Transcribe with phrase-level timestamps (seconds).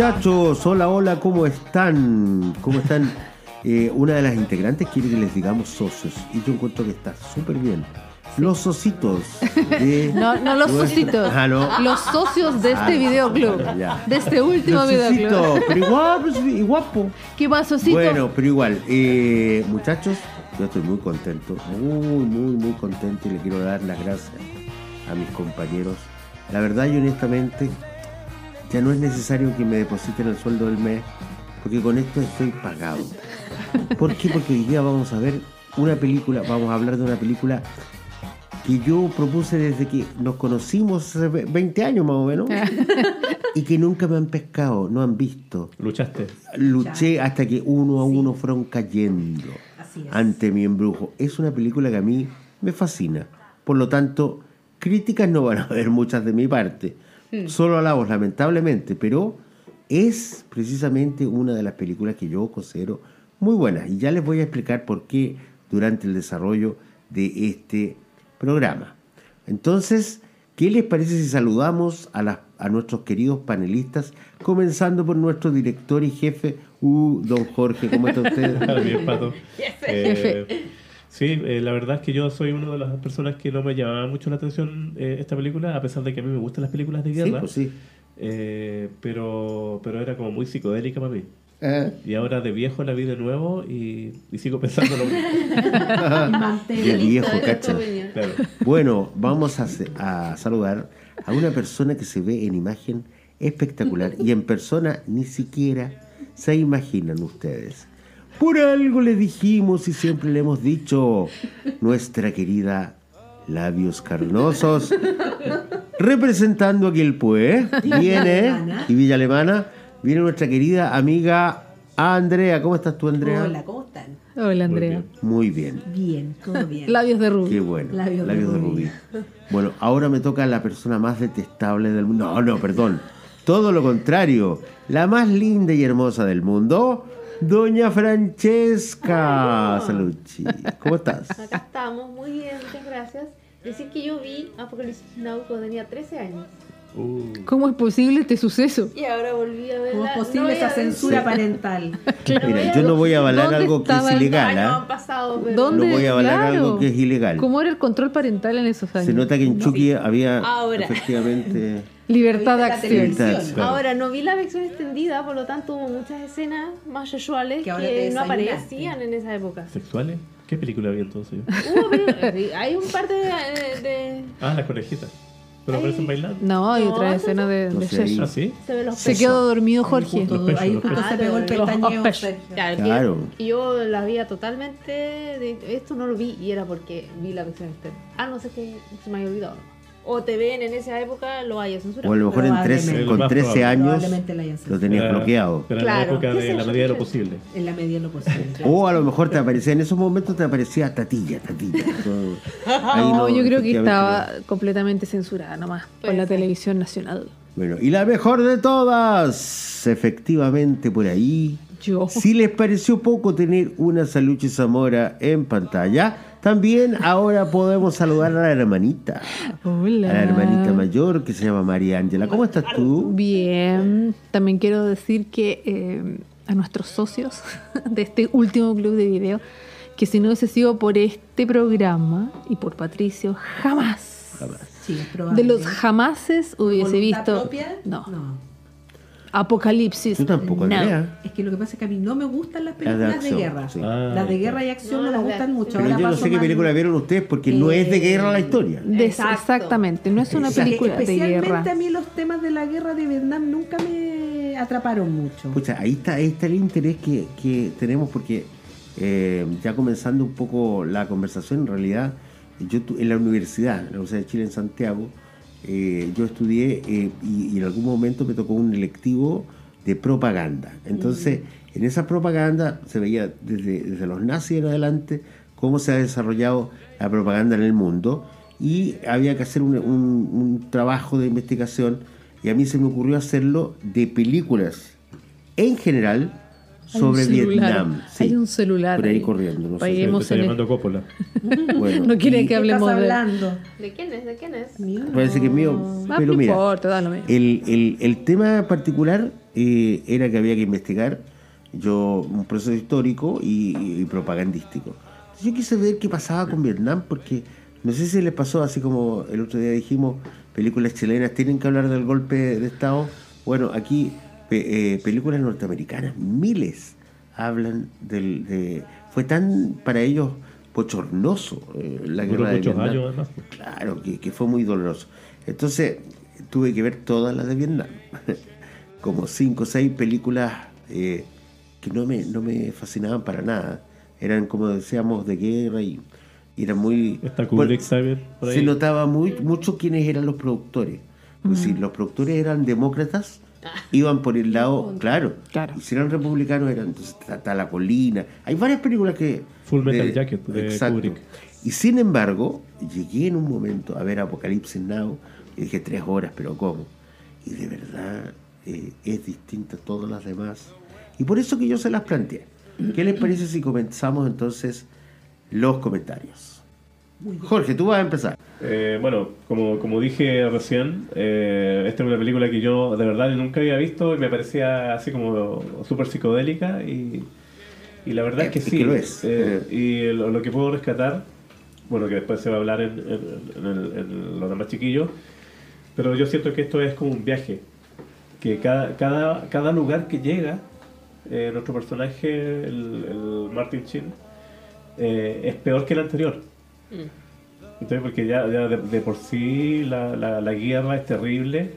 [0.00, 2.52] Muchachos, hola, hola, ¿cómo están?
[2.60, 3.10] ¿Cómo están?
[3.68, 7.12] Eh, una de las integrantes quiere que les digamos socios y yo encuentro que está
[7.34, 7.84] súper bien.
[8.38, 9.22] Los socitos
[9.70, 11.32] de No, no los nuestra- socitos.
[11.34, 11.80] Ah, no.
[11.80, 13.76] Los socios de este Ah, videoclub.
[13.76, 14.04] ya.
[14.06, 15.30] De este último Los videoclub.
[15.30, 17.10] socitos, pero igual, pues, y guapo.
[17.36, 17.96] ¿Qué más, socito?
[17.96, 20.16] Bueno, pero igual, eh, muchachos,
[20.60, 24.30] yo estoy muy contento, muy, muy, muy contento y le quiero dar las gracias
[25.10, 25.96] a mis compañeros.
[26.52, 27.68] La verdad y honestamente,
[28.72, 31.02] ya no es necesario que me depositen el sueldo del mes,
[31.62, 33.04] porque con esto estoy pagado.
[33.98, 34.28] ¿Por qué?
[34.28, 35.40] Porque hoy día vamos a ver
[35.76, 37.62] una película, vamos a hablar de una película
[38.66, 42.48] que yo propuse desde que nos conocimos hace 20 años más o menos
[43.54, 46.26] y que nunca me han pescado, no han visto Luchaste.
[46.56, 49.52] luché hasta que uno a uno fueron cayendo
[50.10, 51.12] ante mi embrujo.
[51.18, 52.26] Es una película que a mí
[52.60, 53.28] me fascina.
[53.64, 54.40] Por lo tanto,
[54.78, 56.96] críticas no van a haber muchas de mi parte.
[57.46, 59.36] Solo alabos, lamentablemente, pero
[59.88, 63.00] es precisamente una de las películas que yo considero
[63.40, 63.88] muy buenas.
[63.90, 65.36] Y ya les voy a explicar por qué
[65.70, 66.76] durante el desarrollo
[67.10, 67.96] de este
[68.38, 68.94] programa.
[69.46, 70.22] Entonces,
[70.56, 76.02] ¿qué les parece si saludamos a, las- a nuestros queridos panelistas, comenzando por nuestro director
[76.04, 78.82] y jefe, uh, don Jorge, ¿cómo está usted?
[78.84, 79.32] Bien, pato.
[79.88, 80.66] Eh,
[81.18, 83.74] sí, eh, la verdad es que yo soy una de las personas que no me
[83.74, 86.62] llamaba mucho la atención eh, esta película, a pesar de que a mí me gustan
[86.62, 87.40] las películas de Sí, guerra.
[87.40, 87.70] pues sí.
[88.18, 91.22] Eh, pero, pero era como muy psicodélica para mí.
[91.62, 96.60] Ah, Y ahora de viejo la vi de nuevo y, y sigo pensando lo mismo.
[96.68, 97.76] de viejo, cacha.
[98.12, 98.32] Claro.
[98.64, 99.66] Bueno, vamos a,
[100.32, 100.88] a saludar
[101.24, 103.04] a una persona que se ve en imagen
[103.40, 105.92] espectacular y en persona ni siquiera
[106.34, 107.86] se imaginan ustedes.
[108.38, 111.28] Por algo le dijimos y siempre le hemos dicho,
[111.80, 112.94] nuestra querida
[113.48, 114.94] Labios Carnosos,
[115.98, 118.54] representando aquí el PUE, viene,
[118.88, 119.66] y Villa Alemana,
[120.02, 121.64] viene nuestra querida amiga
[121.96, 122.60] Andrea.
[122.62, 123.44] ¿Cómo estás tú, Andrea?
[123.44, 124.04] Hola, ¿cómo están?
[124.36, 125.02] Hola, Andrea.
[125.22, 125.80] Muy bien.
[125.94, 126.92] Bien, todo bien.
[126.92, 127.64] Labios de Qué rubio.
[127.64, 127.88] bueno.
[127.94, 128.90] Labios de Labios de rubí.
[129.12, 129.24] rubí.
[129.50, 132.26] Bueno, ahora me toca la persona más detestable del mundo.
[132.26, 133.00] No, no, perdón.
[133.44, 134.60] Todo lo contrario.
[134.88, 137.06] La más linda y hermosa del mundo,
[137.40, 139.80] Doña Francesca.
[139.86, 140.14] Salud,
[140.80, 141.30] ¿Cómo estás?
[141.38, 143.24] Acá estamos, muy bien, muchas gracias.
[143.64, 146.46] Decir que yo vi Apocalipsis Now cuando tenía 13 años.
[146.94, 148.88] Uh, ¿Cómo es posible este suceso?
[148.96, 149.92] Y ahora volví a verla.
[149.92, 151.98] ¿Cómo es No posible voy esa censura parental?
[152.26, 154.46] Mira, yo no voy a avalar ¿Dónde algo que es ilegal.
[154.58, 154.76] Años ¿ah?
[154.76, 155.56] han pasado, pero...
[155.56, 155.86] ¿Dónde?
[155.86, 156.54] No voy a avalar Claro.
[156.54, 157.36] algo que es ilegal.
[157.36, 159.06] ¿Cómo era el control parental en esos años?
[159.06, 160.84] Se nota que en Chucky había Ahora.
[160.84, 161.82] efectivamente.
[162.08, 162.92] Libertad de acción.
[162.92, 163.42] Libertad.
[163.54, 163.68] Claro.
[163.70, 167.72] Ahora, no vi la versión extendida, por lo tanto hubo muchas escenas más sexuales Que
[167.72, 169.66] que, no aparecían en esa época.
[169.68, 170.18] ¿Sexuales?
[170.46, 171.40] ¿Qué película vi entonces?
[171.74, 173.14] Hubo, pero- hay un par de...
[173.16, 175.10] de- de- Ah, las conejitas.
[175.64, 176.38] ¿Pero aparecen bailando?
[176.42, 178.16] No, hay No, otra escena de, No de sé.
[178.22, 178.54] ¿Ah, sí?
[178.64, 180.18] se ven los Se quedó dormido Jorge.
[180.20, 182.02] Justo- Los pechos, ahí justo se pegó el los pestañeo.
[182.54, 183.16] Claro, Claro.
[183.38, 184.92] Y yo la veía totalmente.
[184.92, 187.98] De, esto no lo vi y era porque vi la versión externa.
[188.16, 189.56] Ah, no sé que se me había olvidado.
[190.08, 192.08] O TVN en esa época lo haya censurado.
[192.10, 193.64] O a lo mejor en con Más 13 probable.
[193.64, 195.64] años la lo tenías bloqueado.
[195.68, 197.30] Era la Claro, época de la medida de lo posible.
[197.54, 198.46] En la medida de lo posible.
[198.56, 198.70] claro.
[198.72, 201.84] O a lo mejor te aparecía, en esos momentos te aparecía Tatilla, Tatilla.
[202.66, 207.28] Ahí No, yo creo que estaba completamente censurada nomás por la televisión nacional.
[207.56, 211.58] Bueno, y la mejor de todas, efectivamente por ahí.
[211.82, 212.08] Yo.
[212.08, 218.42] Si les pareció poco tener una Saluche Zamora en pantalla, también ahora podemos saludar a
[218.42, 219.20] la hermanita.
[219.64, 220.10] Hola.
[220.10, 222.28] A la hermanita mayor que se llama María Ángela.
[222.28, 223.10] ¿Cómo estás tú?
[223.14, 227.42] Bien, también quiero decir que eh, a nuestros socios
[227.90, 229.40] de este último club de video,
[229.96, 234.36] que si no hubiese sido por este programa y por Patricio, jamás,
[234.82, 235.42] Sí, es probable.
[235.42, 237.76] de los jamases hubiese ¿Voluntad visto propia?
[237.84, 238.45] no, no.
[239.40, 240.18] Apocalipsis.
[240.26, 240.74] tampoco, no.
[240.76, 241.18] Andrea.
[241.24, 243.04] Es que lo que pasa es que a mí no me gustan las Las de
[243.06, 243.68] películas de, guerra.
[243.68, 243.80] sí.
[243.82, 245.70] Ah, las de guerra y acción No, no, me las gustan mucho.
[245.72, 248.32] Pero Ahora yo no paso sé qué película vieron ustedes porque no es de guerra
[248.32, 248.82] la historia.
[248.84, 249.32] Des- Exacto.
[249.34, 251.70] exactamente, no es una película de especialmente guerra.
[251.70, 255.50] a mí los temas de la guerra de Vietnam nunca me atraparon mucho.
[255.52, 258.46] Pucha, ahí está, ahí está el interés que, que tenemos porque
[258.98, 262.14] eh, ya comenzando un poco la conversación, en realidad,
[262.60, 265.08] yo tu- en la universidad, en la Universidad de Chile en Santiago,
[265.66, 269.44] eh, yo estudié eh, y, y en algún momento me tocó un electivo
[269.84, 270.72] de propaganda.
[270.84, 271.40] Entonces,
[271.74, 275.22] en esa propaganda se veía desde, desde los nazis en adelante
[275.54, 276.70] cómo se ha desarrollado
[277.00, 278.24] la propaganda en el mundo
[278.58, 281.98] y había que hacer un, un- un trabajo de investigación
[282.42, 284.92] y a mí se me ocurrió hacerlo de películas
[285.56, 286.32] en general
[286.86, 287.48] sobre celular.
[287.72, 288.00] Vietnam.
[288.10, 288.96] Sí, Hay un celular.
[288.98, 289.20] Por ahí ahí.
[289.20, 289.68] corriendo.
[289.68, 289.90] No sé.
[290.02, 291.02] Está en el- llamando Coppola.
[291.78, 293.12] Bueno, No quiere que hablemos estás de.
[293.12, 293.58] hablando?
[293.78, 294.24] ¿De quién es?
[294.24, 294.78] ¿De quién es?
[294.80, 295.04] Mío.
[295.12, 295.80] parece que es mío.
[296.08, 296.98] Ah, Pero no mira, importa.
[297.28, 301.20] El, el- el tema particular eh, era que había que investigar
[301.72, 304.94] yo un proceso histórico y, y propagandístico.
[305.42, 307.42] Yo quise ver qué pasaba con Vietnam porque
[307.84, 310.16] no sé si les pasó así como el otro día dijimos,
[310.54, 313.06] películas chilenas tienen que hablar del golpe de Estado.
[313.44, 314.10] Bueno, aquí
[314.48, 316.94] pe- eh, películas norteamericanas, miles
[317.36, 318.46] hablan del...
[318.46, 320.32] De, fue tan para ellos
[320.74, 322.90] bochornoso eh, la Duró guerra de muchos Vietnam.
[322.90, 323.28] años además.
[323.34, 323.46] pues.
[323.48, 325.06] Claro, que, que fue muy doloroso.
[325.46, 325.98] Entonces,
[326.50, 327.86] tuve que ver todas las de Vietnam.
[329.00, 330.52] Como cinco o seis películas
[330.90, 331.24] eh,
[331.80, 333.82] que no me, no me fascinaban para nada.
[334.20, 336.00] Eran, como decíamos, de guerra y,
[336.56, 337.20] y eran muy...
[337.22, 338.54] Está Bueno, ahí.
[338.54, 341.00] se notaba muy, mucho quiénes eran los productores.
[341.42, 343.40] Pues si los productores eran demócratas,
[343.92, 345.36] iban por el lado, claro.
[345.50, 345.74] Claro.
[345.76, 348.24] Y si eran republicanos, eran entonces está, La Colina.
[348.44, 349.42] Hay varias películas que.
[349.64, 350.96] Full Metal Jacket de exacto.
[350.96, 351.20] Kubrick.
[351.64, 352.62] Y sin embargo,
[352.94, 355.18] llegué en un momento a ver Apocalipsis Now
[355.56, 356.86] y dije tres horas, pero ¿cómo?
[357.44, 358.32] Y de verdad
[358.66, 360.68] eh, es distinta a todas las demás.
[361.18, 362.46] Y por eso que yo se las planteé.
[362.94, 364.84] ¿Qué les parece si comenzamos entonces
[365.50, 366.62] los comentarios?
[367.40, 368.35] Jorge, tú vas a empezar.
[368.58, 373.30] Eh, bueno, como, como dije recién, eh, esta es una película que yo de verdad
[373.36, 377.28] nunca había visto y me parecía así como súper psicodélica y,
[378.04, 378.78] y la verdad es que sí.
[378.78, 379.24] que lo es.
[379.24, 381.26] Eh, y lo, lo que puedo rescatar,
[381.88, 385.10] bueno, que después se va a hablar en, en- en el- en los demás chiquillos,
[385.94, 387.64] pero yo siento que esto es como un viaje,
[388.40, 390.60] que cada, cada, cada lugar que llega,
[391.30, 394.14] eh, nuestro personaje, el, el Martin Chin,
[394.96, 396.42] eh, es peor que el anterior.
[397.80, 401.70] Entonces, porque ya, de, por sí la, la- guerra es terrible,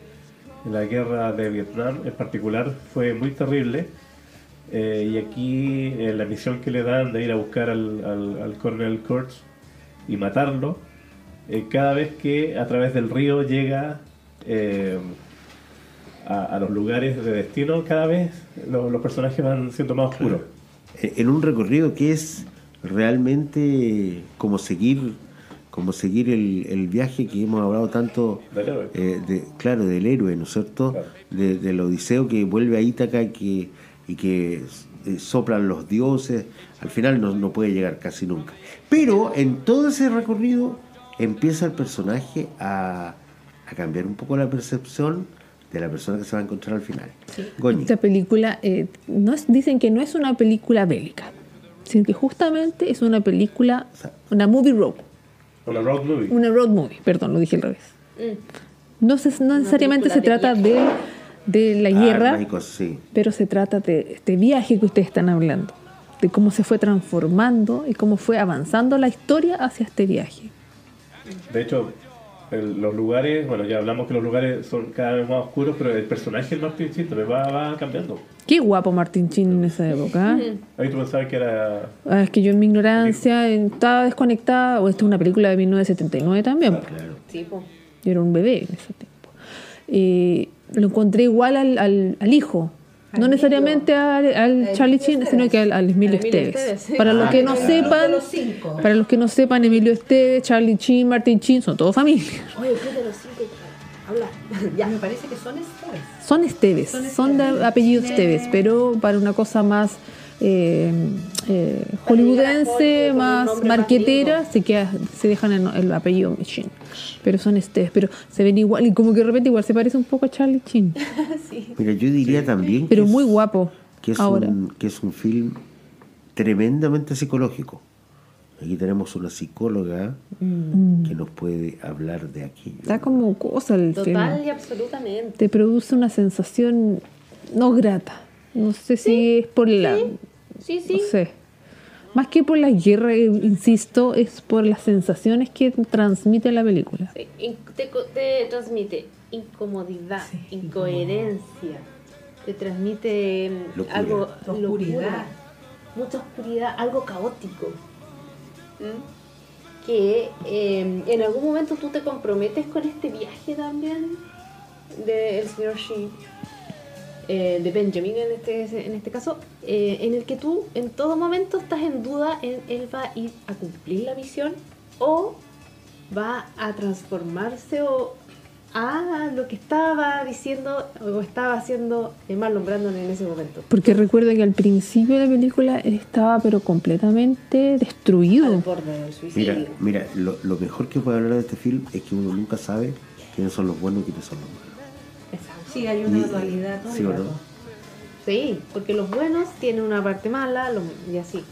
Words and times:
la 0.69 0.85
guerra 0.85 1.31
de 1.33 1.49
Vietnam 1.49 1.99
en 2.05 2.13
particular 2.13 2.73
fue 2.93 3.13
muy 3.13 3.31
terrible, 3.31 3.87
eh, 4.71 5.09
y 5.11 5.17
aquí 5.17 5.93
eh, 5.97 6.13
la 6.15 6.25
misión 6.25 6.61
que 6.61 6.71
le 6.71 6.83
dan 6.83 7.11
de 7.11 7.23
ir 7.25 7.31
a 7.31 7.35
buscar 7.35 7.69
al, 7.69 8.03
al, 8.05 8.41
al 8.43 8.53
coronel 8.53 8.99
Kurtz 8.99 9.41
y 10.07 10.15
matarlo, 10.15 10.77
eh, 11.49 11.65
cada 11.69 11.93
vez 11.93 12.13
que 12.21 12.57
a 12.57 12.65
través 12.67 12.93
del 12.93 13.09
río 13.09 13.43
llega 13.43 13.99
a, 16.25 16.59
los 16.59 16.69
lugares 16.69 17.23
de 17.23 17.31
destino, 17.31 17.83
cada 17.83 18.05
vez 18.05 18.31
lo- 18.69 18.89
los 18.89 19.01
personajes 19.01 19.43
van 19.43 19.71
siendo 19.71 19.95
más 19.95 20.11
oscuros. 20.11 20.41
En 21.01 21.29
un 21.29 21.41
recorrido 21.41 21.93
que 21.93 22.11
es 22.11 22.45
realmente 22.83 24.21
como 24.37 24.57
seguir 24.57 25.13
como 25.69 25.91
seguir 25.93 26.29
el, 26.29 26.65
el 26.69 26.87
viaje 26.87 27.27
que 27.27 27.43
hemos 27.43 27.61
hablado 27.61 27.89
tanto 27.89 28.41
Del 28.53 28.67
héroe. 28.69 28.89
eh, 28.93 29.21
de, 29.27 29.43
claro 29.57 29.85
del 29.85 30.05
héroe 30.05 30.35
no 30.35 30.43
es 30.43 30.49
cierto 30.53 30.91
Claro. 30.93 31.07
De- 31.29 31.57
del 31.59 31.79
odiseo 31.79 32.27
que 32.27 32.43
vuelve 32.43 32.77
a 32.77 32.81
Ítaca 32.81 33.21
y 33.21 33.29
que, 33.29 33.69
y 34.07 34.15
que 34.15 34.63
eh, 35.05 35.19
soplan 35.19 35.67
los 35.67 35.87
dioses 35.87 36.45
al 36.81 36.89
final 36.89 37.21
no, 37.21 37.35
no 37.35 37.53
puede 37.53 37.71
llegar 37.71 37.99
casi 37.99 38.25
nunca 38.25 38.53
pero 38.89 39.31
en 39.35 39.57
todo 39.57 39.89
ese 39.89 40.09
recorrido 40.09 40.79
empieza 41.19 41.65
el 41.67 41.73
personaje 41.73 42.47
a, 42.59 43.13
a 43.69 43.75
cambiar 43.75 44.07
un 44.07 44.15
poco 44.15 44.35
la 44.37 44.49
percepción 44.49 45.27
de 45.71 45.79
la 45.79 45.89
persona 45.89 46.17
que 46.17 46.23
se 46.23 46.35
va 46.35 46.39
a 46.39 46.43
encontrar 46.45 46.77
al 46.77 46.81
final. 46.81 47.11
Esta 47.81 47.97
película, 47.97 48.57
eh, 48.63 48.87
no 49.07 49.33
es- 49.35 49.45
dicen 49.47 49.77
que 49.77 49.91
no 49.91 50.01
es 50.01 50.15
una 50.15 50.35
película 50.35 50.85
bélica, 50.87 51.25
sino 51.83 52.03
que 52.05 52.13
justamente 52.13 52.89
es 52.89 53.03
una 53.03 53.21
película, 53.21 53.85
una 54.31 54.47
movie 54.47 54.73
road, 54.73 54.95
Una 55.69 55.81
road 55.81 56.03
movie. 56.03 56.27
una 56.29 56.49
road 56.49 56.69
movie, 56.69 56.99
perdón, 57.03 57.33
lo 57.33 57.39
dije 57.39 57.55
al 57.55 57.61
revés. 57.63 57.79
No, 58.99 59.17
se- 59.17 59.43
no 59.43 59.57
necesariamente 59.57 60.09
se 60.09 60.21
película 60.21 60.39
trata 60.39 60.61
de 60.61 60.73
de, 61.45 61.75
de 61.75 61.81
la 61.81 61.89
guerra, 61.91 62.37
sí. 62.61 62.99
pero 63.13 63.31
se 63.31 63.45
trata 63.47 63.79
de 63.79 64.13
este 64.15 64.35
viaje 64.35 64.77
que 64.79 64.85
ustedes 64.85 65.07
están 65.07 65.29
hablando, 65.29 65.73
de 66.21 66.29
cómo 66.29 66.51
se 66.51 66.63
fue 66.63 66.77
transformando 66.79 67.85
y 67.87 67.93
cómo 67.93 68.17
fue 68.17 68.37
avanzando 68.37 68.97
la 68.97 69.07
historia 69.07 69.55
hacia 69.55 69.85
este 69.85 70.05
viaje. 70.05 70.49
De 71.53 71.61
hecho, 71.61 71.91
el- 72.51 72.79
los 72.81 72.93
lugares, 72.95 73.47
bueno, 73.47 73.65
ya 73.65 73.77
hablamos 73.77 74.07
que 74.07 74.13
los 74.13 74.23
lugares 74.23 74.65
son 74.65 74.87
cada 74.87 75.13
vez 75.13 75.29
más 75.29 75.45
oscuros, 75.45 75.75
pero 75.77 75.95
el 75.95 76.03
personaje 76.03 76.49
del 76.55 76.61
Martin 76.61 76.89
Sheen 76.89 77.07
también 77.07 77.29
va, 77.31 77.43
va 77.49 77.77
cambiando. 77.77 78.19
Qué 78.47 78.59
guapo 78.59 78.91
Martin 78.91 79.29
Chin 79.29 79.51
en 79.51 79.63
esa 79.65 79.87
época. 79.89 80.37
¿eh? 80.41 80.57
Ahí 80.77 80.89
tú 80.89 80.97
pensabas 80.97 81.27
que 81.27 81.35
era. 81.35 81.89
Ah, 82.09 82.23
Es 82.23 82.29
que 82.31 82.41
yo 82.41 82.51
en 82.51 82.57
mi 82.59 82.65
ignorancia 82.65 83.47
estaba 83.47 84.05
desconectada, 84.05 84.81
o 84.81 84.89
esta 84.89 85.03
es 85.03 85.07
una 85.07 85.17
película 85.19 85.49
de 85.49 85.57
1979 85.57 86.41
también. 86.43 86.77
Claro. 86.77 87.13
Sí, 87.27 87.45
po. 87.49 87.63
Yo 88.03 88.11
era 88.11 88.21
un 88.21 88.33
bebé 88.33 88.57
en 88.59 88.63
ese 88.73 88.93
tiempo. 88.93 89.29
Y 89.87 90.49
lo 90.73 90.87
encontré 90.87 91.23
igual 91.23 91.57
al, 91.57 91.77
al, 91.77 92.17
al 92.19 92.33
hijo. 92.33 92.71
No 93.17 93.27
necesariamente 93.27 93.95
al, 93.95 94.33
al 94.35 94.69
Charlie 94.73 94.99
Chin, 94.99 95.25
sino 95.29 95.43
Esteves. 95.45 95.49
que 95.51 95.57
al, 95.59 95.71
al 95.71 95.89
Emilio 95.89 96.15
Esteves. 96.19 96.55
Esteves, 96.55 96.81
sí. 96.81 96.93
Para 96.95 97.13
los 97.13 97.27
Ah, 97.27 97.31
que 97.31 97.43
no 97.43 97.55
sepan, 97.55 98.11
los 98.11 98.23
para 98.81 98.93
los 98.95 99.07
que 99.07 99.17
no 99.17 99.27
sepan, 99.27 99.65
Emilio 99.65 99.93
Esteves, 99.93 100.43
Charlie 100.43 100.77
Chin, 100.77 101.07
Martin 101.07 101.39
Chin, 101.39 101.61
son 101.61 101.75
todos 101.75 101.95
familia. 101.95 102.23
Oye, 102.59 102.69
¿qué 102.83 102.97
de 102.99 103.05
los 103.05 103.15
cinco? 103.15 103.49
Habla. 104.07 104.25
Ya 104.77 104.87
me 104.87 104.97
parece 104.97 105.27
que 105.27 105.35
son 105.35 105.55
Esteves. 105.57 106.01
Son 106.25 106.43
Esteves, 106.43 106.89
Son 106.91 107.09
son 107.09 107.37
de 107.37 107.43
Esteves. 107.45 107.63
apellido 107.65 108.03
Esteves, 108.03 108.43
pero 108.51 108.93
para 109.01 109.17
una 109.17 109.33
cosa 109.33 109.63
más 109.63 109.91
eh, 110.41 110.91
eh, 111.47 111.83
hollywoodense, 112.05 113.13
más 113.15 113.63
marquetera, 113.63 114.45
se, 114.45 114.61
queda, 114.61 114.91
se 115.17 115.27
dejan 115.27 115.51
el, 115.51 115.67
el 115.75 115.91
apellido 115.91 116.37
Chin. 116.43 116.65
Pero 117.23 117.37
son 117.37 117.57
Esteves, 117.57 117.91
pero 117.91 118.09
se 118.31 118.43
ven 118.43 118.57
igual, 118.57 118.85
y 118.85 118.93
como 118.93 119.13
que 119.13 119.19
de 119.19 119.25
repente 119.25 119.49
igual 119.49 119.63
se 119.63 119.73
parece 119.73 119.97
un 119.97 120.03
poco 120.05 120.25
a 120.25 120.29
Charlie 120.29 120.61
Chin, 120.65 120.93
Mira, 121.77 121.91
yo 121.93 122.09
diría 122.11 122.43
también 122.45 122.87
pero 122.87 123.05
que 123.05 123.11
muy 123.11 123.23
es- 123.23 123.29
guapo. 123.29 123.71
que 124.01 124.11
es, 124.13 124.19
ahora. 124.19 124.47
un, 124.47 124.69
que 124.77 124.87
es 124.87 125.01
un 125.03 125.11
film 125.13 125.53
tremendamente 126.33 127.15
psicológico. 127.15 127.81
Aquí 128.61 128.75
tenemos 128.75 129.15
una 129.15 129.29
psicóloga 129.29 130.15
que 130.39 131.15
nos 131.15 131.29
puede 131.29 131.77
hablar 131.81 132.27
de 132.29 132.43
aquello. 132.43 132.75
Mm. 132.77 132.81
Está 132.81 132.99
como 132.99 133.33
cosa 133.37 133.75
el 133.75 133.93
Total 133.93 134.35
film. 134.35 134.47
y 134.47 134.49
absolutamente. 134.49 135.37
Te 135.37 135.47
produce 135.47 135.95
una 135.95 136.09
sensación 136.09 136.99
no 137.55 137.71
grata. 137.71 138.21
No 138.53 138.73
sé 138.73 138.97
si 138.97 139.39
es 139.39 139.47
por 139.47 139.69
la. 139.69 139.95
Sí, 139.95 140.03
sí. 140.59 140.83
No 140.93 140.99
sé. 140.99 141.31
Más 142.15 142.27
que 142.27 142.43
por 142.43 142.57
la 142.57 142.71
guerra, 142.71 143.13
eh, 143.13 143.25
insisto, 143.25 144.15
es 144.15 144.41
por 144.41 144.65
las 144.65 144.81
sensaciones 144.81 145.49
que 145.51 145.71
transmite 145.71 146.51
la 146.51 146.63
película. 146.63 147.11
Sí, 147.15 147.27
Te, 147.75 148.47
transmite 148.49 149.05
incomodidad, 149.31 150.23
incoherencia, 150.49 151.77
te 152.45 152.53
transmite 152.55 153.51
mm, 153.51 153.77
Locura. 153.77 153.95
algo 153.95 154.21
Oscuridad. 154.47 155.01
locura, 155.01 155.25
mucha 155.95 156.17
oscuridad, 156.17 156.75
algo 156.77 157.05
caótico. 157.05 157.67
¿Mm? 158.79 159.19
que 159.85 160.29
eh, 160.45 161.03
en 161.07 161.21
algún 161.23 161.43
momento 161.45 161.75
tú 161.75 161.89
te 161.89 162.01
comprometes 162.01 162.67
con 162.67 162.83
este 162.87 163.09
viaje 163.09 163.55
también 163.55 164.17
del 165.03 165.47
señor 165.47 165.77
Sheen, 165.77 166.11
eh, 167.29 167.59
de 167.63 167.71
Benjamin 167.71 168.15
en 168.17 168.31
este, 168.33 168.85
en 168.87 168.93
este 168.95 169.11
caso, 169.11 169.37
eh, 169.61 169.99
en 170.01 170.13
el 170.15 170.23
que 170.25 170.35
tú 170.35 170.65
en 170.73 170.89
todo 170.89 171.15
momento 171.15 171.59
estás 171.59 171.79
en 171.81 172.01
duda 172.03 172.39
en 172.41 172.59
él 172.67 172.89
va 172.93 173.03
a 173.03 173.11
ir 173.17 173.29
a 173.47 173.53
cumplir 173.53 174.01
la 174.01 174.15
misión 174.15 174.53
o 174.97 175.35
va 176.17 176.47
a 176.57 176.73
transformarse 176.75 177.83
o 177.83 178.15
a 178.73 179.31
lo 179.35 179.47
que 179.47 179.55
estaba 179.55 180.23
diciendo 180.25 180.85
o 181.01 181.21
estaba 181.21 181.53
haciendo 181.55 182.13
Marlon 182.29 182.65
Brandon 182.65 182.95
en 182.95 183.09
ese 183.09 183.23
momento. 183.25 183.63
Porque 183.67 183.93
recuerden 183.93 184.37
que 184.37 184.43
al 184.43 184.53
principio 184.53 185.17
de 185.17 185.25
la 185.25 185.31
película 185.31 185.79
él 185.79 185.93
estaba 185.95 186.39
pero 186.39 186.59
completamente 186.59 187.73
Al 187.73 187.79
destruido. 187.79 188.59
borde 188.61 189.01
del 189.01 189.13
suicidio. 189.13 189.53
Mira, 189.55 189.69
mira 189.79 190.07
lo, 190.15 190.35
lo 190.43 190.57
mejor 190.57 190.87
que 190.87 190.99
puede 190.99 191.17
hablar 191.17 191.33
de 191.33 191.39
este 191.41 191.55
film 191.55 191.85
es 191.93 192.01
que 192.03 192.15
uno 192.15 192.33
nunca 192.33 192.57
sabe 192.57 192.93
quiénes 193.35 193.53
son 193.53 193.67
los 193.67 193.79
buenos 193.79 194.01
y 194.01 194.05
quiénes 194.05 194.25
son 194.25 194.39
los 194.39 194.49
malos. 194.49 194.68
Sí, 195.73 195.87
hay 195.87 196.05
una 196.05 196.17
Y- 196.19 196.21
dualidad 196.23 196.81
todo 196.81 196.93
sí, 196.93 197.03
rato. 197.03 197.25
Sí, 198.25 198.59
porque 198.73 198.93
los 198.93 199.09
buenos 199.09 199.47
tienen 199.59 199.83
una 199.83 200.03
parte 200.03 200.29
mala 200.29 200.71
lo- 200.71 200.81
y 201.11 201.17
así. 201.17 201.43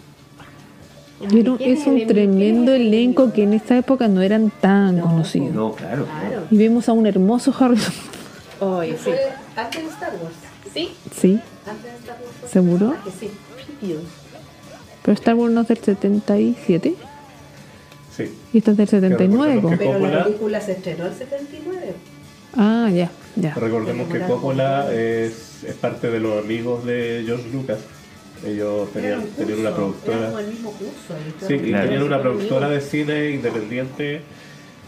Pero 1.32 1.58
¿Quién 1.58 1.78
es 1.78 1.88
un 1.88 2.06
tremendo 2.06 2.72
¿Quién 2.72 2.82
es 2.82 2.82
el 2.82 2.88
elenco 2.94 3.34
que 3.34 3.44
en 3.44 3.54
esta 3.54 3.76
época 3.78 4.08
no 4.08 4.22
eran 4.22 4.52
tan 4.62 5.00
conocidos. 5.00 5.52
No, 5.52 5.72
claro. 5.74 6.06
Claro. 6.06 6.44
Y 6.52 6.58
vemos 6.58 6.88
a 6.90 6.92
un 6.94 7.08
hermoso 7.08 7.54
Harrison. 7.60 7.94
Oye, 8.60 8.96
sí. 9.04 9.10
Antes 9.56 9.82
de 9.84 9.90
Star 9.90 10.12
Wars. 10.22 10.36
Sí, 10.74 10.90
Sí, 11.16 11.40
Antes 11.66 11.84
de 11.92 11.98
Star 12.00 12.18
Wars. 12.22 12.36
fue- 12.42 12.50
¿seguro? 12.50 12.94
Ah, 12.96 13.04
que 13.04 13.12
sí. 13.12 13.32
Dios. 13.82 14.02
Pero 15.02 15.14
Star 15.14 15.36
Wars 15.36 15.54
no 15.54 15.62
es 15.62 15.68
del 15.70 15.78
77 15.80 16.94
Sí. 18.16 18.32
y 18.54 18.58
esta 18.60 18.72
es 18.72 18.78
del 18.78 18.88
79. 18.88 19.56
recordemos 19.56 19.80
que- 19.80 19.86
po. 19.86 19.92
Pero 19.94 20.08
la 20.18 20.24
película 20.26 20.62
se 20.62 20.72
estrenó 20.74 21.06
el 21.08 21.14
79. 21.16 21.96
Ah, 22.56 22.90
ya, 22.94 23.10
ya. 23.36 23.54
Recordemos 23.56 24.08
que. 24.12 24.20
Coppola 24.22 24.92
es, 24.94 25.64
es 25.64 25.76
parte 25.76 26.10
de 26.10 26.20
los 26.20 26.44
amigos 26.44 26.86
de 26.86 27.24
George 27.26 27.50
Lucas. 27.52 27.80
Ellos 28.46 28.92
tenían, 28.94 29.20
un 29.22 29.30
tenían 29.32 29.60
una 29.60 29.72
curso, 29.72 29.96
productora. 30.06 30.40
el 30.42 30.48
mismo 30.48 30.72
curso. 30.72 31.16
Sí, 31.48 31.58
Claro. 31.60 31.86
tenían 31.86 32.04
una 32.04 32.22
productora 32.22 32.70
de 32.70 32.82
cine 32.82 33.32
independiente 33.32 34.22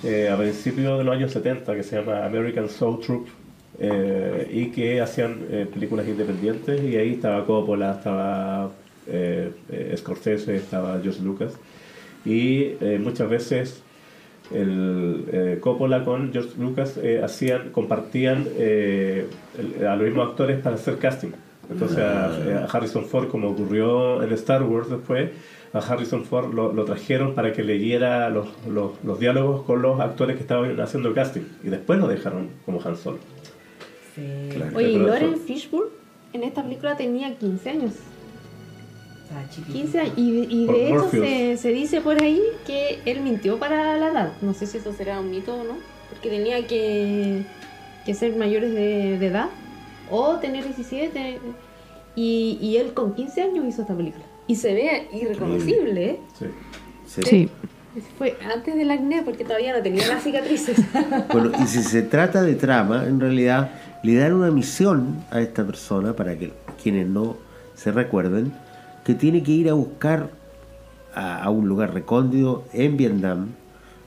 eh, 0.04 0.30
a 0.32 0.38
principios 0.38 0.98
de 1.00 1.04
los 1.04 1.16
años 1.16 1.32
70 1.32 1.76
que 1.76 1.82
se 1.84 1.96
llama 1.98 2.26
American 2.26 2.70
Soul 2.70 3.00
Troupe 3.00 3.32
eh, 3.80 4.48
y 4.54 4.68
que 4.68 5.02
hacían 5.02 5.40
eh, 5.50 5.68
películas 5.72 6.08
independientes 6.08 6.80
y 6.84 6.96
ahí 6.96 7.14
estaba 7.14 7.44
Coppola, 7.46 7.96
estaba 7.98 8.72
eh, 9.08 9.52
eh, 9.72 9.96
Scorsese, 9.98 10.56
estaba 10.56 11.00
George 11.02 11.22
Lucas 11.24 11.54
y 12.26 12.76
eh, 12.82 13.00
muchas 13.02 13.30
veces 13.30 13.82
el, 14.54 15.26
eh, 15.32 15.58
Coppola 15.62 16.04
con 16.04 16.32
George 16.34 16.52
Lucas 16.60 16.98
eh, 17.02 17.22
hacían, 17.24 17.70
compartían 17.72 18.46
eh, 18.58 19.28
el- 19.58 19.86
a 19.88 19.96
los 19.96 20.06
mismos 20.06 20.30
actores 20.30 20.60
para 20.62 20.76
hacer 20.76 20.98
casting. 20.98 21.30
Entonces 21.72 22.00
a, 22.00 22.32
eh, 22.50 22.54
a 22.56 22.66
Harrison 22.66 23.06
Ford, 23.06 23.28
como 23.28 23.50
ocurrió 23.50 24.24
en 24.24 24.32
Star 24.34 24.64
Wars 24.64 24.90
después, 24.90 25.30
a 25.72 25.78
Harrison 25.78 26.26
Ford 26.26 26.52
lo, 26.54 26.74
lo 26.74 26.84
trajeron 26.84 27.36
para 27.36 27.54
que 27.54 27.64
leyera 27.64 28.30
los, 28.32 28.48
los, 28.68 28.94
los 29.04 29.20
diálogos 29.20 29.62
con 29.66 29.84
los 29.84 30.00
actores 30.00 30.36
que 30.36 30.42
estaban 30.42 30.80
haciendo 30.82 31.10
el 31.10 31.16
casting 31.16 31.44
y 31.64 31.70
después 31.70 32.00
lo 32.00 32.08
dejaron 32.08 32.50
como 32.66 32.82
Han 32.84 32.98
Solo. 32.98 33.20
Sí. 34.16 34.50
Claro. 34.56 34.76
Oye, 34.76 34.92
y 34.94 34.96
eso- 35.06 35.38
Fishburne 35.46 35.92
en 36.34 36.44
esta 36.44 36.64
película 36.64 36.98
tenía 36.98 37.36
15 37.38 37.70
años. 37.70 37.94
Estaba 39.30 39.50
chiquitito. 39.50 39.74
15 39.74 40.00
años. 40.00 40.14
Y, 40.18 40.66
de 40.66 40.90
hecho 40.90 41.10
se, 41.12 41.58
se 41.58 41.70
dice 41.70 42.02
por 42.02 42.22
ahí 42.22 42.42
que 42.66 43.00
él 43.06 43.22
mintió 43.22 43.60
para 43.60 43.96
la 43.98 44.08
edad. 44.08 44.34
No 44.42 44.54
sé 44.54 44.66
si 44.66 44.78
eso 44.78 44.92
será 44.94 45.20
un 45.20 45.30
mito 45.30 45.54
o 45.54 45.64
no. 45.64 45.78
Porque 46.10 46.30
tenía 46.30 46.66
que, 46.66 47.44
que 48.06 48.14
ser 48.16 48.36
mayores 48.36 48.74
de, 48.74 49.20
de 49.20 49.28
edad 49.28 49.50
o 50.10 50.38
tener 50.38 50.66
17. 50.66 51.40
Y, 52.16 52.58
y 52.60 52.78
él 52.78 52.94
con 52.94 53.14
15 53.14 53.42
años 53.42 53.66
hizo 53.68 53.84
esta 53.84 53.96
película. 53.96 54.26
Y 54.48 54.56
se 54.56 54.74
ve 54.74 55.08
irreconocible, 55.14 56.06
¿eh? 56.06 56.20
Sí. 56.38 56.46
Sí. 57.06 57.22
Sí. 57.24 57.50
Fue 58.18 58.38
antes 58.54 58.76
del 58.76 58.90
acné 58.92 59.22
porque 59.24 59.44
todavía 59.44 59.76
no 59.76 59.84
tenía 59.84 60.08
las 60.08 60.24
cicatrices. 60.24 60.78
Bueno, 61.32 61.52
y 61.62 61.68
si 61.68 61.84
se 61.84 62.02
trata 62.02 62.42
de 62.42 62.56
trama, 62.56 63.06
en 63.06 63.20
realidad 63.20 63.72
le 64.04 64.16
dan 64.16 64.34
una 64.34 64.50
misión 64.50 65.24
a 65.30 65.40
esta 65.42 65.64
persona, 65.66 66.14
para 66.14 66.38
que 66.38 66.52
quienes 66.82 67.08
no 67.08 67.38
se 67.76 67.92
recuerden, 67.92 68.54
que 69.10 69.16
tiene 69.16 69.42
que 69.42 69.52
ir 69.52 69.68
a 69.72 69.74
buscar 69.74 70.30
a, 71.16 71.42
a 71.44 71.50
un 71.50 71.68
lugar 71.68 71.96
recóndito 71.96 72.64
en 72.74 72.96
Vietnam, 72.96 73.48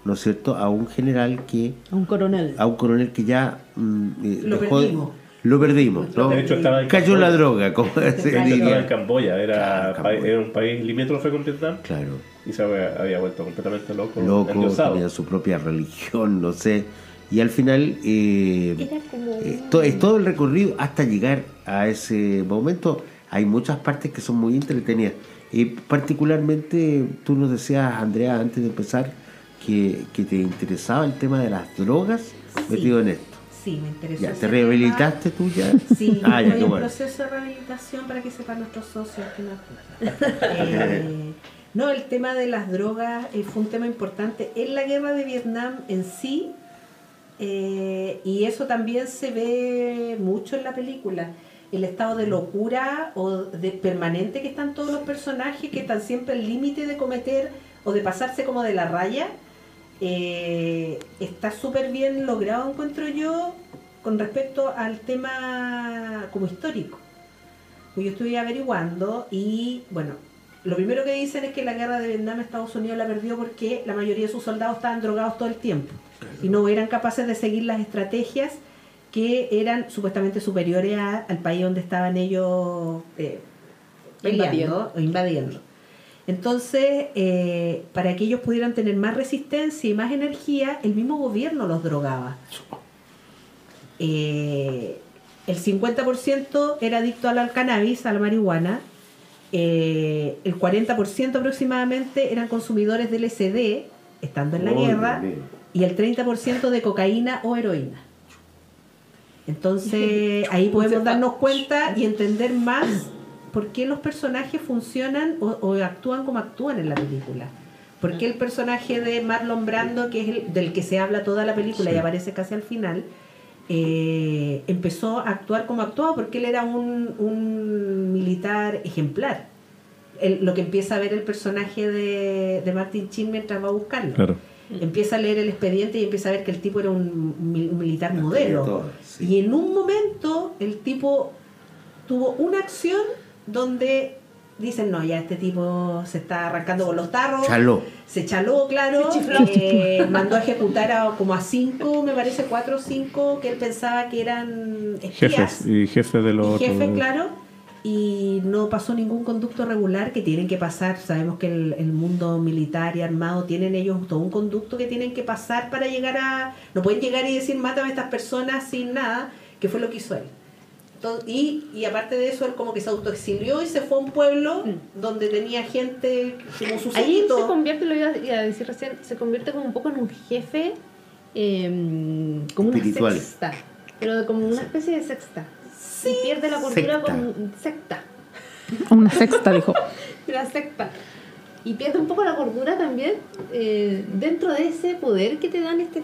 ¿no 0.05 0.13
es 0.13 0.21
cierto?, 0.21 0.55
a 0.55 0.69
un 0.69 0.87
general 0.87 1.41
que, 1.45 1.75
Un 1.91 2.05
coronel. 2.05 2.55
a 2.57 2.67
un 2.67 2.77
coronel 2.77 3.11
que 3.11 3.25
ya 3.25 3.59
mm, 3.75 4.09
eh, 4.25 4.41
Lo 4.45 4.61
perdimos. 4.61 5.09
lo 5.43 5.59
perdimos, 5.59 6.17
¿no? 6.17 6.29
De 6.29 6.39
hecho, 6.43 6.55
estaba 6.55 6.83
en 6.83 6.87
Cayó 6.89 7.15
en 7.15 7.21
la 7.21 7.27
Camboya. 7.31 7.37
droga, 7.37 7.75
como 7.75 7.91
se 7.95 8.29
estaba 8.29 8.49
en. 8.79 8.85
Camboya, 8.87 9.43
era, 9.43 9.55
Claro, 9.55 9.97
pa- 9.97 10.03
Camboya. 10.11 10.29
era 10.31 10.39
un 10.39 10.53
país 10.53 10.85
limítrofe 10.85 11.31
con 11.31 11.45
Vietnam 11.45 11.77
Claro. 11.83 12.11
y 12.47 12.53
se 12.53 12.63
había, 12.63 12.95
había 12.97 13.19
vuelto 13.19 13.43
completamente 13.43 13.93
loco, 13.97 14.21
Loco, 14.21 14.53
endiosado. 14.53 14.93
tenía 14.93 15.09
su 15.09 15.25
propia 15.25 15.59
religión, 15.59 16.41
no 16.41 16.53
sé. 16.53 16.85
Y 17.29 17.41
al 17.41 17.51
final 17.51 17.97
eh, 18.05 19.01
como. 19.11 19.33
Eh, 19.43 19.63
to- 19.69 19.83
es 19.83 19.99
todo 19.99 20.19
el 20.19 20.27
recorrido 20.27 20.77
hasta 20.79 21.03
llegar 21.03 21.43
a 21.67 21.89
ese 21.89 22.45
momento. 22.47 23.03
Hay 23.33 23.47
muchas 23.47 23.79
partes 23.79 24.13
que 24.13 24.21
son 24.21 24.37
muy 24.37 24.55
entretenidas. 24.55 25.15
Y 25.51 25.65
particularmente, 25.65 27.05
tú 27.25 27.35
nos 27.35 27.51
decías, 27.51 27.93
Andrea, 27.95 28.39
antes 28.39 28.63
de 28.63 28.69
empezar, 28.69 29.11
que, 29.67 30.05
que 30.13 30.25
te 30.25 30.37
interesaba 30.37 31.05
el 31.05 31.15
tema 31.15 31.41
de 31.43 31.51
las 31.51 31.77
drogas 31.77 32.33
metido 32.69 33.01
en 33.01 33.09
esto. 33.09 33.25
Sí, 33.65 33.79
me 33.83 33.89
interesó. 33.89 34.23
Ya, 34.23 34.33
¿te 34.33 34.41
tema. 34.41 34.51
rehabilitaste 34.53 35.31
tú 35.31 35.49
ya? 35.49 35.73
Sí, 35.97 36.21
Ah, 36.25 36.43
ya, 36.43 36.55
en 36.57 36.69
bueno. 36.69 36.87
proceso 36.87 37.23
de 37.23 37.29
rehabilitación 37.31 38.07
para 38.07 38.23
que 38.23 38.31
sepan 38.31 38.59
nuestros 38.59 38.85
socios 38.87 39.27
que 39.37 39.43
escuchan. 40.07 40.37
Eh, 40.59 41.33
no, 41.75 41.89
el 41.89 42.05
tema 42.05 42.35
de 42.35 42.49
las 42.49 42.71
drogas 42.71 43.27
eh, 43.33 43.45
fue 43.45 43.63
un 43.63 43.69
tema 43.71 43.87
importante 43.87 44.51
en 44.57 44.75
la 44.75 44.83
guerra 44.83 45.13
de 45.15 45.25
Vietnam 45.25 45.77
en 45.89 46.05
sí, 46.05 46.53
eh, 47.39 48.21
y 48.25 48.45
eso 48.45 48.67
también 48.67 49.09
se 49.09 49.31
ve 49.31 50.19
mucho 50.21 50.57
en 50.57 50.65
la 50.65 50.75
película. 50.75 51.31
El 51.73 51.85
estado 51.85 52.17
de 52.17 52.27
locura 52.27 53.13
o 53.15 53.31
de 53.31 53.71
permanente 53.71 54.43
que 54.43 54.49
están 54.49 54.75
todos 54.75 54.93
los 54.93 55.03
personajes, 55.03 55.71
que 55.71 55.81
están 55.81 56.03
siempre 56.03 56.35
al 56.35 56.47
límite 56.47 56.87
de 56.87 56.97
cometer 56.97 57.51
o 57.85 57.93
de 57.93 58.03
pasarse 58.03 58.45
como 58.45 58.63
de 58.63 58.75
la 58.75 58.87
raya, 58.87 59.29
eh, 60.01 60.99
está 61.19 61.51
súper 61.51 61.91
bien 61.91 62.27
logrado, 62.27 62.71
encuentro 62.71 63.09
yo, 63.09 63.55
con 64.03 64.19
respecto 64.19 64.73
al 64.77 65.01
tema 65.01 66.29
como 66.33 66.47
histórico. 66.47 66.99
Pues 67.95 68.07
yo 68.07 68.13
estuve 68.13 68.39
averiguando 68.39 69.27
y, 69.31 69.83
bueno, 69.91 70.15
lo 70.65 70.77
primero 70.77 71.05
que 71.05 71.15
dicen 71.15 71.45
es 71.45 71.53
que 71.53 71.65
la 71.65 71.75
guerra 71.75 71.99
de 71.99 72.09
Vietnam 72.09 72.41
Estados 72.41 72.75
Unidos 72.77 72.97
la 72.97 73.07
perdió 73.07 73.37
porque 73.37 73.83
la 73.85 73.95
mayoría 73.95 74.27
de 74.27 74.33
sus 74.33 74.45
soldados 74.45 74.77
estaban 74.77 75.03
drogados 75.03 75.37
todo 75.39 75.49
el 75.49 75.57
tiempo 75.57 75.93
y 76.43 76.49
no 76.49 76.69
eran 76.69 76.87
capaces 76.87 77.27
de 77.27 77.35
seguir 77.35 77.65
las 77.65 77.81
estrategias 77.81 78.53
que 79.13 79.49
eran 79.53 79.91
supuestamente 79.91 80.41
superiores 80.41 80.97
a- 80.99 81.19
al 81.29 81.39
país 81.39 81.63
donde 81.63 81.81
estaban 81.81 82.17
ellos 82.17 83.03
eh, 83.19 83.41
Invadiendo. 84.25 84.91
o 84.97 85.01
invadiendo. 85.01 85.61
Entonces, 86.27 87.07
eh, 87.15 87.83
para 87.93 88.15
que 88.17 88.25
ellos 88.25 88.41
pudieran 88.41 88.73
tener 88.75 88.97
más 88.97 89.15
resistencia 89.17 89.91
y 89.91 89.95
más 89.95 90.13
energía, 90.13 90.79
el 90.83 90.95
mismo 90.95 91.19
gobierno 91.19 91.67
los 91.67 91.83
drogaba. 91.83 92.37
Eh, 93.99 94.99
el 95.47 95.57
50% 95.57 96.79
era 96.81 96.99
adicto 96.99 97.29
al 97.29 97.51
cannabis, 97.53 98.07
a 98.07 98.13
la 98.13 98.19
marihuana. 98.21 98.81
eh, 99.55 100.39
el 100.45 100.59
40% 100.59 101.37
aproximadamente 101.39 102.33
eran 102.33 102.49
consumidores 102.49 103.11
de 103.11 103.19
LSD, 103.19 103.85
estando 104.23 104.57
en 104.57 104.65
la 104.65 104.73
Oh, 104.73 104.81
guerra, 104.87 105.23
y 105.75 105.85
el 105.85 105.95
30% 105.95 106.71
de 106.71 106.81
cocaína 106.81 107.41
o 107.45 107.55
heroína. 107.59 108.01
Entonces 109.47 110.47
ahí 110.51 110.69
podemos 110.69 111.05
darnos 111.05 111.35
cuenta 111.35 111.95
y 111.97 112.05
entender 112.05 112.53
más 112.53 113.07
por 113.53 113.69
qué 113.69 113.87
los 113.87 113.99
personajes 113.99 114.61
funcionan 114.61 115.37
o, 115.41 115.59
o 115.61 115.75
actúan 115.83 116.25
como 116.25 116.39
actúan 116.39 116.79
en 116.79 116.89
la 116.89 116.95
película. 116.95 117.47
¿Por 118.01 118.19
qué 118.19 118.27
el 118.27 118.35
personaje 118.35 119.01
de 119.01 119.21
Marlon 119.21 119.65
Brando, 119.67 120.11
que 120.11 120.21
es 120.23 120.29
el 120.29 120.53
del 120.53 120.73
que 120.73 120.83
se 120.83 120.99
habla 120.99 121.23
toda 121.23 121.45
la 121.45 121.55
película 121.55 121.93
y 121.93 121.97
aparece 121.97 122.33
casi 122.33 122.55
al 122.55 122.63
final, 122.63 123.05
eh, 123.69 124.63
empezó 124.67 125.19
a 125.21 125.31
actuar 125.31 125.67
como 125.67 125.83
actuaba? 125.83 126.15
Porque 126.15 126.39
él 126.39 126.45
era 126.47 126.65
un, 126.65 127.15
un 127.19 128.13
militar 128.13 128.81
ejemplar. 128.85 129.47
El- 130.21 130.45
lo 130.45 130.55
que 130.55 130.63
empieza 130.63 130.97
a 130.97 130.99
ver 130.99 131.13
el 131.13 131.23
personaje 131.23 131.89
de, 131.91 132.63
de 132.65 132.73
Martin 132.73 133.09
Chin 133.09 133.31
mientras 133.31 133.63
va 133.63 133.69
a 133.69 133.73
buscarlo 133.73 134.15
Claro. 134.15 134.37
empieza 134.81 135.17
a 135.17 135.19
leer 135.19 135.39
el 135.39 135.49
expediente 135.49 135.99
y 135.99 136.05
empieza 136.05 136.29
a 136.29 136.33
ver 136.33 136.45
que 136.45 136.51
el 136.53 136.61
tipo 136.61 136.81
era 136.81 136.91
un, 136.91 137.35
mil- 137.53 137.71
un 137.71 137.79
militar 137.79 138.15
modelo. 138.15 138.85
Sí. 139.19 139.25
Y 139.27 139.41
en 139.41 139.53
un 139.55 139.75
momento 139.75 140.55
el 140.61 140.79
tipo 140.79 141.33
tuvo 142.07 142.31
una 142.39 142.59
acción 142.59 143.01
donde 143.47 144.19
dicen, 144.59 144.91
no, 144.91 145.03
ya 145.03 145.19
este 145.19 145.37
tipo 145.37 146.03
se 146.07 146.19
está 146.19 146.47
arrancando 146.47 146.87
con 146.87 146.97
los 146.97 147.11
tarros. 147.11 147.47
Chaló. 147.47 147.83
Se 148.07 148.25
chaló, 148.27 148.69
claro. 148.69 149.11
Se 149.11 149.19
chifló. 149.19 149.39
eh, 149.49 150.07
mandó 150.11 150.37
a 150.37 150.41
ejecutar 150.41 150.93
a 150.93 151.11
como 151.17 151.35
a 151.35 151.41
cinco, 151.41 152.03
me 152.03 152.13
parece 152.13 152.45
cuatro 152.45 152.77
o 152.77 152.79
cinco, 152.79 153.41
que 153.41 153.51
él 153.51 153.57
pensaba 153.59 154.09
que 154.09 154.21
eran 154.21 154.99
espías. 155.03 155.33
Jefes 155.33 155.67
y 155.67 155.87
jefes 155.87 156.23
de 156.25 156.33
los 156.33 156.61
Y 156.61 156.65
jefe, 156.67 156.75
otros. 156.85 156.91
claro. 156.97 157.42
Y 157.85 158.41
no 158.45 158.69
pasó 158.69 158.95
ningún 158.95 159.25
conducto 159.25 159.65
regular 159.65 160.13
que 160.13 160.23
tienen 160.23 160.47
que 160.47 160.57
pasar. 160.57 160.99
Sabemos 160.99 161.39
que 161.39 161.49
el, 161.49 161.73
el 161.79 161.93
mundo 161.93 162.39
militar 162.39 162.97
y 162.97 163.03
armado 163.03 163.45
tienen 163.45 163.75
ellos 163.75 164.07
todo 164.07 164.21
un 164.21 164.31
conducto 164.31 164.77
que 164.79 164.87
tienen 164.87 165.15
que 165.15 165.25
pasar 165.25 165.69
para 165.69 165.89
llegar 165.89 166.17
a. 166.17 166.55
No 166.75 166.83
pueden 166.83 167.01
llegar 167.01 167.29
y 167.29 167.35
decir, 167.35 167.57
mátame 167.57 167.89
a 167.89 167.91
estas 167.91 168.09
personas 168.09 168.69
sin 168.71 168.95
nada, 168.95 169.33
que 169.59 169.69
fue 169.69 169.81
lo 169.81 169.91
que 169.91 169.97
hizo 169.97 170.15
él. 170.15 170.23
Entonces, 170.95 171.29
y, 171.29 171.65
y 171.75 171.85
aparte 171.85 172.17
de 172.17 172.29
eso, 172.29 172.47
él 172.47 172.55
como 172.55 172.73
que 172.73 172.81
se 172.81 172.89
autoexilió 172.89 173.61
y 173.61 173.67
se 173.67 173.81
fue 173.81 173.99
a 173.99 174.01
un 174.03 174.13
pueblo 174.13 174.63
donde 174.95 175.27
tenía 175.29 175.65
gente 175.65 176.37
como 176.61 176.79
su 176.79 176.93
Ahí 176.97 177.25
se 177.27 177.47
convierte, 177.49 177.85
lo 177.85 177.97
iba 177.97 178.07
a 178.11 178.43
decir 178.43 178.69
recién, 178.69 178.93
se 179.03 179.17
convierte 179.17 179.51
como 179.51 179.65
un 179.65 179.73
poco 179.73 179.89
en 179.89 179.99
un 179.99 180.09
jefe, 180.29 180.75
eh, 181.35 182.45
como 182.55 182.69
una 182.69 182.79
Espiritual. 182.79 183.15
sexta, 183.15 183.53
pero 183.99 184.25
como 184.27 184.47
una 184.47 184.63
especie 184.63 184.97
de 184.97 185.03
sexta. 185.05 185.45
Y 186.05 186.15
pierde 186.25 186.51
la 186.51 186.61
cordura 186.61 186.95
Secta. 187.01 187.13
con 187.13 187.53
secta, 187.61 188.03
Una 188.91 189.11
sexta, 189.11 189.53
dijo. 189.53 189.75
la 190.27 190.47
secta. 190.47 190.91
Y 191.65 191.75
pierde 191.75 191.99
un 191.99 192.07
poco 192.07 192.25
la 192.25 192.35
cordura 192.35 192.77
también 192.77 193.15
eh, 193.53 194.05
dentro 194.15 194.53
de 194.53 194.69
ese 194.69 194.95
poder 194.95 195.39
que 195.39 195.49
te 195.49 195.61
dan 195.61 195.81
este 195.81 196.03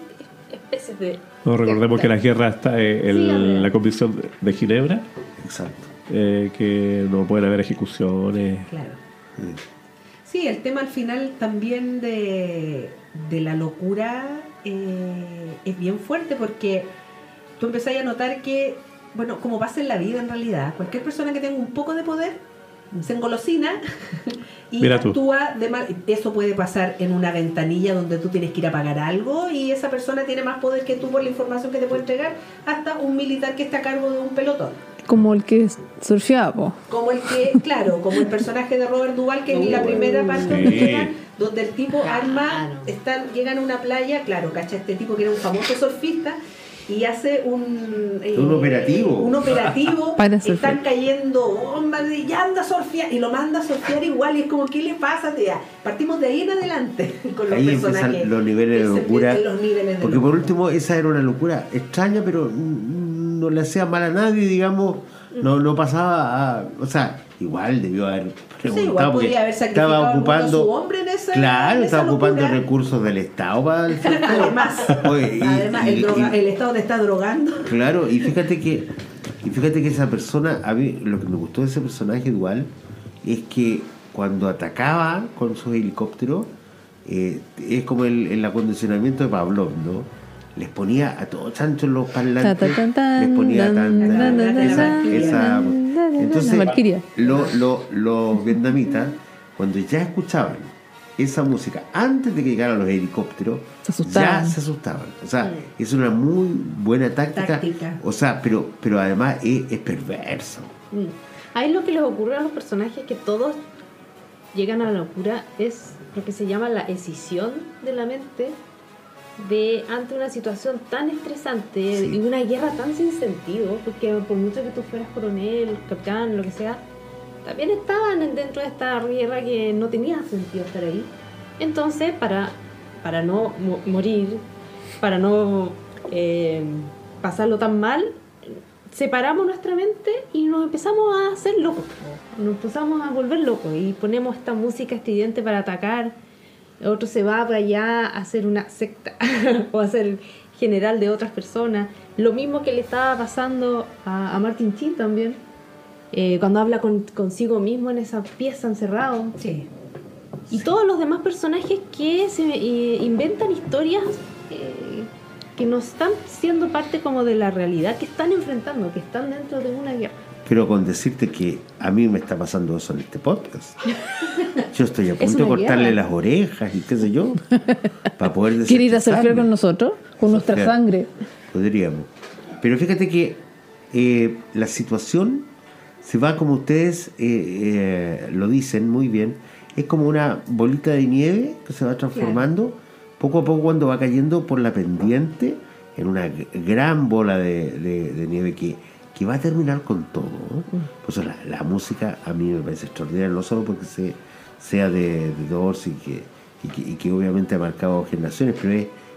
especies 0.53 0.99
de... 0.99 1.19
No, 1.45 1.57
recordemos 1.57 2.01
que 2.01 2.09
la 2.09 2.17
guerra 2.17 2.49
está 2.49 2.81
eh, 2.81 3.11
en 3.11 3.17
Sí, 3.17 3.31
hombre. 3.31 3.61
la 3.61 3.71
Convención 3.73 4.17
de- 4.17 4.29
de 4.41 4.53
Ginebra, 4.53 5.01
Exacto. 5.45 5.73
eh, 6.13 6.51
que 6.57 7.07
no 7.11 7.27
pueden 7.27 7.47
haber 7.47 7.61
ejecuciones. 7.61 8.67
Claro. 8.71 8.91
Mm. 9.37 9.55
Sí, 10.25 10.47
el 10.47 10.59
tema 10.63 10.81
al 10.83 10.89
final 10.89 11.33
también 11.39 12.01
de, 12.01 12.91
de 13.31 13.41
la 13.41 13.55
locura 13.55 14.27
eh, 14.65 15.55
es 15.65 15.79
bien 15.79 15.99
fuerte 15.99 16.37
porque 16.37 16.85
tú 17.59 17.67
empezás 17.67 17.97
a 17.97 18.03
notar 18.05 18.43
que, 18.43 18.77
bueno, 19.15 19.41
como 19.41 19.59
pasa 19.59 19.81
en 19.81 19.89
la 19.89 19.97
vida 19.97 20.21
en 20.21 20.29
realidad, 20.29 20.75
cualquier 20.77 21.03
persona 21.03 21.33
que 21.33 21.41
tenga 21.41 21.57
un 21.59 21.73
poco 21.73 21.95
de 21.95 22.03
poder 22.03 22.33
se 23.03 23.13
engolosina 23.13 23.73
y 24.71 24.81
Mira 24.81 24.99
tú. 25.01 25.09
actúa 25.09 25.55
de 25.59 25.69
mal. 25.69 25.87
Eso 26.07 26.33
puede 26.33 26.55
pasar 26.55 26.97
en 26.99 27.13
una 27.13 27.33
ventanilla 27.33 27.95
donde 27.95 28.17
tú 28.19 28.29
tienes 28.31 28.53
que 28.53 28.61
ir 28.61 28.67
a 28.67 28.73
pagar 28.73 28.99
algo 28.99 29.51
y 29.51 29.71
esa 29.73 29.91
persona 29.91 30.23
tiene 30.25 30.43
más 30.43 30.59
poder 30.59 30.85
que 30.85 30.95
tú 30.95 31.11
por 31.11 31.23
la 31.23 31.29
información 31.29 31.71
que 31.73 31.79
te 31.79 31.87
puede 31.87 32.01
entregar, 32.03 32.33
hasta 32.65 32.97
un 32.99 33.15
militar 33.17 33.57
que 33.57 33.65
está 33.65 33.79
a 33.79 33.83
cargo 33.83 34.11
de 34.11 34.19
un 34.21 34.29
pelotón. 34.31 34.71
Como 35.07 35.33
el 35.35 35.43
que 35.45 35.69
surfeaba. 36.03 36.75
Como 36.91 37.11
el 37.11 37.21
que, 37.21 37.53
claro, 37.63 38.01
como 38.03 38.19
el 38.21 38.27
personaje 38.27 38.79
de 38.79 38.87
Robert 38.87 39.15
Duval, 39.17 39.45
que 39.45 39.55
en 39.55 39.71
la 39.73 39.83
primera 39.83 40.23
parte 40.25 40.45
Sí. 40.45 40.51
donde 40.63 40.71
llegan, 40.71 41.09
donde 41.39 41.63
el 41.63 41.71
tipo 41.71 42.01
Claro. 42.03 42.23
arma, 42.23 42.81
están, 42.87 43.33
llegan 43.35 43.59
a 43.59 43.61
una 43.61 43.81
playa, 43.81 44.23
claro, 44.23 44.53
cacha 44.53 44.77
este 44.77 44.95
tipo 44.97 45.15
que 45.17 45.23
era 45.23 45.31
un 45.31 45.37
famoso 45.39 45.75
surfista, 45.75 46.35
y 46.89 47.05
hace 47.05 47.43
un 47.45 48.21
eh, 48.23 48.35
Un 48.39 48.55
operativo. 48.55 49.17
Un 49.19 49.35
operativo, 49.35 50.17
Para 50.17 50.37
están 50.37 50.79
cayendo 50.83 51.41
bombas 51.55 52.09
de 52.09 52.25
ya 52.27 52.45
anda 52.45 52.63
a 52.63 52.65
surfear, 52.65 53.13
y 53.13 53.19
lo 53.19 53.31
manda 53.31 53.61
a 53.61 53.63
surfear 53.63 54.03
igual, 54.03 54.37
y 54.37 54.43
es 54.43 54.47
como, 54.47 54.67
¿qué 54.67 54.83
le 54.83 54.95
pasa? 54.95 55.35
Tía? 55.35 55.59
Partimos 55.85 56.19
de 56.21 56.27
ahí 56.29 56.43
en 56.43 56.51
adelante 56.51 57.15
con 57.37 57.49
los 57.51 57.59
Ahí 57.59 57.67
personajes. 57.67 58.05
empiezan 58.05 58.31
los 58.31 58.45
niveles 58.45 58.83
de 58.89 58.95
Se 58.95 59.01
locura. 59.03 59.31
empiezan 59.33 59.53
los 59.55 59.63
niveles 59.63 59.97
de 59.97 60.03
Porque 60.03 60.19
por 60.21 60.35
último, 60.35 60.71
esa 60.71 60.97
era 60.97 61.09
una 61.09 61.23
locura 61.23 61.69
extraña, 61.73 62.23
pero 62.25 62.51
no 62.51 63.51
le 63.51 63.61
hacía 63.61 63.87
mal 63.87 64.03
a 64.03 64.11
nadie, 64.11 64.47
digamos. 64.47 64.97
No, 65.43 65.61
no 65.61 65.75
pasaba 65.77 66.59
a. 66.61 66.69
O 66.81 66.87
sea, 66.87 67.23
igual 67.39 67.81
debió 67.83 68.07
haber 68.09 68.33
preguntado. 68.63 69.23
igual 69.23 69.37
haber 69.37 69.55
sacrificado 69.55 69.93
estaba 69.95 70.11
ocupando. 70.17 70.63
su 70.65 70.71
hombre 70.71 71.01
en 71.03 71.09
esa- 71.09 71.33
claro, 71.33 71.79
en 71.79 71.85
esa 71.85 71.97
estaba 71.97 72.13
ocupando 72.13 72.49
recursos 72.49 73.03
del 73.03 73.19
Estado 73.19 73.65
para 73.65 73.87
el 73.87 73.99
Además, 74.25 74.87
Oye, 75.05 75.39
y- 75.39 75.43
además 75.43 75.87
y- 75.87 75.89
el, 75.91 76.03
droga- 76.03 76.31
y- 76.37 76.39
el 76.39 76.47
Estado 76.49 76.73
te 76.73 76.79
está 76.81 76.99
drogando. 76.99 77.53
Claro, 77.69 78.11
y 78.11 78.21
fíjate 78.21 78.61
que 78.61 78.89
y 79.45 79.51
fíjate 79.51 79.83
que 79.83 79.89
esa 79.89 80.09
persona, 80.11 80.61
a 80.65 80.75
mí 80.75 80.99
lo 81.05 81.21
que 81.21 81.27
me 81.27 81.37
gustó 81.37 81.61
de 81.63 81.69
ese 81.69 81.81
personaje 81.81 82.29
igual 82.29 82.67
es 83.27 83.41
que 83.49 83.81
cuando 84.13 84.49
atacaba 84.49 85.25
con 85.39 85.55
sus 85.57 85.75
helicópteros 85.75 86.47
eh, 87.09 87.41
es 87.69 87.85
como 87.85 88.05
el, 88.05 88.27
el 88.27 88.45
acondicionamiento 88.45 89.25
de 89.25 89.31
Pavlov, 89.31 89.71
¿no? 89.85 90.03
Les 90.59 90.69
ponía 90.69 91.17
a 91.21 91.27
todos 91.27 91.53
chanchos 91.53 91.89
los 91.89 92.09
parlantes, 92.11 92.59
Ta, 92.77 92.93
ta, 92.93 93.21
les 93.21 93.29
ponía 93.31 93.67
tanta 93.73 94.63
esa, 94.65 95.63
entonces 96.13 96.59
lo- 97.17 97.47
lo- 97.55 97.85
los 97.93 98.45
vietnamitas 98.45 99.07
cuando 99.57 99.79
ya 99.79 100.03
escuchaban 100.03 100.57
esa 101.17 101.43
música 101.43 101.83
antes 101.93 102.35
de 102.35 102.43
que 102.45 102.51
llegaran 102.51 102.79
los 102.79 102.89
helicópteros 102.89 103.59
Se 103.83 104.05
ya 104.05 104.45
se 104.45 104.61
asustaban. 104.61 105.07
O 105.25 105.27
sea 105.29 105.53
es 105.79 105.93
una 105.93 106.11
muy 106.11 106.49
buena 106.79 107.11
táctica, 107.11 107.47
Táctica. 107.47 107.99
o 108.05 108.13
sea 108.13 108.41
pero 108.43 108.71
pero 108.81 109.01
además 109.01 109.37
es, 109.43 109.71
es 109.71 109.79
perverso. 109.79 110.61
Ahí 111.55 111.73
lo 111.73 111.85
que 111.85 111.93
les 111.93 112.03
ocurre 112.03 112.37
a 112.37 112.41
los 112.43 112.53
personajes 112.53 113.05
que 113.05 113.15
todos 113.17 113.55
llegan 114.55 114.81
a 114.83 114.91
la 114.93 114.99
locura 114.99 115.45
es 115.59 115.91
lo 116.17 116.25
que 116.25 116.33
se 116.33 116.47
llama 116.47 116.69
la 116.69 116.81
escisión 116.83 117.51
de 117.85 117.93
la 117.93 118.07
mente 118.07 118.51
de 119.49 119.85
ante 119.91 120.15
una 120.17 120.29
situación 120.31 120.81
tan 120.91 121.11
estresante 121.11 121.99
Sí. 121.99 122.11
y 122.17 122.19
una 122.19 122.39
guerra 122.43 122.71
tan 122.73 122.95
sin 122.95 123.13
sentido, 123.13 123.79
porque 123.85 124.13
por 124.27 124.37
mucho 124.37 124.63
que 124.63 124.71
tú 124.71 124.83
fueras 124.83 125.09
coronel, 125.15 125.77
capitán, 125.89 126.37
lo 126.37 126.43
que 126.43 126.51
sea, 126.51 126.79
también 127.45 127.71
estaban 127.71 128.19
dentro 128.35 128.61
de 128.63 128.69
esta 128.69 128.99
guerra 129.01 129.43
que 129.45 129.73
no 129.73 129.89
tenía 129.89 130.21
sentido 130.29 130.65
estar 130.65 130.83
ahí. 130.85 131.05
Entonces, 131.61 132.13
para, 132.13 132.51
para 133.03 133.23
no 133.23 133.53
mo- 133.61 133.81
morir, 133.87 134.37
para 135.01 135.19
no 135.19 135.71
eh, 136.11 136.63
pasarlo 137.23 137.59
tan 137.59 137.79
mal, 137.81 138.05
separamos 138.91 139.47
nuestra 139.47 139.75
mente 139.75 140.11
y 140.33 140.45
nos 140.47 140.65
empezamos 140.65 141.15
a 141.17 141.33
hacer 141.33 141.55
locos. 141.59 141.85
Nos 142.39 142.49
empezamos 142.49 143.01
a 143.07 143.11
volver 143.11 143.41
locos 143.41 143.73
y 143.75 143.93
ponemos 143.99 144.37
esta 144.37 144.53
música 144.55 144.95
estridente 144.95 145.43
para 145.43 145.59
atacar. 145.59 146.13
Otro 146.85 147.09
se 147.09 147.23
va 147.23 147.45
para 147.45 147.57
allá 147.57 148.07
a 148.07 148.19
hacer 148.19 148.47
una 148.47 148.69
secta 148.69 149.15
o 149.73 149.81
a 149.81 149.89
ser 149.89 150.19
general 150.59 151.01
de 151.01 151.11
otras 151.11 151.31
personas. 151.31 151.89
Lo 152.17 152.33
mismo 152.33 152.63
que 152.63 152.73
le 152.73 152.81
estaba 152.81 153.17
pasando 153.17 153.87
a, 154.05 154.35
a 154.35 154.39
Martin 154.39 154.75
Chin 154.77 154.97
también. 154.97 155.35
eh, 156.13 156.39
cuando 156.41 156.61
habla 156.61 156.81
con, 156.81 157.03
consigo 157.15 157.61
mismo 157.61 157.91
en 157.91 157.99
esa 157.99 158.23
pieza 158.23 158.67
encerrado. 158.67 159.27
Sí. 159.39 159.67
Y 160.51 160.61
todos 160.61 160.87
los 160.87 160.99
demás 160.99 161.21
personajes 161.21 161.81
que 161.97 162.29
se 162.31 162.45
eh, 162.45 162.97
inventan 163.03 163.53
historias 163.53 164.05
eh, 164.51 165.03
que 165.57 165.67
no 165.67 165.79
están 165.79 166.11
siendo 166.27 166.69
parte 166.69 167.01
como 167.01 167.25
de 167.25 167.35
la 167.35 167.51
realidad 167.51 167.99
que 167.99 168.07
están 168.07 168.33
enfrentando, 168.33 168.93
que 168.93 169.01
están 169.01 169.31
dentro 169.31 169.61
de 169.61 169.71
una 169.71 169.93
guerra. 169.93 170.15
Pero 170.49 170.67
con 170.67 170.85
decirte 170.85 171.29
que 171.29 171.59
a 171.79 171.91
mí 171.91 172.09
me 172.09 172.19
está 172.19 172.37
pasando 172.37 172.77
eso 172.77 172.93
en 172.95 173.01
este 173.01 173.19
podcast 173.19 173.79
yo 174.75 174.85
estoy 174.85 175.11
a 175.11 175.13
Es 175.15 175.19
punto 175.19 175.43
de 175.45 175.49
cortarle 175.49 175.91
guerra. 175.91 176.03
las 176.03 176.13
orejas 176.13 176.75
y 176.75 176.81
qué 176.81 176.97
sé 176.97 177.11
yo 177.11 177.35
para 178.19 178.33
poder 178.33 178.65
¿Quiere 178.65 178.85
ir 178.85 178.95
a 178.97 179.01
surfear 179.01 179.35
con 179.35 179.51
nosotros? 179.51 179.93
Con 180.21 180.33
nuestra 180.33 180.55
Surfear. 180.57 180.75
sangre. 180.77 181.07
Podríamos. 181.53 182.01
Pero 182.63 182.77
fíjate 182.79 183.09
que 183.09 183.37
eh, 183.95 184.37
la 184.55 184.67
situación 184.67 185.43
se 186.03 186.19
va 186.19 186.37
como 186.37 186.55
ustedes 186.55 187.09
eh, 187.19 188.27
eh, 188.27 188.29
lo 188.33 188.49
dicen 188.49 188.89
muy 188.89 189.09
bien. 189.09 189.37
Es 189.77 189.85
como 189.85 190.09
una 190.09 190.41
bolita 190.49 190.91
de 190.91 191.07
nieve 191.07 191.55
que 191.67 191.73
se 191.73 191.85
va 191.85 191.97
transformando 191.97 192.77
poco 193.19 193.39
a 193.41 193.45
poco 193.45 193.63
cuando 193.63 193.87
va 193.89 193.99
cayendo 193.99 194.47
por 194.47 194.59
la 194.61 194.73
pendiente 194.73 195.55
en 195.97 196.07
una 196.09 196.29
gran 196.67 197.09
bola 197.09 197.39
de, 197.39 197.71
de- 197.79 198.13
de 198.13 198.27
nieve 198.27 198.55
que, 198.55 198.75
que 199.19 199.27
va 199.27 199.35
a 199.35 199.41
terminar 199.41 199.83
con 199.83 200.05
todo. 200.05 200.31
Por 201.05 201.09
eso 201.09 201.25
la, 201.47 201.63
música 201.65 202.19
a 202.25 202.33
mí 202.33 202.53
me 202.53 202.61
parece 202.61 202.87
extraordinaria, 202.87 203.29
no 203.29 203.43
solo 203.43 203.65
porque 203.65 203.85
se, 203.85 204.15
sea 204.61 204.89
de, 204.89 205.33
de 205.35 205.49
Doors 205.49 205.89
y 205.89 206.95
que, 206.97 207.11
obviamente 207.11 207.57
ha 207.57 207.59
marcado 207.59 208.07
generaciones, 208.09 208.55
pero 208.61 208.75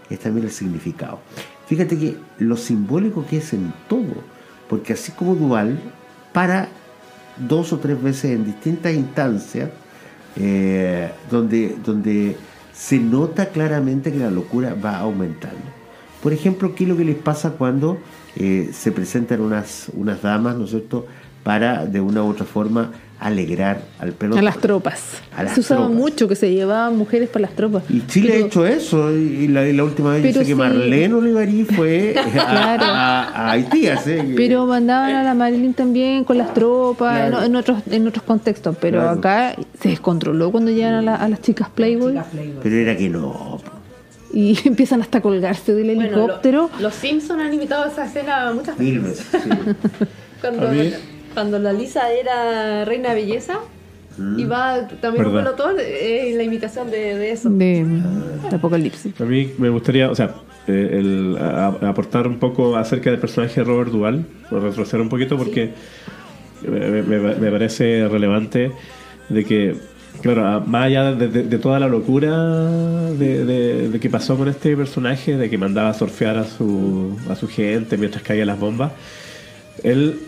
es, 0.10 0.20
también 0.20 0.48
el 0.48 0.52
significado. 0.52 1.20
Fíjate 1.68 1.98
que 2.00 2.18
lo 2.40 2.58
simbólico 2.58 3.26
que 3.28 3.38
es 3.38 3.54
en 3.54 3.72
todo, 3.88 4.24
porque 4.68 4.94
así 4.94 5.12
como 5.12 5.36
Duval, 5.36 5.80
para 6.34 6.68
dos 7.38 7.72
o 7.72 7.78
tres 7.78 8.02
veces 8.02 8.32
en 8.32 8.44
distintas 8.44 8.94
instancias, 8.94 9.70
eh, 10.36 11.12
donde, 11.30 11.76
donde 11.86 12.36
se 12.74 12.98
nota 12.98 13.50
claramente 13.50 14.12
que 14.12 14.18
la 14.18 14.32
locura 14.32 14.74
va 14.74 14.98
aumentando. 14.98 15.62
Por 16.24 16.34
ejemplo, 16.34 16.74
¿qué 16.74 16.86
es 16.86 16.90
lo 16.90 16.98
que 16.98 17.06
les 17.06 17.18
pasa 17.18 17.52
cuando 17.52 18.00
eh, 18.38 18.70
se 18.74 18.92
presentan 18.92 19.42
unas, 19.42 19.88
unas 19.94 20.22
damas, 20.22 20.56
¿no 20.56 20.66
es 20.66 20.72
cierto?, 20.72 21.06
para 21.44 21.88
de 21.88 22.00
una 22.00 22.24
u 22.24 22.28
otra 22.30 22.46
forma 22.46 22.92
alegrar 23.20 23.82
al 24.00 24.12
pelotón. 24.14 24.40
A 24.40 24.42
las 24.44 24.58
tropas. 24.60 25.00
A 25.36 25.44
las 25.44 25.54
se 25.54 25.60
usaba 25.62 25.82
tropas. 25.82 25.98
mucho 25.98 26.28
que 26.28 26.36
se 26.36 26.52
llevaban 26.52 26.96
mujeres 26.98 27.30
para 27.30 27.42
las 27.44 27.56
tropas. 27.56 27.84
Y 27.90 28.06
Chile 28.08 28.30
Pero- 28.32 28.44
ha 28.44 28.48
hecho 28.48 28.66
eso, 28.68 29.12
y 29.16 29.48
la, 29.48 29.68
y 29.68 29.74
la 29.74 29.84
última 29.84 30.14
vez 30.14 30.24
dice 30.24 30.40
que 30.40 30.46
sí. 30.46 30.56
Marlene 30.56 31.14
Olivarí 31.16 31.66
fue 31.66 32.16
a, 32.20 32.24
Claro. 32.32 32.84
a- 32.86 33.22
a 33.24 33.52
Haití. 33.52 33.82
que- 33.82 34.34
Pero 34.36 34.66
mandaban 34.68 35.16
a 35.16 35.24
la 35.24 35.34
Marilyn 35.34 35.74
también 35.74 36.24
con 36.26 36.38
las 36.38 36.54
tropas, 36.54 37.16
Claro. 37.30 37.40
en, 37.40 37.46
en 37.46 37.56
otros, 37.56 37.80
en 37.90 38.08
otros 38.08 38.24
contextos. 38.24 38.76
Pero 38.80 39.00
Claro. 39.02 39.18
acá 39.20 39.56
se 39.80 39.90
descontroló 39.90 40.52
cuando 40.52 40.70
llegan 40.72 40.94
a, 40.94 41.02
la- 41.02 41.16
a 41.16 41.28
las 41.28 41.42
chicas 41.42 41.70
Playboy 41.74 42.14
Chica 42.14 42.26
Playboy. 42.32 42.60
Pero 42.64 42.76
era 42.76 42.96
que 42.98 43.10
no. 43.10 43.60
Y 44.34 44.58
empiezan 44.66 45.02
hasta 45.02 45.20
a 45.20 45.22
colgarse 45.22 45.74
del 45.74 45.96
Bueno, 45.96 46.02
helicóptero. 46.04 46.70
lo- 46.78 46.82
los 46.84 46.94
Simpsons 46.96 47.42
han 47.42 47.54
imitado 47.54 47.86
esa 47.86 48.06
escena 48.06 48.52
muchas 48.54 48.78
veces. 48.78 49.26
sí. 49.32 49.50
Cuando, 50.42 50.68
cuando 51.36 51.60
la 51.60 51.72
Lisa 51.72 52.12
era 52.12 52.84
reina 52.84 53.10
de 53.10 53.16
belleza 53.16 53.60
y 54.38 54.44
va 54.44 54.88
también 55.00 55.26
un 55.28 55.34
pelotón, 55.34 55.76
eh, 55.80 56.34
la 56.36 56.44
imitación 56.44 56.90
de, 56.92 57.16
de 57.16 57.32
eso. 57.32 57.50
de, 57.50 57.86
de 58.50 58.56
Apocalipsis. 58.56 59.20
A 59.22 59.24
mí 59.26 59.52
me 59.60 59.70
gustaría, 59.70 60.10
o 60.10 60.16
sea, 60.16 60.34
eh, 60.68 60.90
el, 61.00 61.38
a- 61.40 61.68
a- 61.82 61.90
aportar 61.90 62.28
un 62.28 62.40
poco 62.40 62.76
acerca 62.76 63.10
del 63.12 63.20
personaje 63.20 63.62
de 63.62 63.64
Robert 63.66 63.92
Duvall, 63.92 64.26
por 64.50 64.64
retroceder 64.64 65.02
un 65.02 65.10
poquito, 65.10 65.38
porque 65.38 65.74
me, 66.68 67.02
me- 67.04 67.36
me 67.36 67.52
parece 67.52 68.08
relevante 68.08 68.72
de 69.30 69.46
que, 69.46 69.76
claro, 70.22 70.46
a- 70.48 70.60
más 70.60 70.86
allá 70.86 71.14
de, 71.14 71.28
de- 71.28 71.44
de 71.44 71.58
toda 71.60 71.80
la 71.80 71.88
locura 71.88 72.32
de, 73.12 73.98
que 74.02 74.10
pasó 74.10 74.38
con 74.38 74.48
este 74.48 74.76
personaje, 74.78 75.38
de 75.38 75.50
que 75.50 75.58
mandaba 75.58 75.90
a 75.90 75.94
surfear 75.94 76.38
a 76.38 76.44
su, 76.46 77.18
a 77.30 77.36
su 77.36 77.48
gente 77.48 77.98
mientras 77.98 78.24
caían 78.24 78.48
las 78.48 78.60
bombas, 78.60 78.92
él 79.84 80.20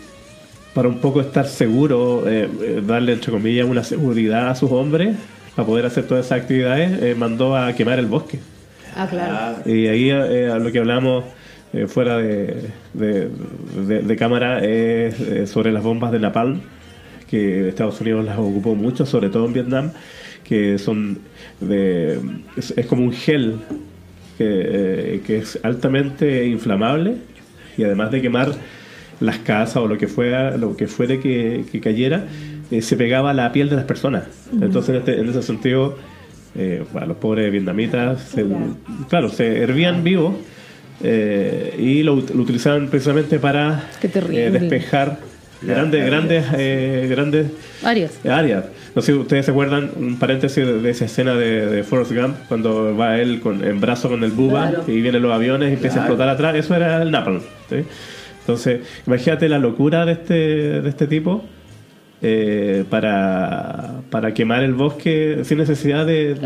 para 0.74 0.88
un 0.88 0.98
poco 0.98 1.20
estar 1.20 1.46
seguro, 1.46 2.28
eh, 2.28 2.48
eh, 2.62 2.82
darle 2.84 3.12
entre 3.12 3.30
comillas 3.30 3.66
una 3.68 3.84
seguridad 3.84 4.48
a 4.48 4.54
sus 4.56 4.72
hombres 4.72 5.16
para 5.54 5.66
poder 5.66 5.86
hacer 5.86 6.04
todas 6.06 6.26
esas 6.26 6.40
actividades, 6.40 7.00
eh, 7.00 7.14
mandó 7.16 7.56
a 7.56 7.72
quemar 7.74 7.98
el 8.00 8.06
bosque. 8.06 8.40
Ah, 8.96 9.06
claro. 9.08 9.56
Y 9.72 9.86
ahí 9.86 10.10
eh, 10.10 10.50
a 10.52 10.58
lo 10.58 10.72
que 10.72 10.78
hablamos 10.80 11.24
fuera 11.88 12.18
de, 12.18 12.70
cámara 14.18 14.64
es 14.64 15.50
sobre 15.50 15.72
las 15.72 15.82
bombas 15.82 16.12
de 16.12 16.20
Napalm, 16.20 16.60
que 17.34 17.68
Estados 17.68 18.00
Unidos 18.00 18.24
las 18.24 18.38
ocupó 18.38 18.74
mucho, 18.74 19.04
sobre 19.06 19.28
todo 19.28 19.46
en 19.46 19.52
Vietnam, 19.52 19.90
que 20.44 20.78
son 20.78 21.18
de, 21.60 22.18
es, 22.56 22.72
es 22.76 22.86
como 22.86 23.02
un 23.02 23.12
gel 23.12 23.56
que, 24.38 24.44
eh, 24.48 25.20
que 25.26 25.38
es 25.38 25.58
altamente 25.62 26.46
inflamable 26.46 27.16
y 27.76 27.82
además 27.84 28.10
de 28.10 28.20
quemar 28.22 28.52
las 29.20 29.38
casas 29.38 29.76
o 29.78 29.86
lo 29.88 29.96
que 29.98 30.06
fuera, 30.06 30.56
lo 30.56 30.76
que 30.76 30.86
fuere 30.86 31.18
que, 31.20 31.64
que 31.70 31.80
cayera, 31.80 32.24
eh, 32.70 32.82
se 32.82 32.96
pegaba 32.96 33.30
a 33.30 33.34
la 33.34 33.50
piel 33.52 33.68
de 33.68 33.76
las 33.76 33.84
personas. 33.84 34.24
Entonces, 34.60 34.90
en, 34.90 34.96
este- 34.96 35.20
en 35.20 35.28
ese 35.28 35.42
sentido, 35.42 35.96
eh, 36.56 36.84
bueno, 36.92 37.08
los 37.08 37.16
pobres 37.16 37.50
vietnamitas, 37.50 38.20
se- 38.34 38.44
claro, 39.08 39.28
se 39.28 39.62
hervían 39.62 40.04
vivos 40.04 40.34
eh, 41.02 41.74
y 41.78 42.02
lo, 42.02 42.16
lo 42.16 42.42
utilizaban 42.42 42.88
precisamente 42.88 43.38
para 43.38 43.88
eh, 44.46 44.50
despejar 44.60 45.18
grandes, 45.62 46.04
grandes, 46.06 46.44
eh, 46.56 47.06
grandes 47.10 47.46
Arias. 47.82 48.18
áreas. 48.28 48.64
No 48.94 49.02
sé 49.02 49.12
si 49.12 49.18
ustedes 49.18 49.44
se 49.46 49.50
acuerdan, 49.50 49.90
un 49.96 50.18
paréntesis 50.18 50.64
de, 50.64 50.80
de 50.80 50.90
esa 50.90 51.06
escena 51.06 51.34
de, 51.34 51.66
de 51.66 51.82
Forrest 51.82 52.12
Gump, 52.12 52.36
cuando 52.48 52.96
va 52.96 53.18
él 53.18 53.40
con, 53.40 53.64
en 53.64 53.80
brazo 53.80 54.08
con 54.08 54.22
el 54.24 54.30
buba 54.30 54.68
Claro. 54.70 54.84
y 54.86 55.00
vienen 55.00 55.22
los 55.22 55.32
aviones 55.32 55.70
y 55.70 55.74
empieza 55.74 55.96
a 55.96 56.00
explotar 56.02 56.28
atrás. 56.28 56.54
Eso 56.54 56.74
era 56.76 57.02
el 57.02 57.10
napalm. 57.10 57.40
¿sí? 57.70 57.76
Entonces, 58.40 58.80
imagínate 59.06 59.48
la 59.48 59.58
locura 59.58 60.04
de 60.06 60.12
este, 60.12 60.34
de 60.82 60.88
este 60.88 61.06
tipo 61.06 61.44
eh, 62.22 62.84
para, 62.88 64.00
para 64.10 64.32
quemar 64.32 64.62
el 64.62 64.74
bosque 64.74 65.40
sin 65.44 65.58
necesidad 65.58 66.06
de... 66.06 66.36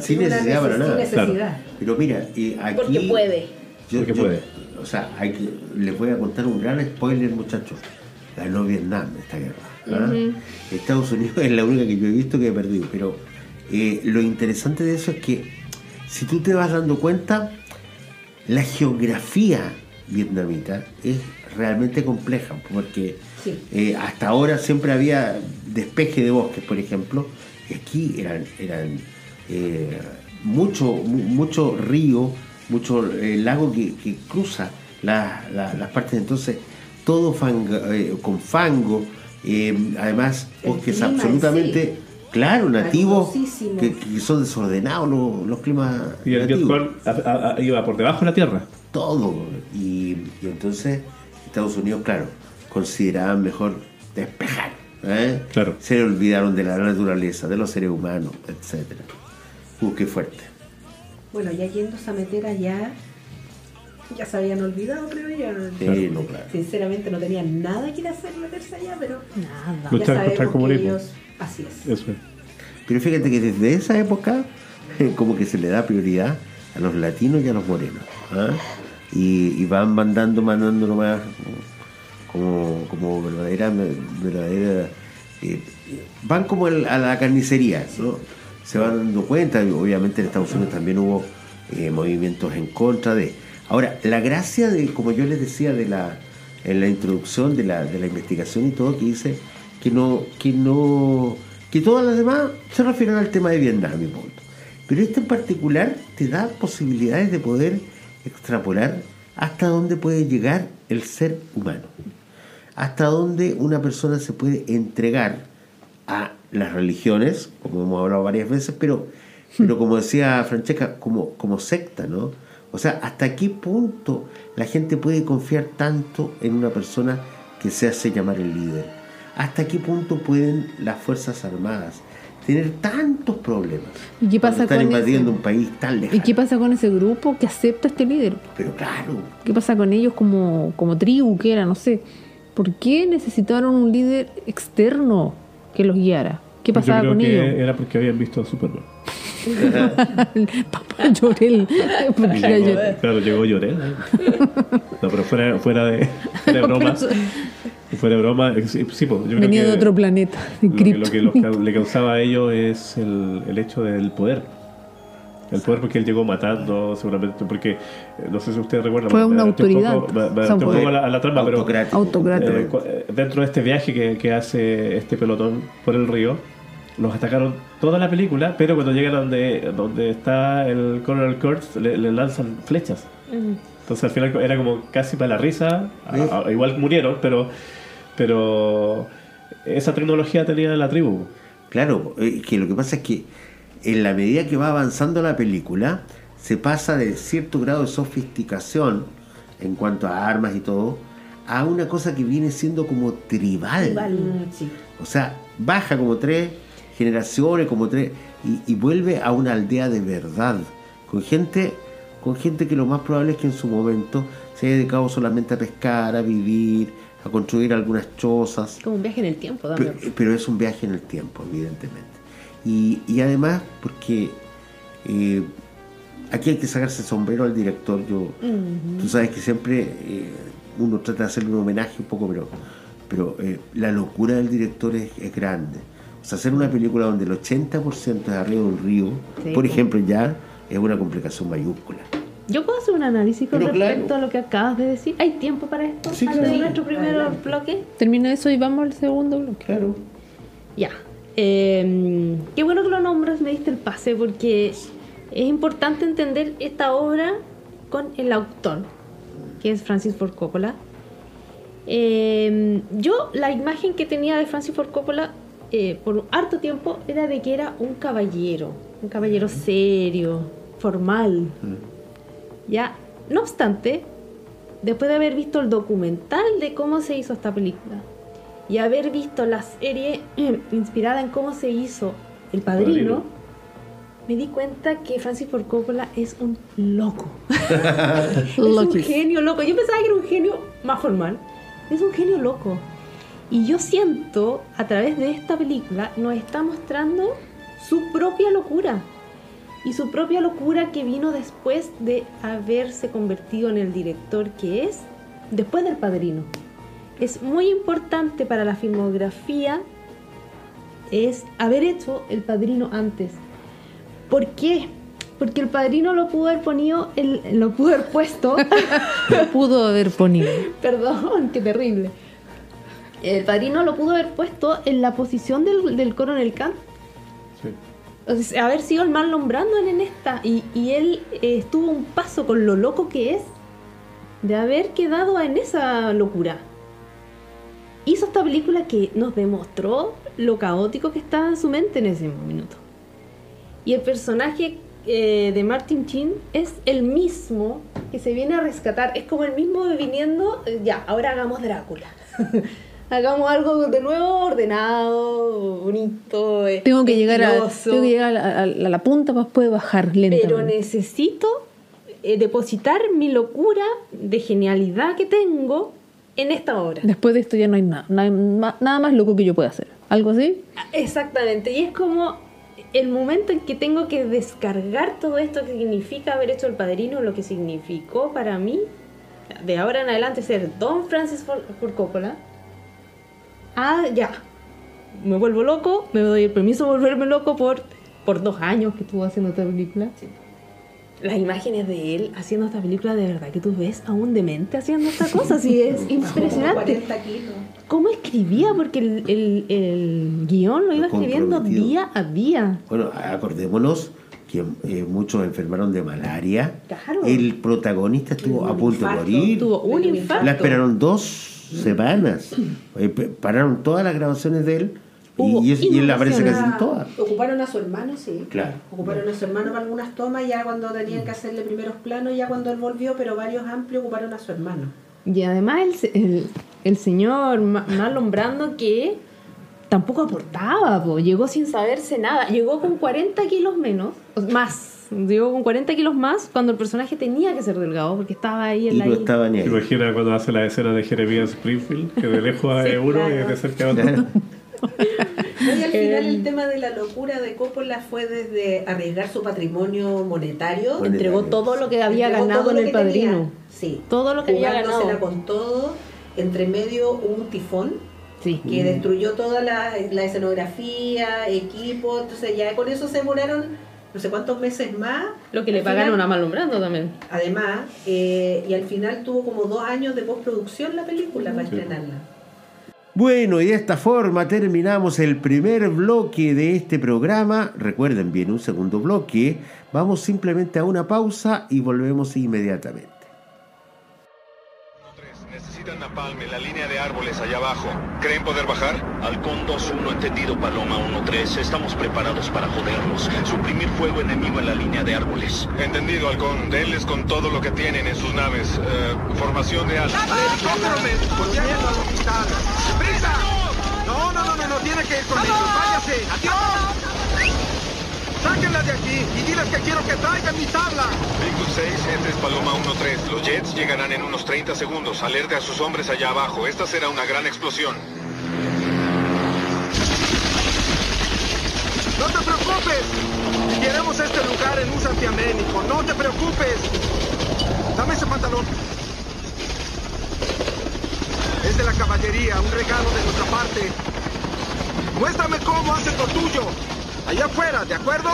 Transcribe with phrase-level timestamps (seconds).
[0.00, 1.04] Sin necesidad para nada.
[1.06, 1.56] Sin necesidad.
[1.78, 2.74] Pero mira, eh, aquí.
[2.76, 3.46] Porque puede.
[3.90, 4.40] Yo, Porque yo- puede.
[4.80, 5.48] O sea, hay que,
[5.78, 7.78] les voy a contar un gran spoiler, muchachos.
[8.36, 9.54] Ganó Vietnam esta guerra.
[9.92, 10.12] ¿ah?
[10.70, 12.86] Estados Unidos es la única que yo he visto que ha perdido.
[12.90, 13.16] Pero
[13.70, 15.52] eh, lo interesante de eso es que,
[16.08, 17.52] si tú te vas dando cuenta,
[18.48, 19.72] la geografía
[20.08, 21.16] vietnamita es
[21.56, 22.54] realmente compleja.
[22.72, 23.58] Porque Sí.
[23.72, 27.26] eh, hasta ahora siempre había despeje de bosques, por ejemplo.
[27.68, 28.98] Y aquí eran, eran
[29.48, 29.98] eh,
[30.44, 32.30] mucho, mu- mucho río,
[32.68, 34.70] mucho eh, lago que, que cruza
[35.02, 36.20] la- la- las partes.
[36.20, 36.58] Entonces,
[37.04, 39.04] todo fanga- eh, con fango.
[39.44, 41.96] eh, además, bosques clima en absolutamente,
[42.30, 43.30] claro, nativos,
[43.80, 47.84] que, que son desordenados los, los climas y el nativos Vietcong a- a- a- iba
[47.84, 48.64] por debajo de la tierra.
[48.92, 49.34] todo.
[49.74, 51.00] Y, y entonces
[51.46, 52.26] Estados Unidos, claro,
[52.68, 53.74] consideraban mejor
[54.14, 54.70] despejar.
[55.02, 55.42] ¿eh?
[55.52, 55.74] Claro.
[55.80, 59.00] Se le olvidaron de la naturaleza, de los seres humanos, etcétera.
[59.80, 60.38] Uh, qué fuerte.
[61.32, 62.92] Bueno, ya yéndose a meter allá,
[64.16, 65.70] ya se habían olvidado, creo yo.
[65.78, 66.44] Sí, no, claro.
[66.50, 69.90] Sinceramente no tenían nada que ir a hacer meterse allá, pero Nada.
[69.90, 70.88] Luchar contra el comunismo.
[70.90, 71.86] ellos, así es.
[71.86, 72.16] Eso es.
[72.86, 74.44] Pero fíjate que desde esa época,
[75.16, 76.36] como que se le da prioridad
[76.74, 78.02] a los latinos y a los morenos.
[78.32, 78.50] ¿ah?
[79.12, 81.20] Y, y van mandando, mandando nomás
[82.32, 83.70] como, como verdadera,
[84.22, 84.88] verdadera
[85.42, 85.60] eh,
[86.22, 88.18] van como a la carnicería, ¿no?
[88.64, 91.24] Se van dando cuenta, obviamente en Estados Unidos también hubo
[91.76, 93.34] eh, movimientos en contra de.
[93.72, 96.18] Ahora, la gracia de, como yo les decía, de la,
[96.62, 99.38] en la introducción de la, de la investigación y todo, que dice
[99.82, 101.38] que no, que no,
[101.70, 104.42] que todas las demás se refieren al tema de Vietnam, mi punto.
[104.86, 107.80] Pero este en particular te da posibilidades de poder
[108.26, 108.98] extrapolar
[109.36, 111.86] hasta dónde puede llegar el ser humano
[112.74, 115.44] hasta dónde una persona se puede entregar
[116.06, 119.06] a las religiones, como hemos hablado varias veces, pero,
[119.56, 122.32] pero como decía Francesca, como, como secta, ¿no?
[122.72, 124.24] O sea, ¿hasta qué punto
[124.56, 127.20] la gente puede confiar tanto en una persona
[127.62, 128.86] que se hace llamar el líder?
[129.36, 132.00] ¿Hasta qué punto pueden las Fuerzas Armadas
[132.46, 133.88] tener tantos problemas?
[134.20, 136.16] ¿Y qué pasa cuando están con invadiendo ese- un país tan lejano?
[136.18, 138.36] ¿Y qué pasa con ese grupo que acepta este líder?
[138.56, 141.64] Pero claro, ¿Qué pasa con ellos como, como tribu que era?
[141.66, 142.02] No sé.
[142.54, 145.34] ¿Por qué necesitaron un líder externo
[145.74, 146.40] que los guiara?
[146.62, 147.60] ¿Qué Yo pasaba creo con que ellos?
[147.60, 148.82] era porque habían visto a Superman.
[150.70, 151.66] Papá Llorel.
[152.16, 152.96] Llegó- Llorel.
[153.00, 153.70] claro, llegó Llorel.
[153.74, 154.38] ¿eh?
[155.02, 156.06] No, pero fuera, fuera de,
[156.44, 156.94] fuera de broma.
[157.98, 160.68] Fuera de broma, eh, sí, sí, pues, yo creo Venía que de otro planeta, de
[160.68, 164.10] Lo que, lo que los ca- le causaba a ellos es el, el hecho del
[164.12, 164.42] poder.
[165.50, 167.78] El poder porque él llegó matando, seguramente, porque eh,
[168.30, 169.10] no sé si ustedes recuerdan.
[169.10, 169.92] Fue una un autoridad.
[169.94, 172.82] poco- me- me un fue poco a la, a la trama, pero Autocrático.
[172.86, 176.38] Eh, dentro de este viaje que, que hace este pelotón por el río,
[177.02, 181.76] los atacaron toda la película, pero cuando llegan a donde, donde está el Colonel Kurtz,
[181.76, 183.04] le, le lanzan flechas.
[183.30, 187.48] Entonces al final era como casi para la risa, a- a- igual murieron, pero,
[188.16, 189.06] pero
[189.64, 191.26] esa tecnología tenía la tribu.
[191.68, 193.24] Claro, eh, que lo que pasa es que
[193.84, 196.02] en la medida que va avanzando la película,
[196.40, 199.04] se pasa de cierto grado de sofisticación
[199.60, 200.98] en cuanto a armas y todo,
[201.46, 203.94] a una cosa que viene siendo como tribal.
[204.52, 204.70] Sí.
[205.00, 206.50] O sea, baja como tres
[206.96, 208.10] generaciones, como tres,
[208.44, 210.58] y, y vuelve a una aldea de verdad,
[211.10, 211.72] con gente,
[212.22, 214.24] con gente que lo más probable es que en su momento
[214.54, 216.92] se haya dedicado solamente a pescar, a vivir,
[217.24, 218.78] a construir algunas chozas.
[218.82, 220.12] Como un viaje en el tiempo, Pe- también.
[220.16, 222.10] Pero, es un viaje en el tiempo, evidentemente.
[222.64, 224.30] Y, y además, porque
[225.06, 225.42] eh,
[226.30, 228.00] aquí hay que sacarse el sombrero al director.
[228.06, 228.28] Yo,
[229.00, 230.30] Tú sabes que siempre eh,
[230.78, 232.48] uno trata de hacerle un homenaje un poco, pero,
[233.08, 235.78] pero eh, la locura del director es, es grande.
[236.22, 239.10] O sea, hacer una película donde el 80% es arriba de un río,
[239.42, 240.36] Sí, por ejemplo, ya
[240.70, 241.98] es una complicación mayúscula.
[242.48, 244.22] Yo puedo hacer un análisis con Pero respecto claro.
[244.22, 245.14] a lo que acabas de decir.
[245.18, 246.10] ¿Hay tiempo para esto?
[246.12, 246.48] Sí, claro.
[246.56, 247.38] nuestro primer Adelante.
[247.44, 247.84] bloque.
[247.98, 249.64] Termina eso y vamos al segundo bloque.
[249.64, 249.96] Claro.
[250.76, 250.90] Ya.
[251.36, 254.90] Eh, qué bueno que lo nombras, me diste el pase, porque es
[255.32, 257.32] importante entender esta obra
[257.90, 258.84] con el autor,
[259.62, 260.74] que es Francis Ford Coppola.
[261.86, 265.32] Eh, yo, la imagen que tenía de Francis Ford Coppola
[265.72, 270.42] eh, por harto tiempo era de que era un caballero, un caballero serio,
[270.78, 271.46] formal.
[272.68, 272.94] Ya,
[273.30, 274.02] no obstante,
[274.82, 278.02] después de haber visto el documental de cómo se hizo esta película
[278.68, 282.12] y haber visto la serie eh, inspirada en cómo se hizo
[282.52, 283.22] El Padrino, Padrino.
[284.28, 287.26] me di cuenta que Francis Ford Coppola es un loco.
[288.36, 289.62] es un genio loco.
[289.62, 291.38] Yo pensaba que era un genio más formal.
[291.90, 292.76] Es un genio loco.
[293.52, 297.36] Y yo siento, a través de esta película, nos está mostrando
[297.88, 299.02] su propia locura.
[299.84, 305.00] Y su propia locura que vino después de haberse convertido en el director que es,
[305.50, 306.44] después del padrino.
[307.20, 309.80] Es muy importante para la filmografía
[311.10, 313.32] es haber hecho el padrino antes.
[314.30, 314.88] ¿Por qué?
[315.38, 318.56] Porque el padrino lo pudo haber ponido, el- lo pudo haber puesto
[319.52, 320.48] Pudo haber ponido.
[320.80, 322.10] Perdón, qué terrible.
[323.22, 326.72] El padrino lo pudo haber puesto en la posición del, del coronel Khan.
[327.62, 327.68] Sí.
[328.26, 330.40] O sea, haber sido el Marlon Brandon en esta.
[330.42, 333.42] Y, y él eh, estuvo un paso con lo loco que es
[334.42, 336.58] de haber quedado en esa locura.
[338.04, 342.28] Hizo esta película que nos demostró lo caótico que estaba en su mente en ese
[342.28, 342.76] minuto.
[343.84, 347.80] Y el personaje eh, de Martin Chin es el mismo
[348.10, 349.12] que se viene a rescatar.
[349.16, 352.06] Es como el mismo viniendo, eh, ya, ahora hagamos Drácula.
[353.12, 356.64] hagamos algo de nuevo ordenado, bonito.
[356.82, 360.06] Tengo que llegar a, tengo que llegar a, a- a la punta para después bajar
[360.16, 360.46] lentamente.
[360.46, 361.46] Pero necesito
[362.22, 365.92] eh, depositar mi locura de genialidad que tengo
[366.36, 367.02] en esta obra.
[367.04, 369.88] Después de esto ya no hay nada, nada, nada más loco que yo pueda hacer.
[370.08, 370.62] ¿Algo así?
[370.92, 372.36] Exactamente, y es como
[372.94, 377.20] el momento en que tengo que descargar todo esto que significa haber hecho el padrino,
[377.22, 378.80] lo que significó para mí,
[379.64, 381.60] de ahora en adelante ser Don Francis Ford
[381.96, 382.36] Coppola.
[383.76, 384.30] Ah, ya,
[385.24, 387.82] me vuelvo loco, me doy el permiso de volverme loco por,
[388.24, 390.08] por dos años que estuvo haciendo esta película.
[391.22, 394.76] Las imágenes de él haciendo esta película, de verdad que tú ves a un demente
[394.76, 396.74] haciendo esta cosa, sí, es Como impresionante.
[396.84, 397.52] 40 kilos.
[397.86, 398.74] ¿Cómo escribía?
[398.74, 402.80] Porque el, el- el guion lo iba Lo escribiendo día a día.
[402.88, 404.10] Bueno, acordémonos
[404.50, 406.80] que eh, muchos enfermaron de malaria.
[406.88, 407.20] Claro.
[407.24, 409.24] El protagonista estuvo a punto infarto.
[409.24, 409.58] de morir.
[409.60, 410.44] Tuvo un infarto.
[410.44, 412.54] La esperaron dos semanas.
[412.96, 413.08] Eh,
[413.40, 414.94] pararon todas las grabaciones de él
[415.36, 417.06] Hubo y, y es- y él aparece casi en todas.
[417.18, 418.46] Ocuparon a su hermano, sí.
[418.50, 418.72] Claro.
[418.90, 422.48] Ocuparon a su hermano para algunas tomas, ya cuando tenían que hacerle primeros planos, ya
[422.48, 424.88] cuando él volvió, pero varios amplios ocuparon a su hermano.
[425.24, 426.46] Y además el, se- el,
[426.84, 429.16] el señor Ma- Marlon Brando que
[429.88, 431.18] tampoco aportaba, po.
[431.18, 432.48] llegó sin saberse nada.
[432.48, 434.14] Llegó con 40 kilos menos,
[434.50, 435.01] más.
[435.28, 438.88] Llegó con 40 kilos más cuando el personaje tenía que ser delgado porque estaba ahí
[438.88, 439.70] en Y la no estaba ni ¿Se ahí.
[439.70, 442.14] imagina cuando hace la escena de Jeremías Springfield?
[442.14, 444.24] Que de lejos es uno y de cerca es otro.
[445.60, 449.42] Y al final Eh, el tema de la locura de Coppola fue desde arriesgar su
[449.44, 453.04] patrimonio monetario, Bueno, Entregó todo lo que había entregó ganado en el que tenía.
[453.30, 453.50] padrino.
[453.70, 454.00] Sí.
[454.10, 455.20] Todo lo que había ganado.
[455.20, 455.94] con todo.
[456.36, 457.92] Entre medio hubo un tifón
[458.42, 458.60] Sí.
[458.68, 463.66] que destruyó toda la, la escenografía, equipo, entonces ya con eso se demoraron
[464.14, 465.26] no sé cuántos meses más.
[465.52, 467.12] Lo que le pagaron final- a Malumbrando también.
[467.30, 472.14] Además, eh, y al final tuvo como dos años de postproducción la película para estrenarla.
[473.14, 477.72] Bueno, y de esta forma terminamos el primer bloque de este programa.
[477.76, 479.58] Recuerden bien, un segundo bloque.
[479.92, 483.11] Vamos simplemente a una pausa y volvemos inmediatamente.
[485.82, 487.88] Necesitan napalm en la línea de árboles allá abajo.
[488.20, 489.04] ¿Creen poder bajar?
[489.20, 491.56] Halcón 2-1, entendido Paloma 1-3.
[491.56, 493.28] Estamos preparados para joderlos.
[493.44, 495.68] Suprimir fuego enemigo en la línea de árboles.
[495.80, 496.70] Entendido, Halcón.
[496.70, 498.78] Denles con todo lo que tienen en sus naves.
[498.78, 500.18] Eh, formación de alta.
[500.22, 501.52] ¡Helicóptero médico!
[501.52, 502.46] ¡Llévenlo al hospital!
[503.00, 503.32] ¡Prisa!
[504.06, 505.58] No, no, no, no, no tiene que ir con ellos.
[505.74, 506.26] ¡Váyase!
[506.30, 507.11] ¡Adiós!
[508.42, 511.06] ¡Sáquenla de aquí y diles que quiero que traigan mi tabla!
[511.44, 513.30] Victus 6, este es Paloma 1-3.
[513.30, 515.22] Los jets llegarán en unos 30 segundos.
[515.22, 516.66] Alerte a sus hombres allá abajo.
[516.66, 517.96] Esta será una gran explosión.
[522.18, 523.04] ¡No te preocupes!
[523.80, 525.82] Queremos este lugar en un santiaménico.
[525.88, 526.76] ¡No te preocupes!
[527.96, 528.66] Dame ese pantalón.
[531.64, 533.92] Es de la caballería, un regalo de nuestra parte.
[535.18, 536.91] Muéstrame cómo haces lo tuyo.
[537.28, 538.30] Allá afuera, ¿de acuerdo?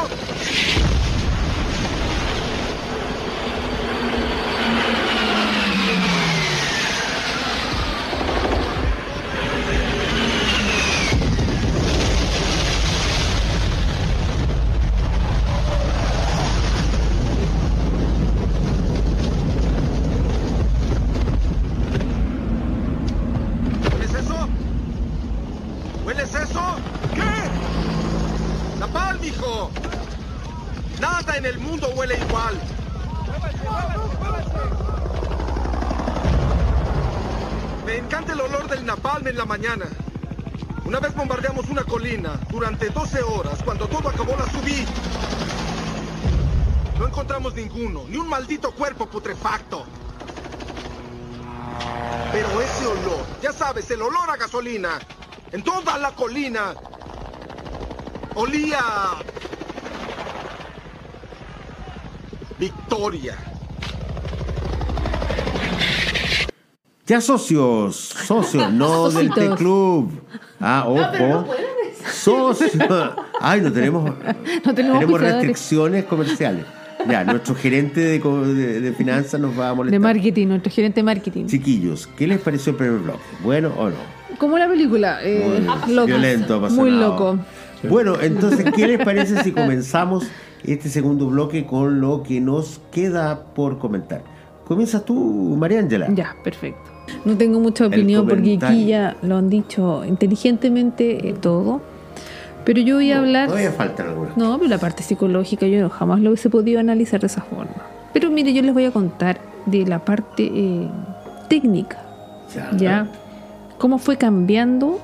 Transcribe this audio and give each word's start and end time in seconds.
¿Hueles 23.93 24.15
eso? 24.15 24.49
¿Hueles 26.05 26.35
eso? 26.35 26.77
¿Qué? 27.15 28.79
¡Napalm, 28.79 29.25
hijo! 29.25 29.71
Nada 31.01 31.37
en 31.37 31.47
el 31.47 31.59
mundo 31.59 31.89
huele 31.97 32.17
igual. 32.17 32.55
Me 37.85 37.97
encanta 37.97 38.33
el 38.33 38.41
olor 38.41 38.69
del 38.69 38.87
napalm 38.87 39.27
en 39.27 39.37
la 39.37 39.45
mañana. 39.45 39.87
Una 40.85 41.01
vez 41.01 41.15
bombardeamos 41.15 41.69
una 41.69 41.83
colina 41.85 42.39
durante 42.51 42.89
12 42.91 43.23
horas. 43.23 43.63
Cuando 43.65 43.89
todo 43.89 44.09
acabó 44.09 44.37
la 44.37 44.47
subí. 44.51 44.87
No 46.99 47.07
encontramos 47.07 47.55
ninguno, 47.55 48.05
ni 48.09 48.17
un 48.17 48.29
putrefacto. 49.09 49.85
Pero 52.33 52.61
ese 52.61 52.87
olor, 52.87 53.27
ya 53.43 53.53
sabes, 53.53 53.91
el 53.91 54.03
olor 54.03 54.31
a 54.31 54.37
gasolina, 54.37 54.99
en 55.53 55.63
toda 55.63 55.99
la 55.99 56.11
colina, 56.13 56.75
olía... 58.35 58.81
Victoria. 62.59 63.37
Ya 67.07 67.21
socios, 67.21 67.97
socios, 67.97 68.71
no 68.73 69.05
del 69.11 69.29
Socitos. 69.29 69.57
T-Club. 69.57 70.23
Ah, 70.61 70.85
ojo. 70.87 71.47
Socios. 72.13 72.73
Ay, 73.41 73.61
no 73.61 73.73
tenemos, 73.73 74.05
No 74.65 74.75
tenemos 74.75 74.99
tenemos 74.99 75.21
restricciones 75.21 76.05
comerciales. 76.05 76.67
Ya, 77.09 77.25
nuestro 77.25 77.55
gerente 77.55 78.01
de, 78.01 78.21
co- 78.21 78.45
de- 78.47 78.81
de 78.81 78.93
finanzas 78.93 79.41
nos 79.41 79.59
va 79.59 79.71
a 79.71 79.75
molestar. 79.75 80.01
De 80.01 80.05
marketing, 80.05 80.47
nuestro 80.49 80.71
gerente 80.73 81.01
de 81.01 81.05
marketing. 81.05 81.47
Chiquillos, 81.47 82.07
¿qué 82.17 82.27
les 82.27 82.41
pareció 82.41 82.71
el 82.73 82.77
primer 82.77 82.99
bloque? 83.01 83.21
¿Bueno 83.43 83.73
o 83.79 83.89
no? 83.89 83.97
Como 84.39 84.59
la 84.59 84.69
película. 84.69 85.19
eh, 85.23 85.61
Muy 85.87 85.95
loco. 85.95 86.07
violento, 86.07 86.59
Muy 86.61 86.67
apasionado. 86.69 87.09
loco. 87.11 87.39
Bueno, 87.89 88.17
entonces, 88.21 88.67
¿qué 88.75 88.87
les 88.87 89.05
parece 89.05 89.43
si 89.43 89.53
comenzamos 89.53 90.27
este 90.65 90.89
segundo 90.89 91.27
bloque 91.29 91.65
con 91.65 92.01
lo 92.01 92.23
que 92.23 92.41
nos 92.41 92.81
queda 92.93 93.45
por 93.55 93.79
comentar? 93.79 94.23
Comienzas 94.67 95.05
tú, 95.05 95.57
María 95.59 95.79
Ángela. 95.81 96.09
Ya, 96.15 96.35
perfecto. 96.45 96.91
No 97.25 97.37
tengo 97.39 97.59
mucha 97.59 97.87
opinión 97.87 98.27
porque 98.29 98.59
aquí 98.61 98.87
ya 98.87 99.17
lo 99.23 99.37
han 99.37 99.49
dicho 99.49 100.05
inteligentemente 100.05 101.29
eh, 101.29 101.35
todo. 101.41 101.81
Pero 102.69 102.83
yo 102.83 102.97
voy 102.97 103.11
a 103.13 103.19
hablar. 103.21 103.47
Todavía 103.49 103.73
faltan 103.73 104.09
algunas. 104.09 104.37
No, 104.37 104.59
pero 104.59 104.69
la 104.69 104.77
parte 104.77 105.03
psicológica 105.03 105.67
yo 105.67 105.81
no- 105.81 105.89
jamás 105.89 106.21
lo 106.21 106.29
hubiese 106.29 106.51
podido 106.51 106.79
analizar 106.81 107.19
de 107.19 107.27
esa 107.29 107.41
forma. 107.41 107.73
Pero 108.13 108.31
mire, 108.31 108.53
yo 108.53 108.61
les 108.61 108.75
voy 108.75 108.85
a 108.85 108.91
contar 108.91 109.39
de 109.65 109.87
la 109.87 110.01
parte 110.05 110.51
eh, 110.53 110.87
técnica, 111.49 111.97
¿ya? 112.77 113.07
Cómo 113.79 113.97
fue 113.97 114.19
cambiando, 114.19 115.01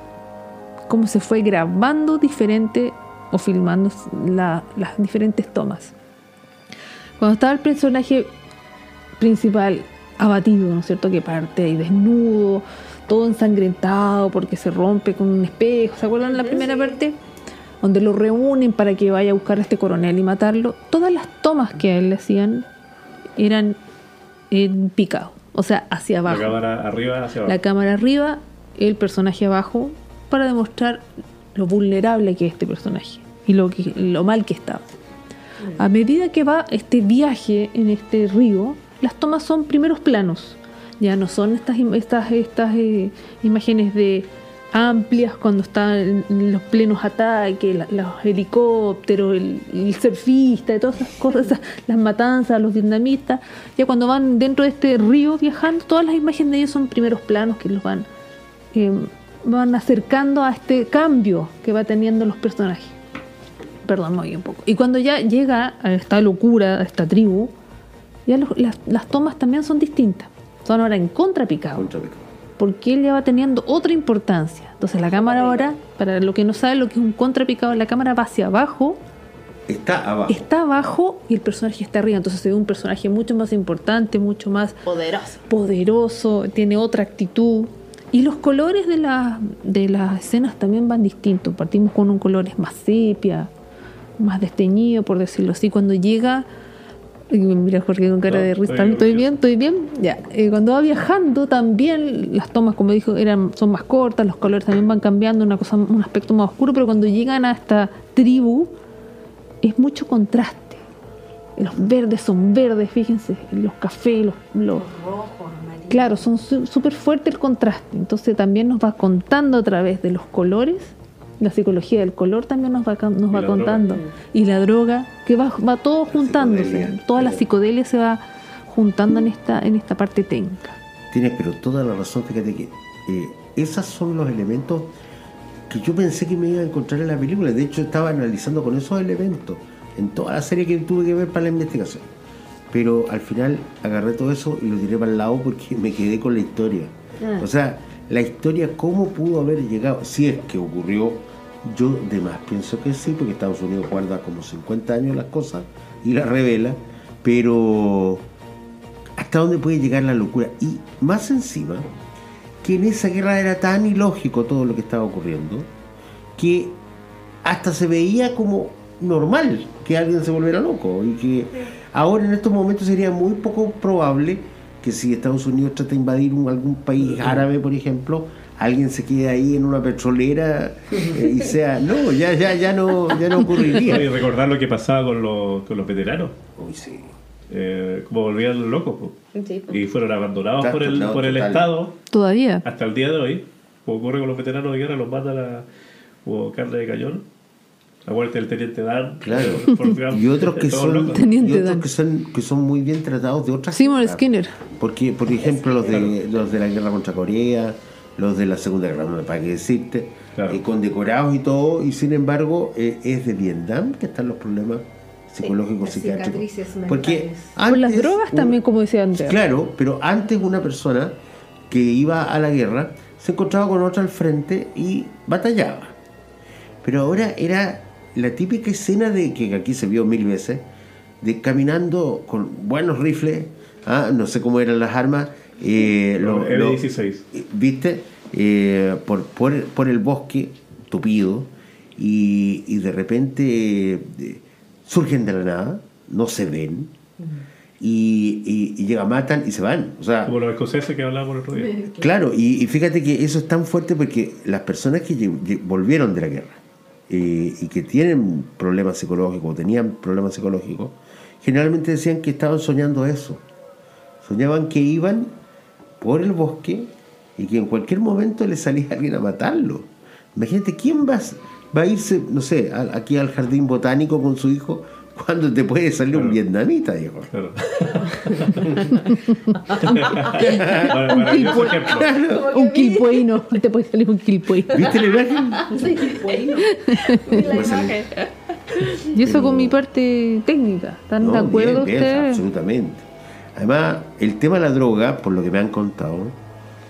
cómo 0.88 1.06
se 1.06 1.20
fue 1.20 1.40
grabando 1.40 2.18
diferente 2.18 2.92
o 3.32 3.38
filmando 3.38 3.90
la- 4.26 4.62
las 4.76 4.98
diferentes 4.98 5.46
tomas. 5.50 5.94
Cuando 7.18 7.32
estaba 7.34 7.54
el 7.54 7.60
personaje 7.60 8.26
principal 9.20 9.80
abatido, 10.18 10.68
¿no 10.74 10.80
es 10.80 10.86
cierto? 10.86 11.10
Que 11.10 11.22
parte 11.22 11.64
ahí 11.64 11.76
desnudo, 11.76 12.60
todo 13.06 13.26
ensangrentado 13.26 14.28
porque 14.30 14.56
se 14.56 14.70
rompe 14.70 15.14
con 15.14 15.28
un 15.28 15.44
espejo. 15.44 15.96
¿Se 15.96 16.04
acuerdan 16.06 16.32
de 16.32 16.38
la 16.38 16.44
primera 16.44 16.76
parte? 16.76 17.14
Donde 17.84 18.00
lo 18.00 18.14
reúnen 18.14 18.72
para 18.72 18.94
que 18.94 19.10
vaya 19.10 19.32
a 19.32 19.34
buscar 19.34 19.58
a 19.58 19.60
este 19.60 19.76
coronel 19.76 20.18
y 20.18 20.22
matarlo. 20.22 20.74
Todas 20.88 21.12
las 21.12 21.28
tomas 21.42 21.74
que 21.74 21.90
a 21.92 21.98
él 21.98 22.08
le 22.08 22.14
hacían 22.14 22.64
eran 23.36 23.76
en 24.50 24.88
picado, 24.88 25.32
o 25.52 25.62
sea, 25.62 25.86
hacia 25.90 26.22
La 26.22 26.30
abajo. 26.30 26.40
cámara 26.44 26.88
arriba 26.88 27.22
hacia 27.22 27.42
abajo. 27.42 27.52
La 27.52 27.60
cámara 27.60 27.92
arriba, 27.92 28.38
el 28.78 28.94
personaje 28.96 29.44
abajo, 29.44 29.90
para 30.30 30.46
demostrar 30.46 31.00
lo 31.56 31.66
vulnerable 31.66 32.34
que 32.36 32.46
es 32.46 32.52
este 32.54 32.66
personaje 32.66 33.20
y 33.46 33.52
lo, 33.52 33.68
que, 33.68 33.92
lo 33.96 34.24
mal 34.24 34.46
que 34.46 34.54
estaba. 34.54 34.80
A 35.76 35.90
medida 35.90 36.30
que 36.30 36.42
va 36.42 36.64
este 36.70 37.02
viaje 37.02 37.68
en 37.74 37.90
este 37.90 38.28
río, 38.28 38.76
las 39.02 39.14
tomas 39.14 39.42
son 39.42 39.64
primeros 39.64 40.00
planos. 40.00 40.56
Ya 41.00 41.16
no 41.16 41.28
son 41.28 41.52
estas, 41.52 41.76
estas, 41.78 42.32
estas 42.32 42.74
eh, 42.76 43.10
imágenes 43.42 43.94
de 43.94 44.24
amplias 44.74 45.36
cuando 45.36 45.62
están 45.62 46.24
los 46.28 46.60
plenos 46.62 47.04
ataques, 47.04 47.76
los 47.92 48.06
helicópteros, 48.24 49.36
el, 49.36 49.60
el 49.72 49.94
surfista, 49.94 50.74
y 50.74 50.80
todas 50.80 51.00
esas 51.00 51.14
cosas, 51.16 51.60
las 51.86 51.96
matanzas, 51.96 52.60
los 52.60 52.74
vietnamitas. 52.74 53.38
Ya 53.78 53.86
cuando 53.86 54.08
van 54.08 54.40
dentro 54.40 54.64
de 54.64 54.70
este 54.70 54.98
río 54.98 55.38
viajando, 55.38 55.84
todas 55.84 56.04
las 56.04 56.16
imágenes 56.16 56.50
de 56.50 56.58
ellos 56.58 56.70
son 56.70 56.88
primeros 56.88 57.20
planos 57.20 57.56
que 57.58 57.68
los 57.68 57.84
van, 57.84 58.04
eh, 58.74 58.90
van 59.44 59.76
acercando 59.76 60.42
a 60.42 60.50
este 60.50 60.86
cambio 60.86 61.48
que 61.64 61.72
va 61.72 61.84
teniendo 61.84 62.24
los 62.24 62.36
personajes. 62.36 62.84
Perdón, 63.86 64.18
me 64.20 64.36
un 64.36 64.42
poco. 64.42 64.60
Y 64.66 64.74
cuando 64.74 64.98
ya 64.98 65.20
llega 65.20 65.74
a 65.82 65.92
esta 65.92 66.20
locura, 66.20 66.78
a 66.80 66.82
esta 66.82 67.06
tribu, 67.06 67.48
ya 68.26 68.38
los- 68.38 68.58
las, 68.58 68.76
las 68.86 69.06
tomas 69.06 69.38
también 69.38 69.62
son 69.62 69.78
distintas. 69.78 70.26
Son 70.66 70.80
ahora 70.80 70.96
en 70.96 71.06
contrapicado. 71.08 71.76
Contrapicado. 71.76 72.23
Porque 72.58 72.94
él 72.94 73.02
ya 73.02 73.12
va 73.12 73.22
teniendo 73.22 73.64
otra 73.66 73.92
importancia. 73.92 74.70
Entonces 74.74 75.00
la 75.00 75.10
cámara 75.10 75.42
ahora, 75.42 75.74
para 75.98 76.20
lo 76.20 76.32
que 76.34 76.44
no 76.44 76.52
sabe 76.52 76.76
lo 76.76 76.86
que 76.88 76.94
es 76.94 76.98
un 77.00 77.12
contrapicado, 77.12 77.74
la 77.74 77.86
cámara 77.86 78.14
va 78.14 78.22
hacia 78.24 78.46
abajo, 78.46 78.96
Está 79.66 80.10
abajo. 80.10 80.30
está 80.30 80.60
abajo 80.60 81.20
y 81.28 81.34
el 81.34 81.40
personaje 81.40 81.82
está 81.82 81.98
arriba. 82.00 82.18
Entonces 82.18 82.40
se 82.42 82.50
ve 82.50 82.54
un 82.54 82.64
personaje 82.66 83.08
mucho 83.08 83.34
más 83.34 83.52
importante, 83.52 84.18
mucho 84.18 84.50
más 84.50 84.74
Poderoso. 84.84 85.38
poderoso, 85.48 86.44
tiene 86.52 86.76
otra 86.76 87.02
actitud. 87.02 87.66
Y 88.12 88.22
los 88.22 88.36
colores 88.36 88.86
de, 88.86 88.98
la- 88.98 89.40
de 89.64 89.88
las 89.88 90.20
escenas 90.20 90.54
también 90.56 90.86
van 90.86 91.02
distintos. 91.02 91.54
Partimos 91.54 91.92
con 91.92 92.10
un 92.10 92.18
color 92.20 92.46
más 92.58 92.74
sepia, 92.74 93.48
más 94.20 94.40
desteñido, 94.40 95.02
por 95.02 95.18
decirlo 95.18 95.52
así. 95.52 95.70
Cuando 95.70 95.94
llega, 95.94 96.44
y 97.36 97.54
mira 97.54 97.80
Jorge 97.80 98.08
con 98.10 98.20
cara 98.20 98.38
No, 98.38 98.44
de 98.44 98.54
risa, 98.54 98.72
estoy 98.74 98.90
¿estoy 98.90 99.10
orgulloso. 99.10 99.16
bien? 99.16 99.34
¿Estoy 99.34 99.56
bien? 99.56 99.74
Ya. 100.00 100.18
Eh, 100.32 100.50
cuando 100.50 100.72
va 100.72 100.80
viajando 100.80 101.46
también, 101.46 102.36
las 102.36 102.50
tomas, 102.50 102.74
como 102.74 102.92
dijo, 102.92 103.16
eran, 103.16 103.50
son 103.54 103.70
más 103.70 103.82
cortas, 103.84 104.26
los 104.26 104.36
colores 104.36 104.64
también 104.66 104.86
van 104.88 105.00
cambiando, 105.00 105.44
una 105.44 105.56
cosa, 105.56 105.76
un 105.76 106.00
aspecto 106.02 106.34
más 106.34 106.50
oscuro, 106.50 106.72
pero 106.72 106.86
cuando 106.86 107.06
llegan 107.06 107.44
a 107.44 107.52
esta 107.52 107.90
tribu, 108.14 108.68
es 109.62 109.78
mucho 109.78 110.06
contraste. 110.06 110.58
Los 111.56 111.72
verdes 111.76 112.20
son 112.20 112.52
verdes, 112.52 112.90
fíjense, 112.90 113.36
los 113.52 113.72
cafés, 113.74 114.26
los, 114.26 114.34
los- 114.54 114.82
Rojos, 115.04 115.28
amarillos. 115.62 115.86
Claro, 115.88 116.16
son 116.16 116.36
su- 116.38 116.66
súper 116.66 116.92
fuerte 116.92 117.30
el 117.30 117.38
contraste. 117.38 117.96
Entonces 117.96 118.36
también 118.36 118.66
nos 118.68 118.78
va 118.80 118.92
contando 118.92 119.58
a 119.58 119.62
través 119.62 120.02
de 120.02 120.10
los 120.10 120.22
colores. 120.26 120.82
La 121.40 121.50
psicología 121.50 122.00
del 122.00 122.12
color 122.12 122.46
también 122.46 122.72
nos 122.72 122.86
va, 122.86 122.96
ca- 122.96 123.10
nos 123.10 123.30
Y 123.30 123.34
va 123.34 123.40
la 123.40 123.46
contando. 123.46 123.96
Y 124.32 124.44
la 124.44 124.60
droga, 124.60 125.06
que 125.26 125.36
va, 125.36 125.52
va 125.66 125.76
todo 125.76 126.04
juntándose. 126.04 126.64
psicodelia. 126.64 127.06
Toda 127.06 127.22
la 127.22 127.32
psicodelia 127.32 127.84
se 127.84 127.98
va 127.98 128.20
juntando 128.74 129.18
en 129.20 129.26
esta, 129.28 129.58
en 129.60 129.76
esta 129.76 129.96
parte 129.96 130.22
técnica. 130.24 130.70
Tienes 131.12 131.32
pero 131.36 131.52
toda 131.52 131.84
la 131.84 131.94
razón, 131.94 132.24
fíjate 132.24 132.54
que 132.54 132.62
eh, 132.64 133.24
esos 133.56 133.84
son 133.86 134.16
los 134.16 134.28
elementos 134.28 134.82
que 135.68 135.80
yo 135.80 135.94
pensé 135.94 136.26
que 136.26 136.36
me 136.36 136.48
iba 136.48 136.60
a 136.60 136.64
encontrar 136.64 137.00
en 137.00 137.08
la 137.08 137.16
película. 137.16 137.50
De 137.52 137.62
hecho, 137.62 137.82
estaba 137.82 138.10
analizando 138.10 138.62
con 138.62 138.76
esos 138.76 139.00
elementos 139.00 139.56
en 139.96 140.08
toda 140.10 140.34
la 140.34 140.42
serie 140.42 140.66
que 140.66 140.78
tuve 140.78 141.04
que 141.04 141.14
ver 141.14 141.28
para 141.28 141.44
la 141.44 141.48
investigación. 141.50 142.02
Pero 142.72 143.04
al 143.10 143.20
final 143.20 143.58
agarré 143.84 144.12
todo 144.12 144.32
eso 144.32 144.58
y 144.60 144.66
lo 144.66 144.76
tiré 144.76 144.98
para 144.98 145.10
el 145.12 145.18
lado 145.18 145.40
porque 145.42 145.76
me 145.76 145.92
quedé 145.92 146.18
con 146.18 146.34
la 146.34 146.40
historia. 146.40 146.82
Ah. 147.24 147.38
O 147.42 147.46
sea, 147.46 147.78
la 148.10 148.20
historia, 148.20 148.76
cómo 148.76 149.08
pudo 149.08 149.40
haber 149.40 149.62
llegado, 149.68 150.04
si 150.04 150.26
es 150.26 150.38
que 150.46 150.58
ocurrió, 150.58 151.12
yo 151.76 151.98
de 152.10 152.20
más 152.20 152.38
pienso 152.48 152.80
que 152.82 152.92
sí, 152.92 153.14
porque 153.16 153.32
Estados 153.32 153.62
Unidos 153.62 153.86
guarda 153.88 154.20
como 154.20 154.42
50 154.42 154.92
años 154.92 155.16
las 155.16 155.26
cosas 155.26 155.62
y 156.04 156.12
las 156.12 156.28
revela, 156.28 156.74
pero 157.22 158.18
hasta 159.16 159.38
dónde 159.38 159.58
puede 159.58 159.78
llegar 159.78 160.02
la 160.02 160.14
locura. 160.14 160.50
Y 160.60 160.78
más 161.00 161.30
encima, 161.30 161.76
que 162.62 162.76
en 162.76 162.84
esa 162.84 163.08
guerra 163.08 163.40
era 163.40 163.60
tan 163.60 163.86
ilógico 163.86 164.44
todo 164.44 164.64
lo 164.64 164.74
que 164.74 164.82
estaba 164.82 165.04
ocurriendo, 165.04 165.58
que 166.36 166.68
hasta 167.42 167.72
se 167.72 167.86
veía 167.86 168.34
como 168.34 168.70
normal 169.00 169.66
que 169.84 169.96
alguien 169.96 170.24
se 170.24 170.30
volviera 170.30 170.60
loco. 170.60 171.02
Y 171.04 171.12
que 171.14 171.46
ahora 171.92 172.24
en 172.24 172.32
estos 172.32 172.52
momentos 172.52 172.86
sería 172.86 173.10
muy 173.10 173.34
poco 173.34 173.70
probable 173.70 174.38
que 174.84 174.92
si 174.92 175.14
Estados 175.14 175.46
Unidos 175.46 175.74
trata 175.74 175.90
de 175.92 175.96
invadir 175.96 176.34
un- 176.34 176.48
algún 176.48 176.74
país 176.74 177.18
árabe, 177.20 177.58
por 177.58 177.72
ejemplo, 177.72 178.26
alguien 178.58 178.90
se 178.90 179.04
quede 179.04 179.28
ahí 179.30 179.56
en 179.56 179.64
una 179.64 179.82
petrolera 179.82 180.72
eh, 180.92 181.34
y 181.36 181.40
sea, 181.40 181.80
no, 181.80 182.12
ya, 182.12 182.34
ya, 182.34 182.54
ya 182.54 182.72
no, 182.74 183.08
ya 183.18 183.28
no 183.30 183.38
ocurriría. 183.40 184.00
Y 184.00 184.08
recordar 184.08 184.48
lo 184.48 184.58
que 184.58 184.68
pasaba 184.68 185.06
con 185.06 185.22
los, 185.22 185.62
con 185.62 185.78
los 185.78 185.86
veteranos. 185.86 186.30
Uy, 186.58 186.74
sí. 186.74 187.00
Eh, 187.50 188.04
como 188.08 188.22
volvían 188.22 188.70
locos. 188.70 188.94
po. 189.00 189.12
Sí, 189.46 189.60
po. 189.66 189.74
Y 189.74 189.86
fueron 189.86 190.12
abandonados 190.12 190.66
por 190.66 190.82
el, 190.82 190.98
por 191.12 191.24
el 191.24 191.34
total. 191.34 191.48
Estado 191.48 191.94
Todavía. 192.10 192.62
hasta 192.64 192.84
el 192.84 192.94
día 192.94 193.10
de 193.10 193.16
hoy. 193.18 193.44
Como 193.86 193.98
ocurre 193.98 194.18
con 194.18 194.28
los 194.28 194.36
veteranos 194.36 194.72
de 194.72 194.78
guerra, 194.78 194.96
los 194.96 195.08
matan 195.08 195.38
a 195.38 195.60
como 196.24 196.52
carne 196.52 196.76
de 196.78 196.86
cañón. 196.86 197.22
La 198.06 198.12
muerte 198.12 198.38
del 198.38 198.48
teniente 198.48 198.82
Dan. 198.82 199.18
Claro. 199.18 199.48
Y 200.18 200.26
otros 200.28 200.54
que 200.56 200.70
son, 200.70 201.10
y 201.48 201.52
otros 201.52 201.76
que 201.82 201.88
son 201.88 202.26
que 202.34 202.42
son 202.42 202.62
muy 202.62 202.82
bien 202.82 203.02
tratados 203.02 203.46
de 203.46 203.52
otras 203.52 203.78
guerras. 203.78 204.10
Skinner. 204.12 204.48
Porque, 204.78 205.12
por 205.12 205.30
ejemplo, 205.32 205.72
los 205.72 205.88
de, 205.88 206.28
los 206.30 206.52
de 206.52 206.58
la 206.58 206.68
guerra 206.68 206.90
contra 206.90 207.12
Corea, 207.14 207.74
los 208.18 208.36
de 208.36 208.46
la 208.46 208.56
Segunda 208.58 208.88
Guerra 208.88 209.04
Mundial, 209.04 209.24
para 209.24 209.40
qué 209.40 209.48
decirte, 209.48 210.08
Claro. 210.34 210.52
eh, 210.52 210.60
condecorados 210.62 211.34
y 211.34 211.38
todo, 211.38 211.82
y 211.84 211.92
sin 211.92 212.12
embargo, 212.12 212.72
eh, 212.76 212.98
es 213.04 213.24
de 213.24 213.32
Vietnam 213.34 213.92
que 213.92 214.06
están 214.06 214.28
los 214.28 214.36
problemas 214.36 214.78
psicológicos, 215.32 215.82
las 215.86 215.94
psiquiátricos. 215.94 216.32
cicatrices 216.50 216.68
Porque 216.88 217.10
mentales. 217.30 217.38
Por 217.70 217.78
las 217.78 217.88
antes, 217.92 218.02
drogas 218.02 218.30
un- 218.32 218.36
también, 218.36 218.62
como 218.62 218.80
decía 218.80 219.02
Andrea. 219.04 219.28
Claro, 219.28 219.72
pero 219.78 219.98
antes 220.02 220.38
una 220.42 220.60
persona 220.60 221.12
que 221.70 221.78
iba 221.78 222.24
a 222.24 222.38
la 222.38 222.50
guerra 222.50 222.90
se 223.18 223.32
encontraba 223.32 223.66
con 223.68 223.82
otra 223.82 224.02
al 224.02 224.08
frente 224.10 224.68
y 224.76 225.06
batallaba. 225.26 225.88
Pero 226.84 227.00
ahora 227.00 227.32
era 227.38 227.80
la 228.16 228.34
típica 228.34 228.70
escena 228.70 229.10
de 229.10 229.32
que 229.34 229.54
aquí 229.54 229.74
se 229.74 229.86
vio 229.86 230.04
mil 230.04 230.24
veces, 230.24 230.60
de 231.22 231.40
caminando 231.40 232.24
con 232.26 232.48
buenos 232.68 232.98
rifles, 232.98 233.46
ah, 233.86 234.10
no 234.14 234.26
sé 234.26 234.40
cómo 234.40 234.60
eran 234.60 234.78
las 234.78 234.94
armas, 234.94 235.28
eh, 235.62 236.18
Los 236.20 236.48
lo- 236.48 236.56
lo- 236.56 236.70
L-16. 236.72 237.14
¿viste? 237.52 238.00
Eh, 238.32 238.96
por, 239.06 239.24
por, 239.26 239.62
por 239.64 239.88
el 239.88 239.98
bosque 240.00 240.48
tupido 240.90 241.44
y, 241.98 242.64
y 242.66 242.78
de 242.78 242.90
repente 242.92 243.92
eh, 244.18 244.38
surgen 244.86 245.24
de 245.24 245.32
la 245.32 245.44
nada, 245.44 245.80
no 246.10 246.26
se 246.26 246.44
ven 246.46 246.88
y, 247.80 248.42
y, 248.44 248.74
y 248.82 248.86
llegan, 248.86 249.08
matan 249.08 249.44
y 249.46 249.52
se 249.52 249.62
van. 249.62 249.92
O 250.00 250.04
sea, 250.04 250.26
Como 250.26 250.40
los 250.40 250.52
escoceses 250.52 250.96
que 250.96 251.02
hablábamos 251.02 251.36
el 251.36 251.42
otro 251.42 251.54
día. 251.54 251.84
Claro, 252.00 252.32
y, 252.34 252.62
y 252.62 252.66
fíjate 252.66 253.02
que 253.02 253.24
eso 253.24 253.38
es 253.38 253.46
tan 253.48 253.64
fuerte 253.66 253.94
porque 253.94 254.32
las 254.44 254.62
personas 254.62 255.02
que 255.02 255.30
volvieron 255.64 256.14
de 256.14 256.20
la 256.20 256.28
guerra 256.28 256.54
y 257.08 257.68
que 257.68 257.82
tienen 257.82 258.44
problemas 258.56 258.98
psicológicos, 258.98 259.54
tenían 259.54 259.96
problemas 260.00 260.34
psicológicos, 260.34 260.90
generalmente 261.42 261.92
decían 261.92 262.22
que 262.22 262.30
estaban 262.30 262.58
soñando 262.58 263.04
eso. 263.06 263.38
Soñaban 264.26 264.68
que 264.68 264.80
iban 264.80 265.26
por 266.00 266.22
el 266.22 266.32
bosque 266.32 266.86
y 267.36 267.46
que 267.46 267.58
en 267.58 267.66
cualquier 267.66 268.00
momento 268.00 268.46
le 268.46 268.56
salía 268.56 268.86
alguien 268.90 269.14
a 269.14 269.20
matarlo. 269.20 269.82
Imagínate, 270.36 270.74
¿quién 270.74 271.06
va, 271.08 271.20
va 271.76 271.82
a 271.82 271.86
irse, 271.86 272.20
no 272.28 272.40
sé, 272.40 272.72
aquí 272.92 273.16
al 273.16 273.30
jardín 273.30 273.66
botánico 273.66 274.20
con 274.20 274.36
su 274.36 274.48
hijo 274.48 274.82
cuando 275.14 275.52
te 275.52 275.64
puede 275.64 275.90
salir 275.92 276.16
un 276.16 276.22
Claro. 276.30 276.34
vietnamita? 276.34 276.94
Claro. 277.30 277.52
Bueno, 281.44 281.62
ejemplo. 281.72 282.50
Un 282.56 282.70
quilpueino. 282.72 283.40
Te 283.42 283.70
puede 283.70 283.84
salir 283.86 284.10
un 284.10 284.18
quilpuino. 284.18 284.74
¿Viste 284.76 285.00
la 285.00 285.06
imagen? 285.06 285.50
Y 289.16 289.22
eso 289.22 289.42
con 289.42 289.56
mi 289.56 289.68
parte 289.68 290.40
técnica. 290.44 290.98
¿Están 291.02 291.26
de 291.26 291.32
No, 291.32 291.38
acuerdo 291.38 291.84
bien, 291.84 291.86
bien, 291.86 291.96
ustedes? 292.02 292.28
absolutamente. 292.30 292.92
Además, 293.56 293.96
el 294.18 294.38
tema 294.38 294.56
de 294.56 294.62
la 294.62 294.70
droga, 294.70 295.18
por 295.18 295.32
lo 295.32 295.42
que 295.42 295.50
me 295.50 295.58
han 295.58 295.68
contado, 295.68 296.26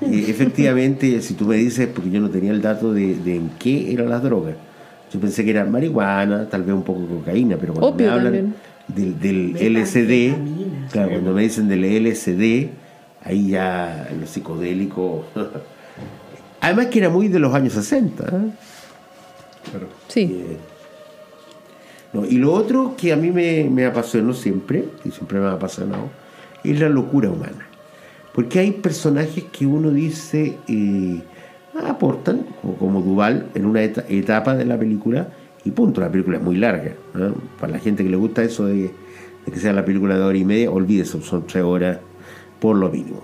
eh, 0.00 0.24
efectivamente, 0.28 1.20
si 1.20 1.34
tú 1.34 1.44
me 1.46 1.56
dices, 1.56 1.88
porque 1.92 2.10
yo 2.10 2.20
no 2.20 2.30
tenía 2.30 2.52
el 2.52 2.62
dato 2.62 2.92
de, 2.92 3.14
de 3.16 3.36
en 3.36 3.50
qué 3.58 3.92
eran 3.92 4.08
las 4.08 4.22
drogas, 4.22 4.54
yo 5.14 5.20
pensé 5.20 5.44
que 5.44 5.50
era 5.50 5.64
marihuana, 5.64 6.48
tal 6.48 6.64
vez 6.64 6.74
un 6.74 6.82
poco 6.82 7.02
de 7.02 7.06
cocaína, 7.06 7.56
pero 7.56 7.72
cuando 7.72 7.90
Opio 7.90 8.06
me 8.06 8.12
hablan 8.12 8.32
también. 8.32 8.54
del, 8.88 9.54
del 9.54 9.74
LSD, 9.76 10.90
claro, 10.90 11.10
cuando 11.10 11.32
me 11.32 11.42
dicen 11.42 11.68
del 11.68 11.84
LSD, 11.84 12.68
ahí 13.22 13.50
ya 13.50 14.08
lo 14.18 14.26
psicodélico. 14.26 15.24
Además 16.60 16.86
que 16.86 16.98
era 16.98 17.10
muy 17.10 17.28
de 17.28 17.38
los 17.38 17.54
años 17.54 17.74
60. 17.74 18.24
¿eh? 18.24 18.28
Claro. 19.70 19.88
Sí. 20.08 20.22
Eh, 20.22 20.56
no, 22.12 22.24
y 22.24 22.38
lo 22.38 22.52
otro 22.52 22.96
que 22.96 23.12
a 23.12 23.16
mí 23.16 23.30
me, 23.30 23.70
me 23.70 23.86
apasionó 23.86 24.34
siempre, 24.34 24.84
y 25.04 25.12
siempre 25.12 25.38
me 25.38 25.46
ha 25.46 25.52
apasionado, 25.52 26.10
es 26.64 26.80
la 26.80 26.88
locura 26.88 27.30
humana. 27.30 27.68
Porque 28.32 28.58
hay 28.58 28.72
personajes 28.72 29.44
que 29.44 29.64
uno 29.64 29.92
dice 29.92 30.58
eh, 30.66 31.22
aportan, 31.86 32.46
como, 32.62 32.76
como 32.76 33.00
Duval, 33.02 33.46
en 33.54 33.66
una 33.66 33.82
eta- 33.82 34.04
etapa 34.08 34.54
de 34.56 34.64
la 34.64 34.78
película, 34.78 35.28
y 35.64 35.70
punto, 35.70 36.00
la 36.00 36.10
película 36.10 36.36
es 36.38 36.42
muy 36.42 36.56
larga. 36.56 36.92
¿no? 37.14 37.34
Para 37.60 37.72
la 37.72 37.78
gente 37.78 38.02
que 38.04 38.10
le 38.10 38.16
gusta 38.16 38.42
eso 38.42 38.66
de, 38.66 38.82
de 39.46 39.52
que 39.52 39.58
sea 39.58 39.72
la 39.72 39.84
película 39.84 40.16
de 40.16 40.22
hora 40.22 40.36
y 40.38 40.44
media, 40.44 40.70
olvídese, 40.70 41.20
son 41.22 41.46
tres 41.46 41.64
horas 41.64 41.98
por 42.60 42.76
lo 42.76 42.90
mínimo. 42.90 43.22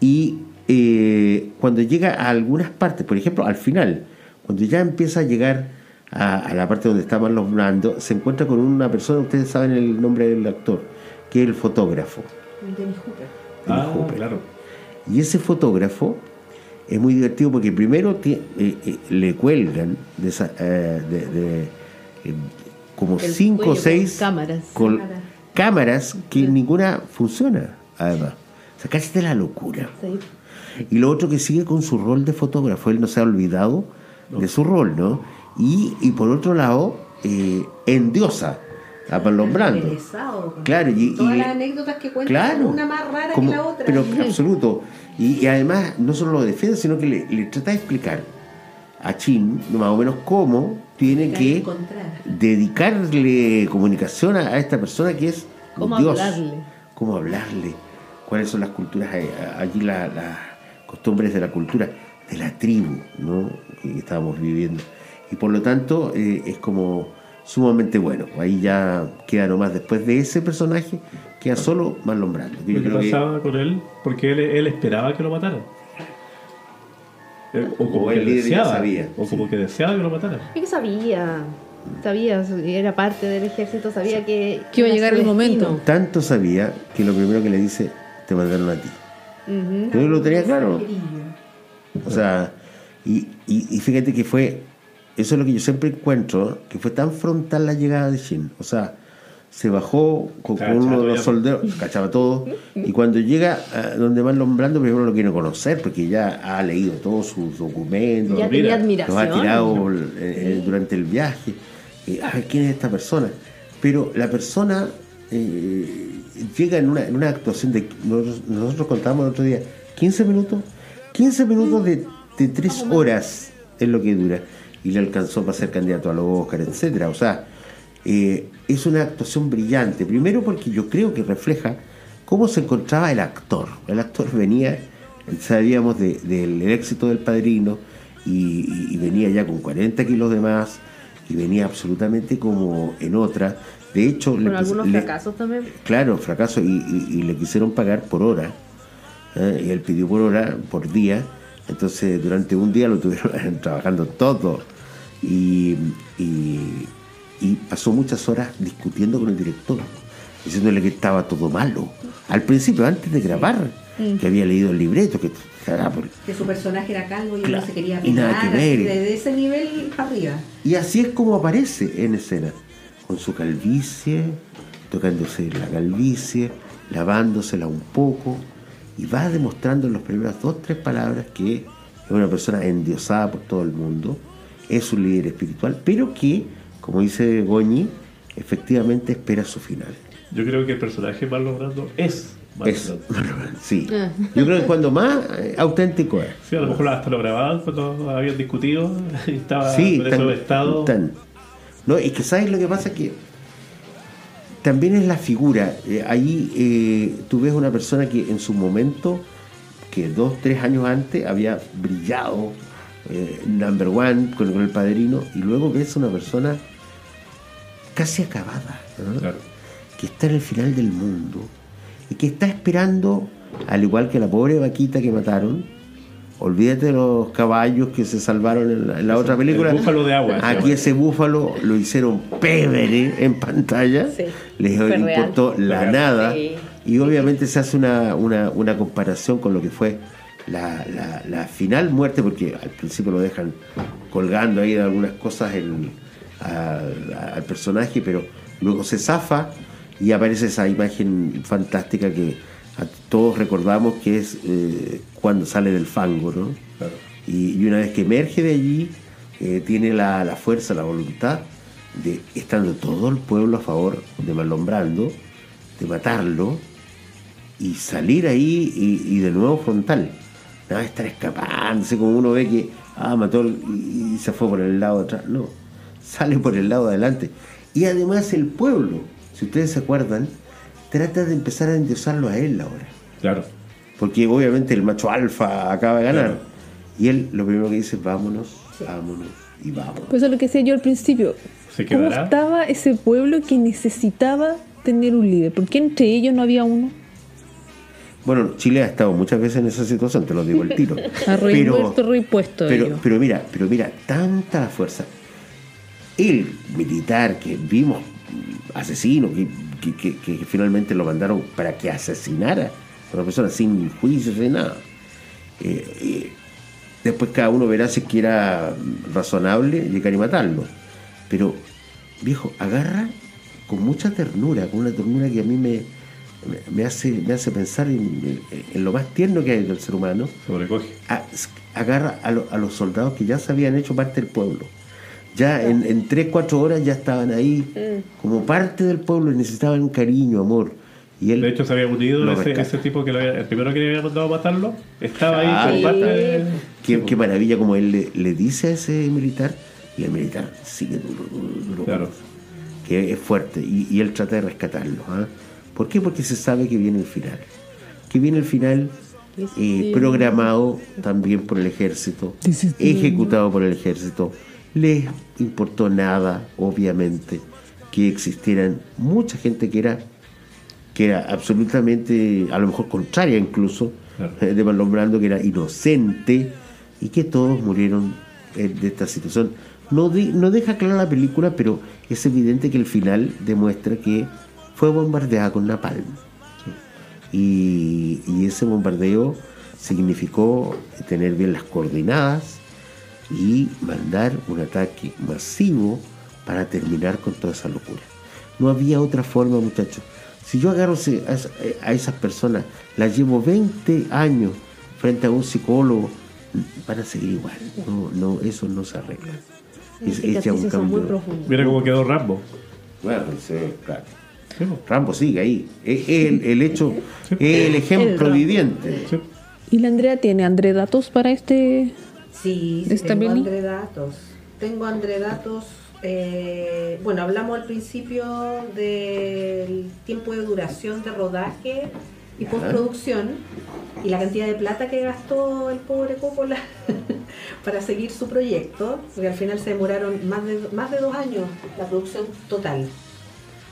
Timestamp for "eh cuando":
0.68-1.82, 254.44-255.44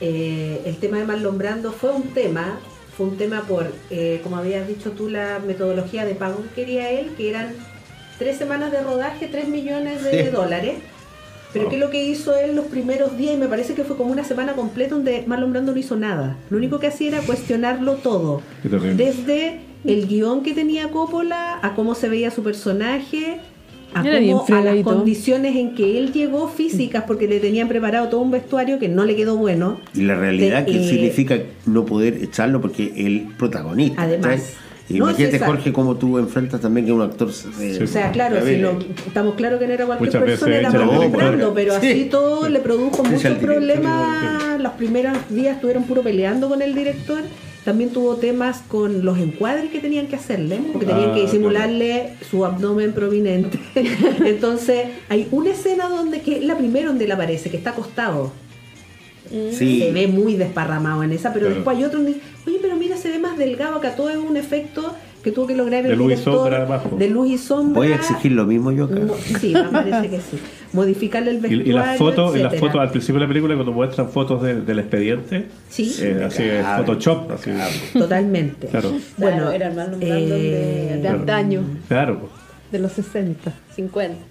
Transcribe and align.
Eh, 0.01 0.61
el 0.65 0.77
tema 0.77 0.97
de 0.97 1.05
Marlon 1.05 1.37
Brando 1.37 1.71
fue 1.71 1.91
un 1.91 2.03
tema, 2.13 2.59
fue 2.95 3.07
un 3.07 3.17
tema 3.17 3.41
por, 3.41 3.73
eh, 3.89 4.19
como 4.23 4.37
habías 4.37 4.67
dicho 4.67 4.91
tú, 4.91 5.09
la 5.09 5.39
metodología 5.39 6.05
de 6.05 6.13
pago 6.13 6.43
que 6.43 6.61
quería 6.61 6.91
él, 6.91 7.11
que 7.17 7.29
eran 7.29 7.55
tres 8.19 8.37
semanas 8.37 8.71
de 8.71 8.81
rodaje, 8.83 9.27
tres 9.27 9.47
millones 9.47 10.03
de 10.03 10.25
Sí. 10.25 10.29
dólares. 10.29 10.75
Pero 11.51 11.65
Oh. 11.65 11.69
¿qué 11.69 11.75
es 11.77 11.81
lo 11.81 11.89
que 11.89 12.03
hizo 12.05 12.35
él 12.37 12.55
los 12.55 12.65
primeros 12.67 13.17
días? 13.17 13.33
Y 13.33 13.37
me 13.37 13.47
parece 13.47 13.73
que 13.73 13.83
fue 13.83 13.97
como 13.97 14.11
una 14.11 14.23
semana 14.23 14.53
completa 14.53 14.93
donde 14.93 15.23
Marlon 15.25 15.51
Brando 15.51 15.71
no 15.71 15.79
hizo 15.79 15.95
nada. 15.95 16.37
Lo 16.51 16.57
único 16.57 16.77
que 16.79 16.85
hacía 16.87 17.07
era 17.07 17.21
cuestionarlo 17.21 17.93
todo. 17.95 18.41
Desde 18.63 19.61
el 19.85 20.07
guion 20.07 20.43
que 20.43 20.53
tenía 20.53 20.89
Coppola, 20.89 21.57
a 21.63 21.73
cómo 21.73 21.95
se 21.95 22.07
veía 22.09 22.29
su 22.29 22.43
personaje, 22.43 23.37
a, 23.95 24.03
cómo, 24.03 24.45
a 24.47 24.61
las 24.61 24.83
condiciones 24.83 25.55
en 25.55 25.73
que 25.73 25.97
él 25.97 26.11
llegó 26.13 26.47
físicas, 26.49 27.05
porque 27.07 27.27
le 27.27 27.39
tenían 27.39 27.67
preparado 27.67 28.09
todo 28.09 28.21
un 28.21 28.29
vestuario 28.29 28.77
que 28.77 28.87
no 28.87 29.03
le 29.05 29.15
quedó 29.15 29.35
bueno. 29.35 29.79
Y 29.95 30.01
la 30.01 30.15
realidad 30.15 30.63
De- 30.65 30.71
que 30.73 30.85
eh, 30.85 30.87
significa 30.87 31.39
no 31.65 31.83
poder 31.85 32.21
echarlo 32.23 32.61
porque 32.61 32.93
el 32.95 33.27
protagonista. 33.39 34.03
Además. 34.03 34.53
No, 34.89 34.95
Imagínate. 35.09 35.39
Jorge, 35.39 35.71
cómo 35.73 35.95
tú 35.97 36.17
enfrentas 36.17 36.61
también 36.61 36.85
que 36.87 36.91
un 36.91 37.01
actor. 37.01 37.31
se- 37.31 37.83
O 37.83 37.87
sea, 37.87 38.11
claro, 38.11 38.43
si 38.43 38.53
eh, 38.53 38.67
estamos 39.05 39.35
claros 39.35 39.59
que 39.59 39.67
no 39.67 39.73
era 39.73 39.85
cualquier 39.85 40.09
Muchas 40.09 40.23
persona, 40.23 40.55
era 40.57 40.71
pero 41.53 41.79
Sí. 41.79 41.87
así 41.91 42.05
todo 42.05 42.49
le 42.49 42.59
produjo 42.59 43.03
muchos 43.03 43.21
director, 43.21 43.39
problemas. 43.45 44.59
Los 44.59 44.71
primeros 44.73 45.15
días 45.29 45.55
estuvieron 45.55 45.83
puro 45.83 46.01
peleando 46.01 46.49
con 46.49 46.61
el 46.61 46.73
director. 46.73 47.21
También 47.65 47.91
tuvo 47.91 48.15
temas 48.15 48.63
con 48.67 49.03
los 49.05 49.19
encuadres 49.19 49.69
que 49.69 49.79
tenían 49.79 50.07
que 50.07 50.15
hacerle, 50.15 50.59
porque 50.71 50.87
tenían 50.87 51.11
Ah, 51.11 51.13
que 51.13 51.21
disimularle 51.21 52.13
su 52.27 52.43
abdomen 52.45 52.93
prominente. 52.93 53.59
Entonces, 54.25 54.87
hay 55.09 55.27
una 55.31 55.51
escena 55.51 55.87
donde 55.89 56.21
que 56.21 56.37
es 56.37 56.43
la 56.45 56.57
primera 56.57 56.87
donde 56.87 57.05
él 57.05 57.11
aparece, 57.11 57.51
que 57.51 57.57
está 57.57 57.71
acostado. 57.71 58.31
Sí. 59.51 59.79
Se 59.81 59.91
ve 59.91 60.07
muy 60.07 60.35
desparramado 60.35 61.03
en 61.03 61.11
esa, 61.11 61.31
pero 61.33 61.45
Claro. 61.45 61.55
después 61.55 61.77
hay 61.77 61.83
otro 61.83 61.99
donde 61.99 62.13
dice, 62.15 62.25
oye, 62.47 62.57
pero 62.61 62.75
mira, 62.75 62.97
se 62.97 63.09
ve 63.09 63.19
más 63.19 63.37
delgado, 63.37 63.75
acá 63.77 63.95
todo 63.95 64.09
es 64.09 64.17
un 64.17 64.37
efecto 64.37 64.95
que 65.23 65.31
tuvo 65.33 65.47
que 65.47 65.55
lograr 65.55 65.83
el 65.83 65.89
De 65.91 65.95
luz 65.97 66.13
y 66.13 66.17
sombra 66.17 66.61
abajo. 66.63 66.95
de 66.97 67.09
luz 67.09 67.29
y 67.29 67.37
sombra. 67.37 67.73
Voy 67.81 67.91
a 67.91 67.95
exigir 67.95 68.31
lo 68.31 68.45
mismo 68.45 68.71
yo 68.71 68.85
acá. 68.85 68.95
Sí, 69.39 69.53
me 69.53 69.63
parece 69.63 70.09
que 70.09 70.17
sí. 70.17 70.39
Modificarle 70.73 71.31
el 71.31 71.37
Y, 71.37 71.39
vestuario. 71.41 71.65
y 71.67 71.73
las 71.73 71.97
fotos, 71.97 72.35
y 72.37 72.39
las 72.39 72.55
fotos 72.55 72.79
al 72.79 72.89
principio 72.91 73.15
de 73.19 73.25
la 73.25 73.27
película 73.27 73.53
cuando 73.55 73.71
muestran 73.73 74.09
fotos 74.09 74.41
de- 74.41 74.61
del 74.61 74.79
expediente, 74.79 75.47
Sí, 75.69 75.93
eh, 75.99 76.23
así 76.25 76.43
es 76.43 76.65
Photoshop, 76.65 77.31
así, 77.33 77.51
totalmente. 77.93 78.67
claro, 78.67 78.91
Bueno, 79.17 79.37
Claro, 79.37 79.51
era 79.51 79.69
Brando 79.71 79.97
eh, 79.99 80.89
de, 80.93 80.97
de 81.01 81.07
antaño, 81.07 81.63
claro, 81.87 82.29
De 82.71 82.79
los 82.79 82.93
60. 82.93 83.51
50. 83.75 84.23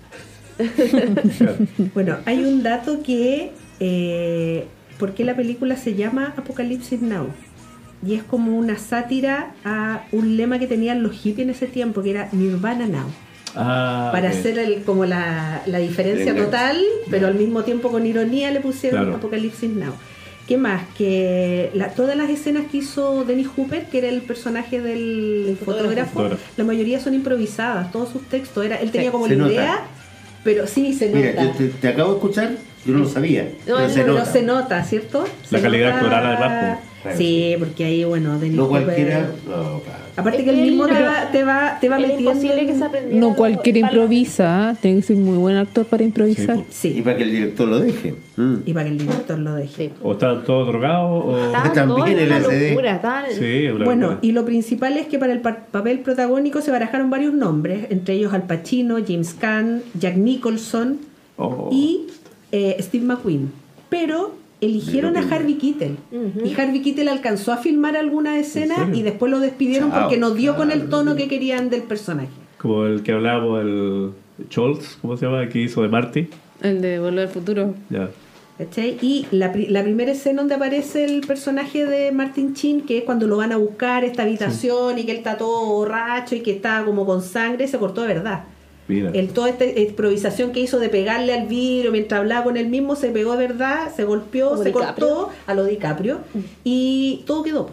claro. 0.57 1.55
Bueno, 1.95 2.16
hay 2.24 2.39
un 2.45 2.62
dato 2.62 3.03
que. 3.03 3.53
Eh, 3.80 4.66
¿Por 4.99 5.14
qué 5.14 5.24
la 5.24 5.36
película 5.36 5.76
se 5.76 5.94
llama 5.94 6.34
Apocalipsis 6.36 7.01
Now? 7.03 7.28
Y 8.07 8.14
es 8.14 8.22
como 8.22 8.57
una 8.57 8.78
sátira 8.78 9.53
a 9.64 10.03
un 10.12 10.36
lema 10.36 10.59
que 10.59 10.66
tenían 10.66 11.03
los 11.03 11.12
hippies 11.12 11.46
en 11.46 11.51
ese 11.51 11.66
tiempo, 11.66 12.03
que 12.03 12.11
era 12.11 12.28
Nirvana 12.32 12.86
Now. 12.86 13.07
Ah, 13.57 14.11
para 14.12 14.28
ok. 14.28 14.34
hacer 14.36 14.59
el, 14.59 14.82
como 14.82 15.05
la, 15.05 15.62
la 15.66 15.78
diferencia 15.78 16.32
Venga. 16.32 16.44
total, 16.46 16.80
pero 17.11 17.26
al 17.26 17.34
mismo 17.34 17.64
tiempo 17.64 17.90
con 17.90 18.07
ironía 18.07 18.51
le 18.51 18.61
pusieron 18.61 19.01
Claro. 19.03 19.16
Apocalipsis 19.16 19.70
Now. 19.70 19.94
¿Qué 20.46 20.57
más? 20.57 20.82
Que 20.96 21.70
la- 21.74 21.88
todas 21.90 22.16
las 22.16 22.30
escenas 22.30 22.66
que 22.70 22.78
hizo 22.78 23.24
Dennis 23.24 23.49
Hooper, 23.57 23.86
que 23.86 23.99
era 23.99 24.09
el 24.09 24.22
personaje 24.22 24.80
del 24.80 25.46
El 25.51 25.57
fotógrafo. 25.57 26.11
fotógrafo, 26.12 26.42
la 26.57 26.64
mayoría 26.64 27.01
son 27.01 27.14
improvisadas, 27.14 27.90
todos 27.90 28.11
sus 28.11 28.22
textos. 28.28 28.64
Era, 28.64 28.76
él 28.76 28.90
tenía 28.90 29.11
como 29.11 29.26
la 29.26 29.34
nota. 29.34 29.53
idea, 29.53 29.80
pero 30.44 30.66
sí 30.66 30.92
se 30.94 31.09
Mira, 31.11 31.30
nota. 31.32 31.44
yo 31.44 31.51
te, 31.53 31.64
te 31.68 31.88
acabo 31.88 32.11
de 32.12 32.16
escuchar, 32.16 32.51
yo 32.87 32.93
no 32.95 32.99
lo 33.01 33.09
sabía. 33.09 33.45
No, 33.66 33.76
pero 33.76 33.81
no, 33.81 33.89
se 33.89 34.05
nota. 34.05 34.24
se 34.24 34.43
nota, 34.43 34.85
¿cierto? 34.85 35.24
La 35.51 35.59
Se 35.59 35.62
calidad 35.62 35.89
nota- 35.89 35.99
actoral 35.99 36.26
además, 36.26 36.79
Sí, 37.16 37.55
porque 37.59 37.85
ahí, 37.85 38.05
bueno, 38.05 38.39
Dennis 38.39 38.57
No 38.57 38.68
cualquiera. 38.68 39.20
No, 39.47 39.81
claro. 39.81 39.81
Aparte 40.16 40.43
que 40.45 40.51
él 40.51 40.59
Él 40.59 40.70
mismo 40.70 40.87
te 40.89 41.01
va, 41.01 41.31
te 41.31 41.45
va, 41.45 41.79
te 41.81 41.89
va 41.89 41.97
metiendo... 41.99 42.33
imposible 42.33 42.66
que 42.66 42.74
se. 42.74 43.14
No 43.14 43.35
cualquiera 43.37 43.79
improvisa, 43.79 44.72
¿eh? 44.72 44.79
tiene 44.83 44.97
que 45.01 45.07
ser 45.07 45.16
muy 45.16 45.39
buen 45.39 45.57
actor 45.57 45.87
para 45.87 46.03
improvisar. 46.03 46.57
Sí, 46.68 46.91
Sí, 46.93 46.99
Y 46.99 47.03
para 47.03 47.16
que 47.16 47.22
el 47.22 47.31
director 47.31 47.68
lo 47.68 47.79
deje. 47.79 48.14
Mm. 48.37 48.55
y 48.66 48.72
para 48.74 48.85
que 48.87 48.91
el 48.91 48.99
director 48.99 49.39
lo 49.39 49.55
deje. 49.55 49.91
O 50.03 50.12
estaban 50.12 50.45
todos 50.45 50.66
drogados, 50.68 51.24
o... 51.24 51.47
Estaban 51.47 51.72
También 51.72 52.18
el 52.18 52.33
SD. 52.33 52.68
locura, 52.70 53.24
Sí, 53.31 53.68
Bueno, 53.85 54.03
locura. 54.09 54.18
y 54.22 54.33
lo 54.33 54.45
principal 54.45 54.97
es 54.97 55.07
que 55.07 55.18
para 55.18 55.33
el 55.33 55.41
pa- 55.41 55.66
papel 55.70 56.01
protagónico 56.01 56.61
se 56.61 56.72
barajaron 56.72 57.11
varios 57.11 57.33
nombres, 57.33 57.87
entre 57.91 58.14
ellos 58.14 58.35
Al 58.35 58.43
Pacino, 58.43 58.97
James 59.07 59.35
Caan, 59.41 59.83
Jack 59.99 60.16
Nicholson 60.16 60.99
Oh. 61.41 61.68
y 61.72 62.09
eh, 62.53 62.76
Steve 62.80 63.05
McQueen. 63.05 63.51
Pero 63.88 64.34
eligieron 64.61 65.16
a 65.16 65.20
Harvey 65.20 65.55
Keitel. 65.55 65.96
Y 66.44 66.61
Harvey 66.61 66.82
Keitel 66.82 67.09
alcanzó 67.09 67.53
a 67.53 67.59
filmar 67.59 67.96
alguna 67.96 68.38
escena 68.38 68.90
y 68.92 69.03
después 69.03 69.30
lo 69.30 69.40
despidieron 69.40 69.90
Chao, 69.90 70.03
porque 70.03 70.16
no 70.18 70.32
dio 70.32 70.57
con 70.57 70.70
el 70.70 70.88
tono 70.88 71.16
que 71.16 71.28
querían 71.28 71.70
del 71.70 71.82
personaje. 71.82 72.28
Como 72.59 72.86
el 72.86 73.03
que 73.03 73.12
hablábamos, 73.12 73.61
el 73.62 74.11
Scholz, 74.51 74.99
¿cómo 75.01 75.16
se 75.16 75.26
llama? 75.26 75.49
Que 75.49 75.61
hizo 75.61 75.82
de 75.82 75.88
Marty. 75.88 76.28
El 76.61 76.80
de 76.80 76.99
Volver 76.99 77.26
al 77.26 77.28
Futuro. 77.28 77.74
Ya. 77.88 78.11
¿Cachai? 78.59 78.99
Y 79.01 79.26
la 79.30 79.53
primera 79.53 80.11
escena 80.11 80.40
donde 80.42 80.57
aparece 80.57 81.05
el 81.05 81.20
personaje 81.20 81.86
de 81.86 82.11
Martin 82.11 82.55
Chin, 82.55 82.80
que 82.80 82.99
es 82.99 83.05
cuando 83.05 83.28
lo 83.28 83.36
van 83.36 83.53
a 83.53 83.57
buscar 83.57 84.03
esta 84.03 84.24
habitación 84.24 84.99
y 84.99 85.05
que 85.05 85.12
él 85.12 85.18
está 85.18 85.38
todo 85.38 85.66
borracho 85.66 86.34
y 86.34 86.40
que 86.40 86.51
está 86.51 86.84
como 86.84 87.07
con 87.07 87.22
sangre, 87.22 87.68
se 87.68 87.78
cortó 87.78 88.03
de 88.03 88.09
verdad. 88.09 88.44
Mira. 88.89 89.11
El, 89.12 89.28
toda 89.28 89.51
esta 89.51 89.64
improvisación 89.66 90.51
que 90.53 90.61
hizo 90.61 90.78
de 90.78 90.89
pegarle 90.89 91.34
al 91.34 91.47
vidrio 91.47 91.93
mientras 91.93 92.20
hablaba 92.20 92.45
con 92.45 92.57
él 92.57 92.68
mismo 92.68 92.97
se 92.97 93.11
pegó 93.11 93.36
de 93.36 93.47
verdad, 93.47 93.93
se 93.95 94.05
golpeó, 94.05 94.51
Como 94.51 94.62
se 94.62 94.70
DiCaprio. 94.70 95.09
cortó 95.09 95.28
a 95.47 95.55
lo 95.55 95.64
DiCaprio 95.64 96.18
y 96.64 97.22
todo 97.26 97.43
quedó. 97.43 97.70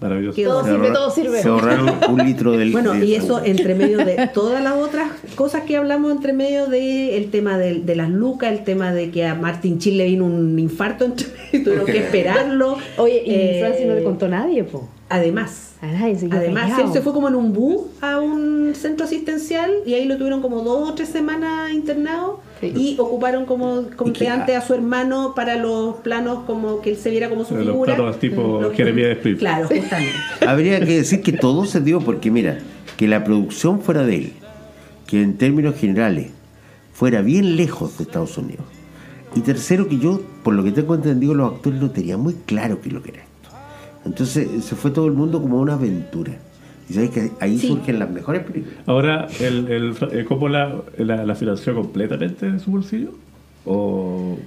Maravilloso. 0.00 0.36
Quedó. 0.36 0.50
Todo 0.52 0.64
Se 0.64 0.70
sirve, 0.70 0.86
ahorra- 0.86 0.92
todo 0.94 1.10
sirve. 1.10 1.42
Se 1.42 1.48
ahorraron 1.48 1.90
un 2.08 2.18
litro 2.24 2.52
del. 2.52 2.70
Bueno, 2.70 2.92
de 2.94 3.04
y 3.04 3.14
eso 3.16 3.42
entre 3.44 3.74
medio 3.74 3.98
de 3.98 4.30
todas 4.32 4.62
las 4.62 4.74
otras 4.76 5.10
cosas 5.34 5.64
que 5.64 5.76
hablamos, 5.76 6.12
entre 6.12 6.32
medio 6.32 6.66
de 6.68 7.16
el 7.16 7.30
tema 7.32 7.58
de, 7.58 7.80
de 7.80 7.96
las 7.96 8.08
lucas, 8.08 8.52
el 8.52 8.62
tema 8.62 8.92
de 8.94 9.10
que 9.10 9.26
a 9.26 9.34
Martin 9.34 9.80
Chin 9.80 9.98
le 9.98 10.04
vino 10.04 10.24
un 10.24 10.56
infarto 10.56 11.04
entre 11.04 11.26
medio, 11.52 11.64
tuvieron 11.64 11.84
que 11.86 11.98
esperarlo. 12.04 12.78
Oye, 12.96 13.22
y 13.26 13.34
Eh, 13.34 13.56
Francis 13.60 13.86
no 13.86 13.94
le 13.96 14.04
contó 14.04 14.26
a 14.26 14.28
nadie, 14.28 14.62
po. 14.62 14.88
Además, 15.10 15.72
Además, 16.36 16.72
él 16.86 16.92
se 16.92 17.00
fue 17.00 17.12
como 17.14 17.28
en 17.28 17.34
un 17.34 17.52
bus 17.54 17.86
a 18.02 18.20
un 18.20 18.74
centro 18.74 19.06
asistencial 19.06 19.70
y 19.86 19.94
ahí 19.94 20.04
lo 20.04 20.16
tuvieron 20.18 20.42
como 20.42 20.60
dos 20.62 20.90
o 20.90 20.94
tres 20.94 21.08
semanas 21.08 21.72
internado 21.72 22.40
Sí. 22.60 22.72
y 22.76 22.96
ocuparon 22.98 23.46
como 23.46 23.84
que- 23.88 24.56
a 24.56 24.60
su 24.60 24.74
hermano 24.74 25.32
para 25.34 25.56
los 25.56 25.96
planos 25.96 26.40
como 26.46 26.80
que 26.82 26.90
él 26.90 26.96
se 26.96 27.10
viera 27.10 27.30
como 27.30 27.44
su 27.44 27.54
Los 27.54 27.64
figura. 27.64 27.94
planos 27.96 28.18
tipo 28.18 28.60
Los-. 28.60 29.38
Claro, 29.38 29.68
justamente. 29.68 30.12
Habría 30.46 30.80
que 30.80 30.96
decir 30.96 31.22
que 31.22 31.32
todo 31.32 31.64
se 31.64 31.80
dio 31.80 32.00
porque, 32.00 32.30
mira, 32.30 32.58
que 32.98 33.06
la 33.08 33.24
producción 33.24 33.80
fuera 33.80 34.02
de 34.04 34.16
él, 34.16 34.32
que 35.06 35.22
en 35.22 35.38
términos 35.38 35.76
generales 35.76 36.32
fuera 36.92 37.22
bien 37.22 37.56
lejos 37.56 37.96
de 37.96 38.04
Estados 38.04 38.36
Unidos. 38.36 38.64
Y 39.36 39.40
tercero, 39.40 39.88
que 39.88 39.98
yo, 39.98 40.20
por 40.42 40.52
lo 40.54 40.64
que 40.64 40.72
tengo 40.72 40.94
entendido, 40.96 41.32
los 41.32 41.52
actores 41.54 41.80
no 41.80 41.90
tenían 41.92 42.20
muy 42.20 42.34
claro 42.44 42.80
qué 42.82 42.88
es 42.88 42.94
lo 42.94 43.02
que 43.02 43.10
era. 43.12 43.22
Entonces 44.04 44.64
se 44.64 44.74
fue 44.76 44.90
todo 44.90 45.06
el 45.06 45.12
mundo 45.12 45.40
como 45.40 45.60
una 45.60 45.74
aventura. 45.74 46.32
Y 46.88 46.94
sabéis 46.94 47.10
que 47.10 47.30
ahí 47.40 47.58
Sí. 47.58 47.68
surgen 47.68 47.98
las 47.98 48.10
mejores 48.10 48.42
películas. 48.44 48.78
Ahora, 48.86 49.26
el, 49.40 49.68
el, 49.70 49.94
eh, 50.12 50.24
¿Coppola 50.24 50.76
la, 50.96 51.24
la 51.26 51.34
financió 51.34 51.74
completamente 51.74 52.50
de 52.50 52.58
su 52.58 52.70
bolsillo? 52.70 53.10
¿O.? 53.66 54.38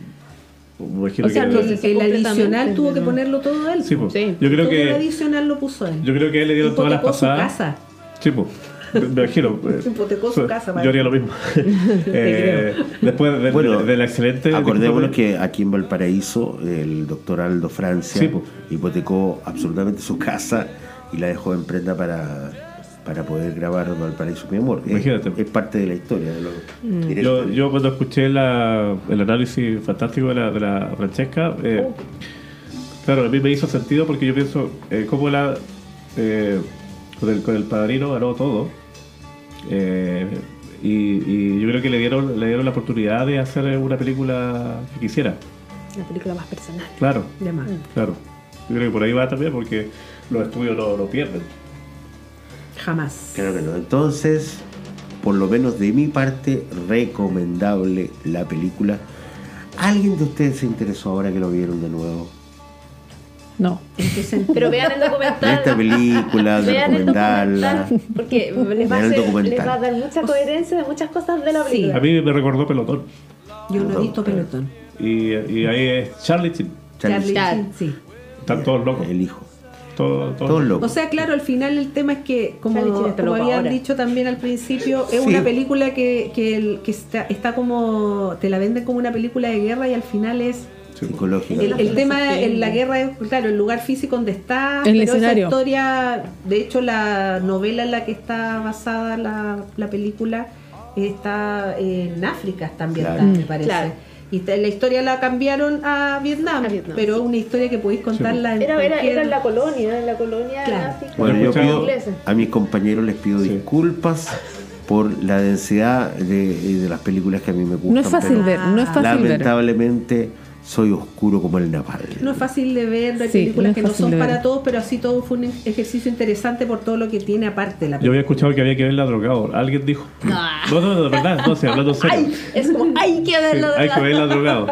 o 0.79 1.09
sea, 1.29 1.45
que- 1.47 1.53
no 1.53 1.59
El, 1.59 2.01
el 2.01 2.25
adicional 2.25 2.73
tuvo 2.73 2.93
que 2.93 3.01
ponerlo 3.01 3.39
todo 3.41 3.69
él. 3.71 3.83
Sí, 3.83 3.95
pues. 3.95 4.13
Sí. 4.13 4.35
Yo 4.41 4.49
creo 4.49 4.65
todo 4.65 4.71
el 4.75 4.87
que. 4.87 4.93
adicional 4.93 5.47
lo 5.47 5.59
puso 5.59 5.85
él. 5.85 6.01
Yo 6.03 6.13
creo 6.15 6.31
que 6.31 6.39
a 6.39 6.41
él 6.41 6.47
le 6.47 6.53
dieron 6.55 6.73
todas 6.75 6.89
las 6.89 7.01
Hipotecó 7.01 7.13
su 7.17 7.25
pasadas. 7.27 7.51
casa. 7.51 7.75
Sí, 8.19 8.31
pues. 8.31 8.47
Me 8.93 8.99
imagino. 9.23 9.59
eh, 9.69 9.79
Hipotecó 9.85 10.31
su 10.31 10.45
casa, 10.47 10.73
Yo 10.83 10.89
haría 10.89 11.03
lo 11.03 11.11
mismo. 11.11 11.29
Eh, 12.07 12.75
después 13.01 13.41
de, 13.41 13.51
Bueno, 13.51 13.79
de- 13.79 13.85
del 13.85 14.01
accidente. 14.01 14.55
Acordémonos 14.55 15.11
que 15.11 15.37
aquí 15.37 15.61
en 15.63 15.71
Valparaíso 15.71 16.59
el 16.63 17.07
doctor 17.07 17.41
Aldo 17.41 17.69
Francia 17.69 18.21
Sí, 18.21 18.31
hipotecó 18.69 19.41
absolutamente 19.45 20.01
su 20.01 20.17
casa 20.17 20.67
y 21.13 21.17
la 21.17 21.27
dejó 21.27 21.53
en 21.53 21.63
prenda 21.65 21.95
para, 21.95 22.51
para 23.05 23.23
poder 23.23 23.53
grabar 23.55 23.97
Valparaíso 23.99 24.47
mi 24.49 24.57
amor. 24.57 24.81
Es- 24.85 24.91
Imagínate. 24.91 25.31
Es, 25.41 25.49
parte 25.49 25.77
de 25.79 25.87
la 25.87 25.93
historia. 25.95 26.31
De 26.33 26.41
los 26.41 26.53
Yo, 26.83 27.07
directores. 27.07 27.55
yo 27.55 27.69
cuando 27.71 27.89
escuché 27.89 28.29
la- 28.29 28.95
el 29.09 29.21
análisis 29.21 29.81
fantástico 29.83 30.27
de 30.29 30.35
la, 30.35 30.51
de 30.51 30.59
la 30.59 30.93
Francesca, 30.97 31.55
eh, 31.63 31.87
claro, 33.05 33.25
a 33.25 33.29
mí 33.29 33.39
me 33.39 33.49
hizo 33.51 33.67
sentido 33.67 34.05
porque 34.05 34.25
yo 34.25 34.33
pienso, 34.33 34.71
eh, 34.89 35.05
cómo 35.09 35.29
la, 35.29 35.55
eh, 36.17 36.59
con, 37.19 37.29
el, 37.29 37.41
con 37.41 37.55
el 37.55 37.63
padrino 37.63 38.11
ganó 38.13 38.33
todo. 38.35 38.69
Eh, 39.69 40.27
y, 40.83 40.89
y 40.89 41.59
yo 41.61 41.67
creo 41.69 41.81
que 41.81 41.89
le 41.89 41.99
dieron, 41.99 42.39
le 42.39 42.47
dieron 42.47 42.65
la 42.65 42.71
oportunidad 42.71 43.25
de 43.27 43.39
hacer 43.39 43.77
una 43.77 43.97
película 43.97 44.81
que 44.93 44.99
quisiera. 44.99 45.35
La 45.97 46.03
película 46.05 46.33
más 46.35 46.45
personal. 46.47 46.85
Claro, 46.97 47.23
De 47.39 47.51
más. 47.51 47.69
claro. 47.93 48.15
Yo 48.69 48.75
creo 48.75 48.89
que 48.89 48.93
por 48.93 49.03
ahí 49.03 49.11
va 49.11 49.27
también 49.27 49.51
porque 49.51 49.89
los 50.29 50.43
estudios 50.43 50.77
no, 50.77 50.95
no 50.97 51.05
pierden. 51.05 51.41
Jamás. 52.77 53.31
Claro 53.35 53.53
que 53.53 53.61
no. 53.61 53.75
Entonces, 53.75 54.57
por 55.23 55.35
lo 55.35 55.47
menos 55.47 55.77
de 55.79 55.91
mi 55.91 56.07
parte, 56.07 56.65
recomendable 56.87 58.09
la 58.23 58.47
película. 58.47 58.97
¿Alguien 59.77 60.17
de 60.17 60.23
ustedes 60.23 60.57
se 60.59 60.65
interesó 60.65 61.11
ahora 61.11 61.31
que 61.31 61.39
lo 61.39 61.51
vieron 61.51 61.81
de 61.81 61.89
nuevo? 61.89 62.29
No. 63.61 63.79
Pero 64.53 64.71
vean 64.71 64.91
el 64.93 64.99
documental. 65.07 65.53
esta 65.59 65.77
película, 65.77 66.61
Vean 66.61 66.93
el 66.95 67.05
documental 67.05 67.85
porque 68.15 68.51
les 68.75 68.91
va, 68.91 68.95
a 68.95 68.99
Vean 69.01 69.13
el 69.13 69.19
documental. 69.21 69.49
les 69.57 69.67
va 69.67 69.73
a 69.73 69.77
dar 69.79 69.93
mucha 69.93 70.21
coherencia 70.23 70.77
de 70.77 70.83
muchas 70.83 71.09
cosas 71.11 71.45
de 71.45 71.53
la 71.53 71.63
Sí. 71.65 71.69
película. 71.71 71.95
A 71.97 71.99
mí 71.99 72.21
me 72.21 72.33
recordó 72.33 72.65
Pelotón. 72.67 73.03
Yo 73.69 73.83
no 73.83 73.99
he 73.99 74.01
visto 74.01 74.23
pelotón. 74.23 74.67
Y, 74.99 75.33
y 75.33 75.65
ahí 75.67 75.87
es 75.87 76.23
Charlie 76.23 76.51
Chin. 76.51 76.71
Charlie. 76.99 77.33
Chin, 77.35 77.69
sí. 77.77 77.95
Están 78.39 78.63
todos 78.63 78.83
locos. 78.83 79.07
El 79.07 79.21
hijo. 79.21 79.41
Todos, 79.95 80.35
todos 80.37 80.67
Todos 80.67 80.83
O 80.83 80.89
sea, 80.89 81.09
claro, 81.09 81.33
al 81.33 81.41
final 81.41 81.77
el 81.77 81.91
tema 81.91 82.13
es 82.13 82.19
que, 82.19 82.55
como, 82.61 82.79
habían 82.79 83.57
ahora. 83.59 83.69
dicho 83.69 83.95
también 83.95 84.25
al 84.27 84.37
principio, 84.37 85.05
es 85.11 85.21
Sí. 85.21 85.27
una 85.29 85.43
película 85.43 85.93
que, 85.93 86.31
que, 86.33 86.55
el- 86.55 86.79
que 86.83 86.91
está, 86.91 87.21
está 87.29 87.53
como, 87.53 88.35
te 88.41 88.49
la 88.49 88.57
venden 88.57 88.85
como 88.85 88.97
una 88.97 89.11
película 89.11 89.49
de 89.49 89.59
guerra 89.59 89.87
y 89.87 89.93
al 89.93 90.01
final 90.03 90.41
es 90.41 90.65
Psicológico. 91.07 91.61
El, 91.61 91.79
el 91.79 91.95
tema 91.95 92.39
en 92.39 92.59
la 92.59 92.69
guerra 92.69 92.99
es, 93.01 93.09
claro, 93.29 93.49
el 93.49 93.57
lugar 93.57 93.79
físico 93.81 94.15
donde 94.15 94.31
está, 94.31 94.83
El 94.85 94.99
pero 94.99 95.03
escenario. 95.13 95.47
esa 95.47 95.55
historia, 95.57 96.23
de 96.45 96.57
hecho 96.61 96.81
la 96.81 97.39
novela 97.39 97.83
en 97.83 97.91
la 97.91 98.05
que 98.05 98.11
está 98.11 98.59
basada 98.59 99.17
la, 99.17 99.57
la 99.77 99.89
película 99.89 100.47
está 100.95 101.75
en 101.79 102.23
África 102.23 102.71
también, 102.77 103.05
Claro. 103.07 103.23
me 103.23 103.39
Mm. 103.39 103.43
parece. 103.43 103.69
Claro. 103.69 103.91
Y 104.31 104.39
la 104.45 104.67
historia 104.67 105.01
la 105.01 105.19
cambiaron 105.19 105.83
a 105.83 106.19
Vietnam, 106.23 106.63
A 106.63 106.67
Vietnam, 106.69 106.93
pero 106.95 107.15
es 107.15 107.19
sí. 107.21 107.25
una 107.27 107.37
historia 107.37 107.69
que 107.69 107.77
podéis 107.79 107.99
contarla 108.01 108.55
en 108.55 108.61
Era, 108.61 108.73
era, 108.81 108.95
cualquier- 108.95 109.11
era 109.13 109.21
en 109.23 109.29
la 109.29 109.41
colonia, 109.41 109.99
en 109.99 110.05
la 110.05 110.13
colonia 110.17 110.63
Claro. 110.63 110.89
África. 110.91 111.13
Bueno, 111.17 111.39
yo 111.41 111.51
pido 111.51 111.87
a 112.25 112.33
mis 112.33 112.47
compañeros 112.47 113.03
les 113.03 113.15
pido 113.15 113.39
Sí. 113.39 113.49
disculpas 113.49 114.29
por 114.87 115.21
la 115.21 115.41
densidad 115.41 116.11
de, 116.15 116.77
de 116.79 116.89
las 116.89 116.99
películas 117.01 117.41
que 117.41 117.51
a 117.51 117.53
mí 117.53 117.65
me 117.65 117.75
gustan. 117.75 117.93
No 117.93 117.99
es 117.99 118.07
fácil 118.07 118.31
pero 118.37 118.43
ver, 118.45 118.59
no 118.59 118.81
es 118.81 118.87
fácil 118.89 119.23
ver. 119.23 119.41
Soy 120.63 120.91
oscuro 120.91 121.41
como 121.41 121.57
el 121.57 121.71
napalm. 121.71 122.03
No 122.21 122.31
es 122.31 122.37
fácil 122.37 122.75
de 122.75 122.85
ver, 122.85 123.19
hay 123.21 123.27
Sí, 123.29 123.39
películas 123.39 123.69
no 123.71 123.75
que 123.75 123.81
no 123.81 123.89
son 123.89 124.11
para 124.19 124.41
todos, 124.43 124.61
pero 124.63 124.77
así 124.77 124.99
todo 124.99 125.23
fue 125.23 125.39
un 125.39 125.45
ejercicio 125.65 126.09
interesante 126.09 126.67
por 126.67 126.81
todo 126.81 126.97
lo 126.97 127.09
que 127.09 127.19
tiene 127.19 127.47
aparte 127.47 127.89
la 127.89 127.97
Yo 127.97 127.99
película. 127.99 128.09
había 128.09 128.21
escuchado 128.21 128.53
que 128.55 128.61
había 128.61 128.75
que 128.77 128.83
verla 128.83 129.05
drogado. 129.05 129.49
Alguien 129.55 129.85
dijo. 129.85 130.05
No, 130.71 130.79
no, 130.79 130.93
no, 130.93 131.03
de 131.03 131.09
verdad, 131.09 131.39
no, 131.45 131.55
sé, 131.55 131.67
hablando 131.67 131.93
serio. 131.95 132.15
Ay, 132.17 132.33
es 132.53 132.71
como, 132.71 132.93
hay 132.97 133.23
que 133.23 133.31
Sí, 133.31 133.37
verlo 133.41 133.67
de 133.71 133.77
hay 133.77 133.89
que 133.89 133.99
verla 133.99 134.27
drogado. 134.27 134.67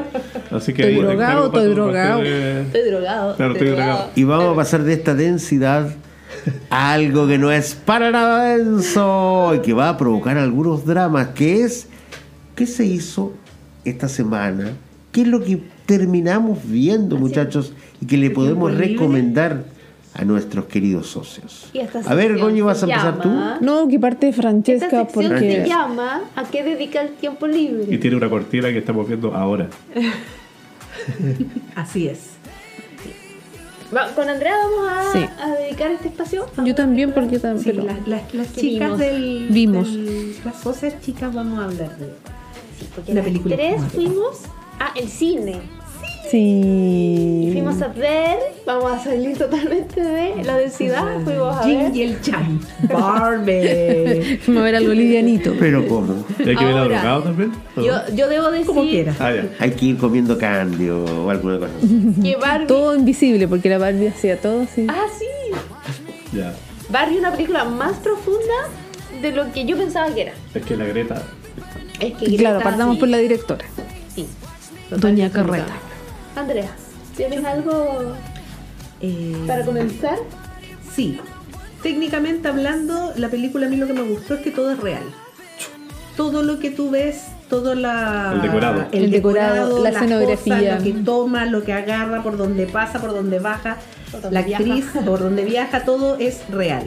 Así 0.51 0.73
que 0.73 0.83
Estoy 0.83 1.03
drogado, 1.03 1.45
estoy 1.47 1.67
drogado. 1.73 2.21
de- 2.21 2.61
Estoy 2.61 2.81
drogado. 2.89 3.35
Claro, 3.35 3.53
estoy 3.53 3.67
drogado. 3.69 4.09
Y 4.15 4.23
vamos 4.23 4.53
a 4.53 4.55
pasar 4.55 4.83
de 4.83 4.93
esta 4.93 5.15
densidad 5.15 5.89
a 6.69 6.93
algo 6.93 7.27
que 7.27 7.37
no 7.39 7.51
es 7.51 7.73
para 7.75 8.11
nada 8.11 8.55
denso 8.55 9.53
y 9.55 9.59
que 9.59 9.73
va 9.73 9.89
a 9.89 9.97
provocar 9.97 10.37
algunos 10.37 10.85
dramas, 10.85 11.29
que 11.29 11.63
es 11.63 11.87
¿qué 12.55 12.65
se 12.67 12.85
hizo 12.85 13.33
esta 13.83 14.07
semana? 14.07 14.71
¿Qué 15.19 15.23
es 15.23 15.27
lo 15.31 15.43
que 15.43 15.59
terminamos 15.85 16.59
viendo, 16.63 17.17
muchachos? 17.17 17.73
Y 18.01 18.05
que 18.05 18.15
le 18.15 18.29
podemos 18.29 18.73
recomendar 18.73 19.65
a 20.13 20.23
nuestros 20.23 20.63
queridos 20.67 21.07
socios. 21.07 21.69
Y 21.73 21.79
esta 21.79 21.99
A 22.09 22.15
ver, 22.15 22.37
Goñi, 22.37 22.61
¿vas 22.61 22.83
a 22.83 22.85
empezar 22.85 23.17
llama- 23.19 23.57
No, 23.59 23.85
que 23.89 23.99
parte 23.99 24.29
Esta 24.29 24.41
Francesca 24.41 24.89
sección 24.89 25.27
porque 25.29 25.51
se 25.63 25.67
llama 25.67 26.21
¿A 26.37 26.43
qué 26.45 26.63
dedica 26.63 27.01
el 27.01 27.09
tiempo 27.15 27.47
Y 27.47 27.51
libre? 27.51 27.97
tiene 27.97 28.15
una 28.15 28.29
cortina 28.29 28.69
que 28.69 28.77
estamos 28.77 29.05
viendo 29.09 29.35
ahora. 29.35 29.67
Así 31.75 32.07
es. 32.07 32.19
Va- 33.93 34.07
Con 34.15 34.29
Andrea 34.29 34.53
vamos 34.55 34.89
a, 34.89 35.11
Sí. 35.11 35.25
a 35.41 35.49
dedicar 35.61 35.91
este 35.91 36.07
espacio. 36.07 36.45
yo 36.65 36.75
también 36.75 37.11
porque 37.11 37.39
también 37.39 37.75
Sí, 37.75 37.81
las, 37.81 38.07
las- 38.07 38.33
las 38.33 38.55
chicas 38.55 38.87
vimos. 38.87 38.99
del, 38.99 39.47
Vimos. 39.49 39.91
del- 39.93 40.35
las 40.45 40.61
socias 40.61 40.93
chicas 41.01 41.33
vamos 41.33 41.59
a 41.59 41.65
hablar 41.65 41.97
de 41.97 42.05
Sí, 42.79 42.87
porque 42.95 43.11
Una 43.11 43.19
las 43.19 43.25
película 43.27 43.55
tres 43.57 43.81
fuimos 43.93 44.37
a 44.79 44.91
el 44.97 45.07
cine. 45.09 45.59
sí 46.29 47.49
Fuimos 47.51 47.81
a 47.81 47.87
ver, 47.89 48.37
vamos 48.65 48.91
a 48.91 48.99
salir 49.03 49.37
totalmente 49.37 49.99
de 50.01 50.43
la 50.43 50.57
densidad. 50.57 51.21
Fuimos 51.23 51.57
a 51.57 51.63
Jin 51.63 51.79
ver. 51.79 51.95
y 51.95 52.01
el 52.03 52.21
Chan. 52.21 52.59
Barbie. 52.93 54.39
Vamos 54.47 54.61
a 54.61 54.63
ver 54.65 54.75
algo 54.75 54.93
livianito 54.93 55.53
Pero 55.59 55.87
¿cómo? 55.87 56.23
¿Y 56.39 56.49
hay 56.49 56.55
que 56.55 56.63
Ahora, 56.63 56.83
drogado 56.83 57.23
también? 57.23 57.51
Yo, 57.75 57.93
yo 58.15 58.27
debo 58.29 58.51
decir 58.51 58.67
Como 58.67 58.83
quieras. 58.83 59.15
Ah, 59.19 59.33
ya. 59.33 59.49
Hay 59.59 59.71
que 59.71 59.85
ir 59.87 59.97
comiendo 59.97 60.37
candy 60.37 60.89
o, 60.89 61.29
alguna 61.29 61.59
cosa 61.59 61.71
que 62.23 62.35
Barbie. 62.37 62.67
todo 62.67 62.95
invisible 62.95 63.47
porque 63.47 63.69
la 63.69 63.77
Barbie 63.77 64.07
hacía 64.09 64.39
todo 64.39 64.61
así 64.61 64.85
Ah, 64.89 65.05
sí. 65.17 65.25
Ya. 66.37 66.53
Barbie 66.89 67.15
es 67.15 67.19
una 67.19 67.31
película 67.31 67.63
más 67.65 67.97
profunda 67.97 68.53
de 69.21 69.31
lo 69.31 69.51
que 69.51 69.65
yo 69.65 69.75
pensaba 69.77 70.13
que 70.13 70.21
era. 70.21 70.33
Es 70.53 70.63
que 70.63 70.77
la 70.77 70.85
Greta. 70.85 71.23
Es 71.99 72.13
que 72.13 72.25
Y 72.29 72.37
claro 72.37 72.55
Greta, 72.57 72.69
partamos 72.69 72.95
sí, 72.95 72.99
por 72.99 73.09
la 73.09 73.17
directora 73.17 73.65
Doña 74.91 75.29
Carreta 75.31 75.73
Andrea, 76.35 76.69
¿tienes 77.15 77.43
algo 77.45 78.13
Eh, 79.01 79.35
para 79.47 79.63
comenzar? 79.65 80.17
Sí. 80.95 81.19
Técnicamente 81.83 82.47
hablando, 82.47 83.13
la 83.15 83.29
película 83.29 83.67
a 83.67 83.69
mí 83.69 83.77
lo 83.77 83.87
que 83.87 83.93
me 83.93 84.01
gustó 84.01 84.33
es 84.35 84.41
que 84.41 84.51
todo 84.51 84.71
es 84.71 84.79
real. 84.79 85.03
Todo 86.17 86.41
lo 86.43 86.59
que 86.59 86.69
tú 86.71 86.89
ves, 86.89 87.21
todo 87.49 87.75
la, 87.75 88.31
El 88.35 88.41
decorado. 88.41 88.85
El 88.91 89.11
decorado, 89.11 89.81
la 89.83 89.89
escenografía. 89.89 90.57
cosas, 90.57 90.77
lo 90.79 90.83
que 90.83 91.03
toma, 91.03 91.45
lo 91.45 91.63
que 91.63 91.71
agarra, 91.71 92.21
por 92.21 92.35
donde 92.37 92.67
pasa, 92.67 92.99
por 92.99 93.11
donde 93.11 93.39
baja, 93.39 93.77
Por 94.11 94.21
donde 94.21 94.35
la 94.35 94.45
viaja. 94.45 94.63
actriz, 94.63 94.85
por 95.05 95.19
donde 95.19 95.45
viaja, 95.45 95.85
todo 95.85 96.17
es 96.19 96.41
real. 96.49 96.83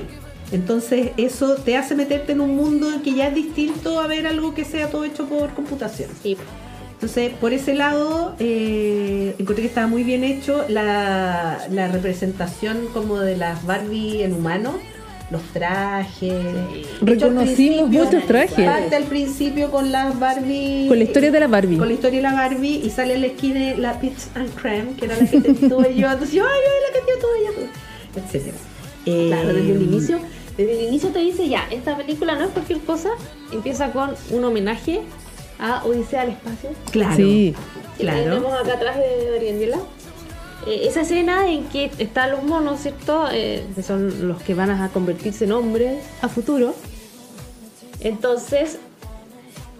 Entonces 0.50 1.12
eso 1.16 1.54
te 1.54 1.78
hace 1.78 1.94
meterte 1.94 2.32
en 2.32 2.42
un 2.42 2.54
mundo 2.54 2.88
que 3.02 3.14
ya 3.14 3.28
es 3.28 3.34
distinto 3.34 3.98
a 4.00 4.06
ver 4.06 4.26
algo 4.26 4.52
que 4.54 4.66
sea 4.66 4.90
todo 4.90 5.04
hecho 5.04 5.24
por 5.26 5.54
computación. 5.54 6.10
Sí. 6.22 6.36
Entonces, 7.02 7.32
por 7.40 7.52
ese 7.52 7.74
lado, 7.74 8.36
eh, 8.38 9.34
encontré 9.36 9.62
que 9.62 9.68
estaba 9.68 9.88
muy 9.88 10.04
bien 10.04 10.22
hecho 10.22 10.64
la, 10.68 11.58
la 11.68 11.88
representación 11.88 12.86
como 12.94 13.18
de 13.18 13.36
las 13.36 13.66
Barbie 13.66 14.22
en 14.22 14.32
humano, 14.34 14.74
los 15.32 15.42
trajes. 15.52 16.32
Reconocimos 17.00 17.88
muchos 17.88 18.24
trajes. 18.26 18.64
Parte 18.64 18.94
al 18.94 19.02
principio 19.02 19.72
con 19.72 19.90
las 19.90 20.16
Barbie. 20.16 20.86
con 20.86 20.96
la 20.96 21.02
historia 21.02 21.32
de 21.32 21.40
la 21.40 21.48
Barbie 21.48 21.76
Con 21.76 21.88
la 21.88 21.94
historia 21.94 22.18
de 22.18 22.22
la 22.22 22.34
Barbie 22.34 22.82
y 22.84 22.90
sale 22.90 23.14
en 23.14 23.22
la 23.22 23.26
esquina 23.26 23.74
la 23.78 23.98
Peach 23.98 24.28
and 24.36 24.54
Creme, 24.54 24.94
que 24.94 25.06
era 25.06 25.16
la 25.16 25.26
que 25.26 25.40
te 25.40 25.54
tuve 25.54 25.96
yo. 25.96 26.08
Entonces 26.08 26.32
yo, 26.32 26.44
ay, 26.44 26.60
ay, 26.64 26.82
la 26.86 27.00
que 27.00 27.04
te 27.04 27.20
tuve 27.20 27.46
yo, 27.46 28.22
etcétera. 28.22 28.56
Eh, 29.06 29.26
Claro, 29.26 29.48
desde 29.54 29.72
el 29.72 29.82
inicio, 29.82 30.20
desde 30.56 30.78
el 30.78 30.86
inicio 30.86 31.08
te 31.08 31.18
dice 31.18 31.48
ya, 31.48 31.66
esta 31.72 31.96
película 31.96 32.36
no 32.36 32.44
es 32.44 32.50
cualquier 32.50 32.78
cosa, 32.78 33.08
empieza 33.52 33.90
con 33.90 34.10
un 34.30 34.44
homenaje 34.44 35.00
a 35.62 35.84
Odisea 35.84 36.22
al 36.22 36.28
espacio. 36.30 36.70
Claro. 36.90 37.16
sí 37.16 37.54
Claro. 37.98 38.22
tenemos 38.24 38.52
acá 38.52 38.74
atrás 38.74 38.96
de 38.96 39.30
Marianela. 39.32 39.78
Eh, 40.66 40.82
esa 40.88 41.00
escena 41.02 41.48
en 41.50 41.64
que 41.64 41.90
están 41.98 42.32
los 42.32 42.42
monos, 42.42 42.80
¿cierto? 42.80 43.26
Eh, 43.32 43.64
que 43.74 43.82
son 43.82 44.28
los 44.28 44.42
que 44.42 44.54
van 44.54 44.70
a 44.70 44.88
convertirse 44.90 45.44
en 45.44 45.52
hombres 45.52 46.02
a 46.20 46.28
futuro. 46.28 46.74
Entonces, 48.00 48.78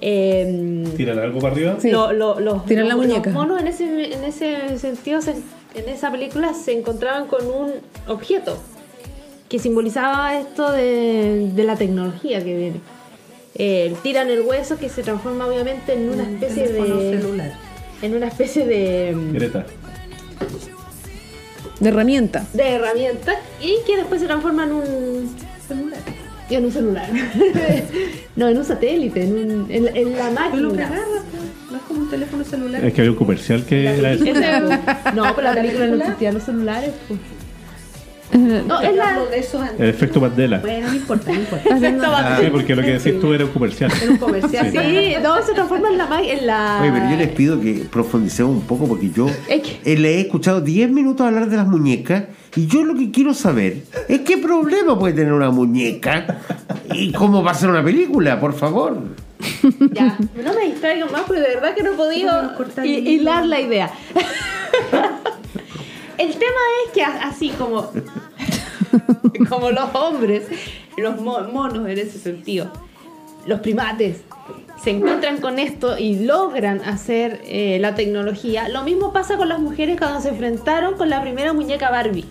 Eh, 0.04 0.84
Tiran 0.96 1.16
algo 1.20 1.38
para 1.38 1.52
arriba. 1.54 1.76
Sí. 1.80 1.88
lo- 1.88 2.12
lo- 2.12 2.40
los, 2.40 2.66
Tiran 2.66 2.88
la 2.88 2.94
los- 2.96 3.06
muñeca. 3.06 3.30
los 3.30 3.34
monos 3.34 3.60
en 3.60 3.68
ese, 3.68 4.12
en 4.12 4.24
ese 4.24 4.76
sentido, 4.80 5.22
se- 5.22 5.36
en 5.76 5.88
esa 5.88 6.10
película 6.10 6.54
se 6.54 6.76
encontraban 6.76 7.28
con 7.28 7.46
un 7.46 7.70
objeto 8.08 8.58
que 9.48 9.60
simbolizaba 9.60 10.36
esto 10.36 10.72
de, 10.72 11.52
de 11.54 11.62
la 11.62 11.76
tecnología 11.76 12.42
que 12.42 12.56
viene. 12.56 12.80
Eh, 13.54 13.94
tiran 14.02 14.30
el 14.30 14.40
hueso 14.42 14.78
que 14.78 14.88
se 14.88 15.02
transforma 15.02 15.46
obviamente 15.46 15.92
en 15.92 16.08
una 16.08 16.22
especie 16.22 16.68
de 16.68 17.18
celular. 17.20 17.52
en 18.00 18.14
una 18.16 18.28
especie 18.28 18.66
de, 18.66 19.14
Greta. 19.32 19.66
De 21.80 21.88
herramienta. 21.88 22.46
de 22.52 22.68
herramienta 22.70 23.34
y 23.60 23.74
que 23.86 23.96
después 23.96 24.20
se 24.20 24.26
transforma 24.26 24.64
en 24.64 24.72
un 24.72 25.36
Celular. 25.68 25.98
en 26.50 26.64
un 26.66 26.72
celular 26.72 27.08
no 28.36 28.48
en 28.48 28.58
un 28.58 28.64
satélite 28.64 29.22
en, 29.24 29.32
un- 29.32 29.70
en, 29.70 29.84
la- 29.84 29.90
en 29.92 30.12
la 30.12 30.50
Tú 30.50 30.56
lo 30.58 30.72
que 30.72 30.78
máquina 30.78 30.88
pues, 31.04 31.22
no 31.70 31.76
es 31.76 31.82
como 31.84 32.00
un 32.00 32.10
teléfono 32.10 32.44
celular. 32.44 32.84
Es 32.84 32.92
que 32.94 33.00
había 33.00 33.10
un 33.12 33.16
comercial 33.16 33.64
que 33.64 33.86
era 33.86 34.12
eso. 34.12 34.24
Ese- 34.24 34.60
no 35.14 35.34
pero 35.34 35.42
la 35.42 35.54
película 35.54 35.86
no 35.86 35.96
existían 35.96 36.34
los 36.34 36.42
celulares 36.42 36.90
pues. 37.08 37.20
no 38.66 38.80
es 38.80 38.96
la 38.96 39.24
de 39.30 39.38
eso 39.38 39.60
antes. 39.60 39.78
El 39.78 39.88
efecto 39.88 40.20
Mandela. 40.20 40.58
Bueno, 40.60 40.88
no 40.88 40.94
importa, 40.94 41.32
no 41.32 41.38
importa. 41.38 42.38
Sí, 42.42 42.48
porque 42.50 42.74
lo 42.74 42.82
que 42.82 42.98
decís 42.98 43.20
tú 43.20 43.34
era 43.34 43.44
un 43.44 43.50
comercial. 43.50 43.92
Era 44.02 44.10
un 44.10 44.16
comercial. 44.16 44.70
Sí, 44.72 45.14
no, 45.22 45.42
se 45.42 45.52
transforma 45.52 45.90
en 45.90 45.98
la 45.98 46.22
en 46.22 46.46
la. 46.46 46.78
Oye, 46.80 46.92
pero 46.92 47.10
yo 47.10 47.16
les 47.16 47.28
pido 47.30 47.60
que 47.60 47.86
profundicemos 47.90 48.52
un 48.52 48.62
poco 48.62 48.86
porque 48.86 49.10
yo 49.10 49.26
le 49.84 50.14
he 50.14 50.20
escuchado 50.20 50.60
10 50.60 50.90
minutos 50.90 51.26
hablar 51.26 51.48
de 51.48 51.56
las 51.56 51.66
muñecas 51.66 52.24
y 52.56 52.66
yo 52.66 52.84
lo 52.84 52.94
que 52.94 53.10
quiero 53.10 53.34
saber 53.34 53.82
es 54.08 54.20
qué 54.20 54.38
problema 54.38 54.98
puede 54.98 55.14
tener 55.14 55.32
una 55.32 55.50
muñeca 55.50 56.38
y 56.92 57.12
cómo 57.12 57.42
va 57.42 57.50
a 57.50 57.54
ser 57.54 57.70
una 57.70 57.84
película, 57.84 58.40
por 58.40 58.54
favor. 58.54 58.98
Ya, 59.92 60.16
no 60.42 60.54
me 60.54 60.66
distraigan 60.66 61.10
más 61.12 61.22
porque 61.22 61.40
de 61.40 61.48
verdad 61.48 61.74
que 61.74 61.82
no 61.82 61.92
he 61.92 61.96
podido 61.96 62.52
hilar 62.84 63.46
la 63.46 63.60
idea. 63.60 63.90
El 66.18 66.30
tema 66.34 66.60
es 66.86 66.92
que 66.92 67.02
así 67.02 67.48
como, 67.50 67.90
como 69.48 69.70
los 69.70 69.94
hombres, 69.94 70.44
los 70.96 71.20
mo- 71.20 71.42
monos 71.52 71.88
en 71.88 71.98
ese 71.98 72.18
sentido, 72.18 72.70
los 73.46 73.60
primates 73.60 74.22
se 74.82 74.90
encuentran 74.90 75.38
con 75.40 75.58
esto 75.58 75.96
y 75.98 76.24
logran 76.24 76.80
hacer 76.80 77.40
eh, 77.44 77.78
la 77.80 77.94
tecnología. 77.94 78.68
Lo 78.68 78.82
mismo 78.82 79.12
pasa 79.12 79.36
con 79.36 79.48
las 79.48 79.60
mujeres 79.60 79.96
cuando 79.98 80.20
se 80.20 80.30
enfrentaron 80.30 80.94
con 80.94 81.08
la 81.08 81.20
primera 81.22 81.52
muñeca 81.52 81.90
Barbie. 81.90 82.24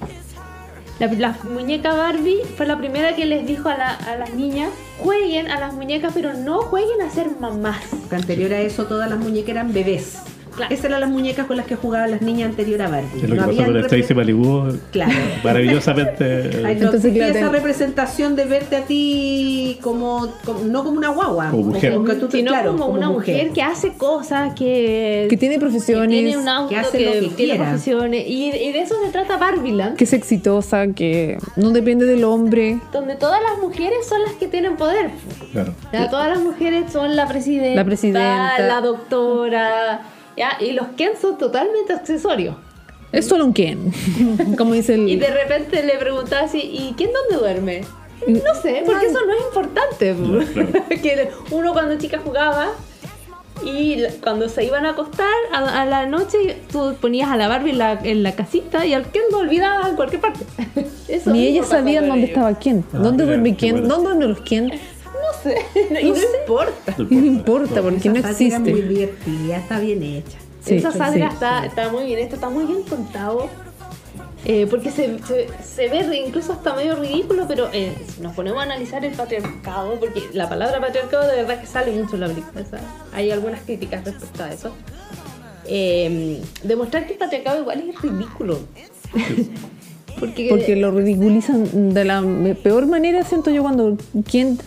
La, 0.99 1.35
muñeca 1.49 1.93
Barbie 1.95 2.41
fue 2.57 2.67
la 2.67 2.77
primera 2.77 3.15
que 3.15 3.25
les 3.25 3.47
dijo 3.47 3.69
a, 3.69 3.73
a 3.73 4.17
las 4.17 4.35
niñas, 4.35 4.69
jueguen 4.99 5.49
a 5.49 5.59
las 5.59 5.73
muñecas, 5.73 6.11
pero 6.13 6.33
no 6.33 6.59
jueguen 6.61 7.01
a 7.01 7.09
ser 7.09 7.27
mamás. 7.39 7.81
Anterior 8.11 8.53
a 8.53 8.59
eso 8.59 8.85
todas 8.85 9.09
las 9.09 9.17
muñecas 9.17 9.49
eran 9.49 9.73
bebés. 9.73 10.19
Claro. 10.55 10.73
Esas 10.73 10.85
eran 10.85 11.01
las 11.01 11.09
muñecas 11.09 11.45
con 11.47 11.57
las 11.57 11.65
que 11.65 11.75
jugaban 11.75 12.11
las 12.11 12.21
niñas 12.21 12.49
anterior 12.49 12.81
a 12.81 12.87
Barbie. 12.89 13.07
Es 13.17 13.29
lo 13.29 13.35
que 13.35 13.41
No 13.41 13.47
pasó 13.47 13.65
con 13.65 13.75
el 13.77 14.15
Malibu. 14.15 14.77
Claro. 14.91 15.11
Maravillosamente. 15.43 16.49
Ay, 16.65 16.75
no 16.75 16.85
Entonces, 16.85 17.13
claro, 17.13 17.31
esa 17.31 17.39
ten- 17.41 17.51
representación 17.51 18.35
de 18.35 18.45
verte 18.45 18.75
a 18.75 18.81
ti 18.85 19.77
como, 19.81 20.27
como- 20.45 20.59
no 20.65 20.83
como 20.83 20.97
una 20.97 21.09
guagua, 21.09 21.49
Como 21.51 21.63
mujer. 21.63 21.93
tú 22.19 22.29
sino 22.31 22.51
claro, 22.51 22.71
como, 22.71 22.87
una 22.87 23.09
mujer. 23.09 23.51
que 23.51 23.61
hace 23.61 23.93
cosas, 23.93 24.53
que, 24.53 25.27
Que 25.29 25.37
tiene 25.37 25.57
profesiones. 25.59 26.09
que 26.19 26.25
tiene 26.25 26.37
un 26.37 26.47
auto, 26.47 26.69
que 26.69 26.77
hace 26.77 26.99
lo 27.05 27.11
que 27.13 27.19
tiene 27.19 27.35
quiera. 27.35 27.63
profesiones. 27.65 28.23
Y, 28.27 28.47
y 28.51 28.71
de 28.71 28.81
eso 28.81 28.95
se 29.05 29.11
trata 29.11 29.37
Barbieland, 29.37 29.95
Que 29.97 30.03
es 30.03 30.13
exitosa, 30.13 30.93
que 30.93 31.37
no 31.55 31.71
depende 31.71 32.05
del 32.05 32.23
hombre. 32.23 32.79
donde 32.91 33.15
todas 33.15 33.41
las 33.41 33.59
mujeres 33.59 33.99
son 34.07 34.21
las 34.23 34.33
que 34.33 34.47
tienen 34.47 34.75
poder. 34.75 35.11
Claro. 35.51 35.73
Ya, 35.93 36.09
todas 36.09 36.29
las 36.29 36.41
mujeres 36.41 36.91
son 36.91 37.15
la 37.15 37.27
presidenta, 37.27 37.75
La 37.75 37.85
presidenta. 37.85 38.59
la 38.59 38.81
doctora, 38.81 40.01
ya, 40.37 40.57
y 40.59 40.71
los 40.71 40.87
Ken 40.97 41.11
son 41.21 41.37
totalmente 41.37 41.93
accesorios. 41.93 42.55
Es 43.11 43.27
solo 43.27 43.45
un 43.45 43.53
Ken. 43.53 43.91
Como 44.57 44.73
dice 44.73 44.93
el. 44.93 45.09
Y 45.09 45.15
de 45.17 45.27
repente 45.31 45.83
le 45.83 45.97
preguntaba 45.97 46.43
así, 46.43 46.59
¿y 46.59 46.93
quién 46.95 47.09
dónde 47.11 47.43
duerme? 47.43 47.81
No 48.27 48.53
sé, 48.61 48.83
porque 48.85 49.07
eso 49.07 49.19
no 49.25 49.33
es 49.33 49.41
importante. 49.45 50.15
claro. 50.53 50.71
que 51.01 51.29
uno 51.49 51.73
cuando 51.73 51.97
chica 51.97 52.19
jugaba 52.23 52.67
y 53.63 54.03
cuando 54.23 54.47
se 54.49 54.63
iban 54.63 54.85
a 54.85 54.91
acostar 54.91 55.27
a, 55.53 55.81
a 55.81 55.85
la 55.85 56.05
noche 56.07 56.57
tú 56.71 56.95
ponías 56.99 57.29
a 57.29 57.37
la 57.37 57.47
Barbie 57.47 57.71
en 57.71 57.77
la, 57.77 57.99
en 58.03 58.23
la 58.23 58.31
casita 58.33 58.85
y 58.85 58.93
al 58.93 59.11
Ken 59.11 59.23
lo 59.31 59.39
olvidabas 59.39 59.89
en 59.89 59.95
cualquier 59.95 60.21
parte. 60.21 60.45
Eso 61.07 61.31
Ni 61.31 61.47
ellas 61.47 61.67
sabían 61.67 62.07
dónde 62.07 62.25
ellos. 62.25 62.29
estaba 62.37 62.53
quién. 62.57 62.83
Ah, 62.93 62.97
¿Dónde 62.99 63.23
mira, 63.23 63.25
duerme 63.25 63.55
quién? 63.55 63.87
¿Dónde 63.87 64.09
duermen 64.09 64.29
los 64.29 64.41
quién? 64.41 64.71
No 65.91 65.97
sé, 65.97 66.01
y 66.01 66.11
no, 66.11 66.17
importa. 66.41 66.95
No 66.97 67.25
importa 67.25 67.81
porque 67.81 68.09
no 68.09 68.15
Esa 68.15 68.31
sátira 68.31 68.55
es 68.55 68.61
muy 68.61 68.69
existe. 68.71 68.89
divertida, 68.93 69.57
está 69.57 69.79
bien 69.79 70.03
hecha. 70.03 70.37
Sí, 70.63 70.75
Esa 70.75 70.91
sátira 70.91 71.29
sí. 71.29 71.33
está, 71.33 71.65
está 71.65 71.89
muy 71.89 72.05
bien, 72.05 72.19
esto 72.19 72.35
está 72.35 72.49
muy 72.49 72.65
bien 72.65 72.83
contado. 72.83 73.49
Eh, 74.43 74.65
porque 74.67 74.89
se, 74.89 75.19
se, 75.19 75.47
se 75.63 75.87
ve 75.87 76.23
incluso 76.25 76.53
hasta 76.53 76.73
medio 76.75 76.95
ridículo, 76.95 77.45
pero 77.47 77.69
eh, 77.73 77.95
si 78.15 78.21
nos 78.21 78.33
ponemos 78.33 78.59
a 78.59 78.63
analizar 78.63 79.05
el 79.05 79.13
patriarcado, 79.13 79.99
porque 79.99 80.23
la 80.33 80.49
palabra 80.49 80.79
patriarcado 80.81 81.27
de 81.27 81.35
verdad 81.35 81.61
que 81.61 81.67
sale 81.67 81.91
mucho 81.91 82.15
en 82.15 82.21
la 82.21 82.27
película, 82.27 82.65
¿sabes? 82.65 82.85
hay 83.13 83.29
algunas 83.29 83.61
críticas 83.61 84.03
respecto 84.03 84.43
a 84.43 84.51
eso. 84.51 84.71
Eh, 85.67 86.41
demostrar 86.63 87.05
que 87.05 87.13
el 87.13 87.19
patriarcado 87.19 87.61
igual 87.61 87.83
es 87.87 88.01
ridículo. 88.01 88.59
porque, 90.19 90.47
Porque 90.49 90.75
lo 90.75 90.89
ridiculizan 90.91 91.93
de 91.93 92.03
la 92.03 92.23
peor 92.63 92.87
manera, 92.87 93.23
siento 93.23 93.51
yo, 93.51 93.61
cuando 93.61 93.95
quien 94.29 94.57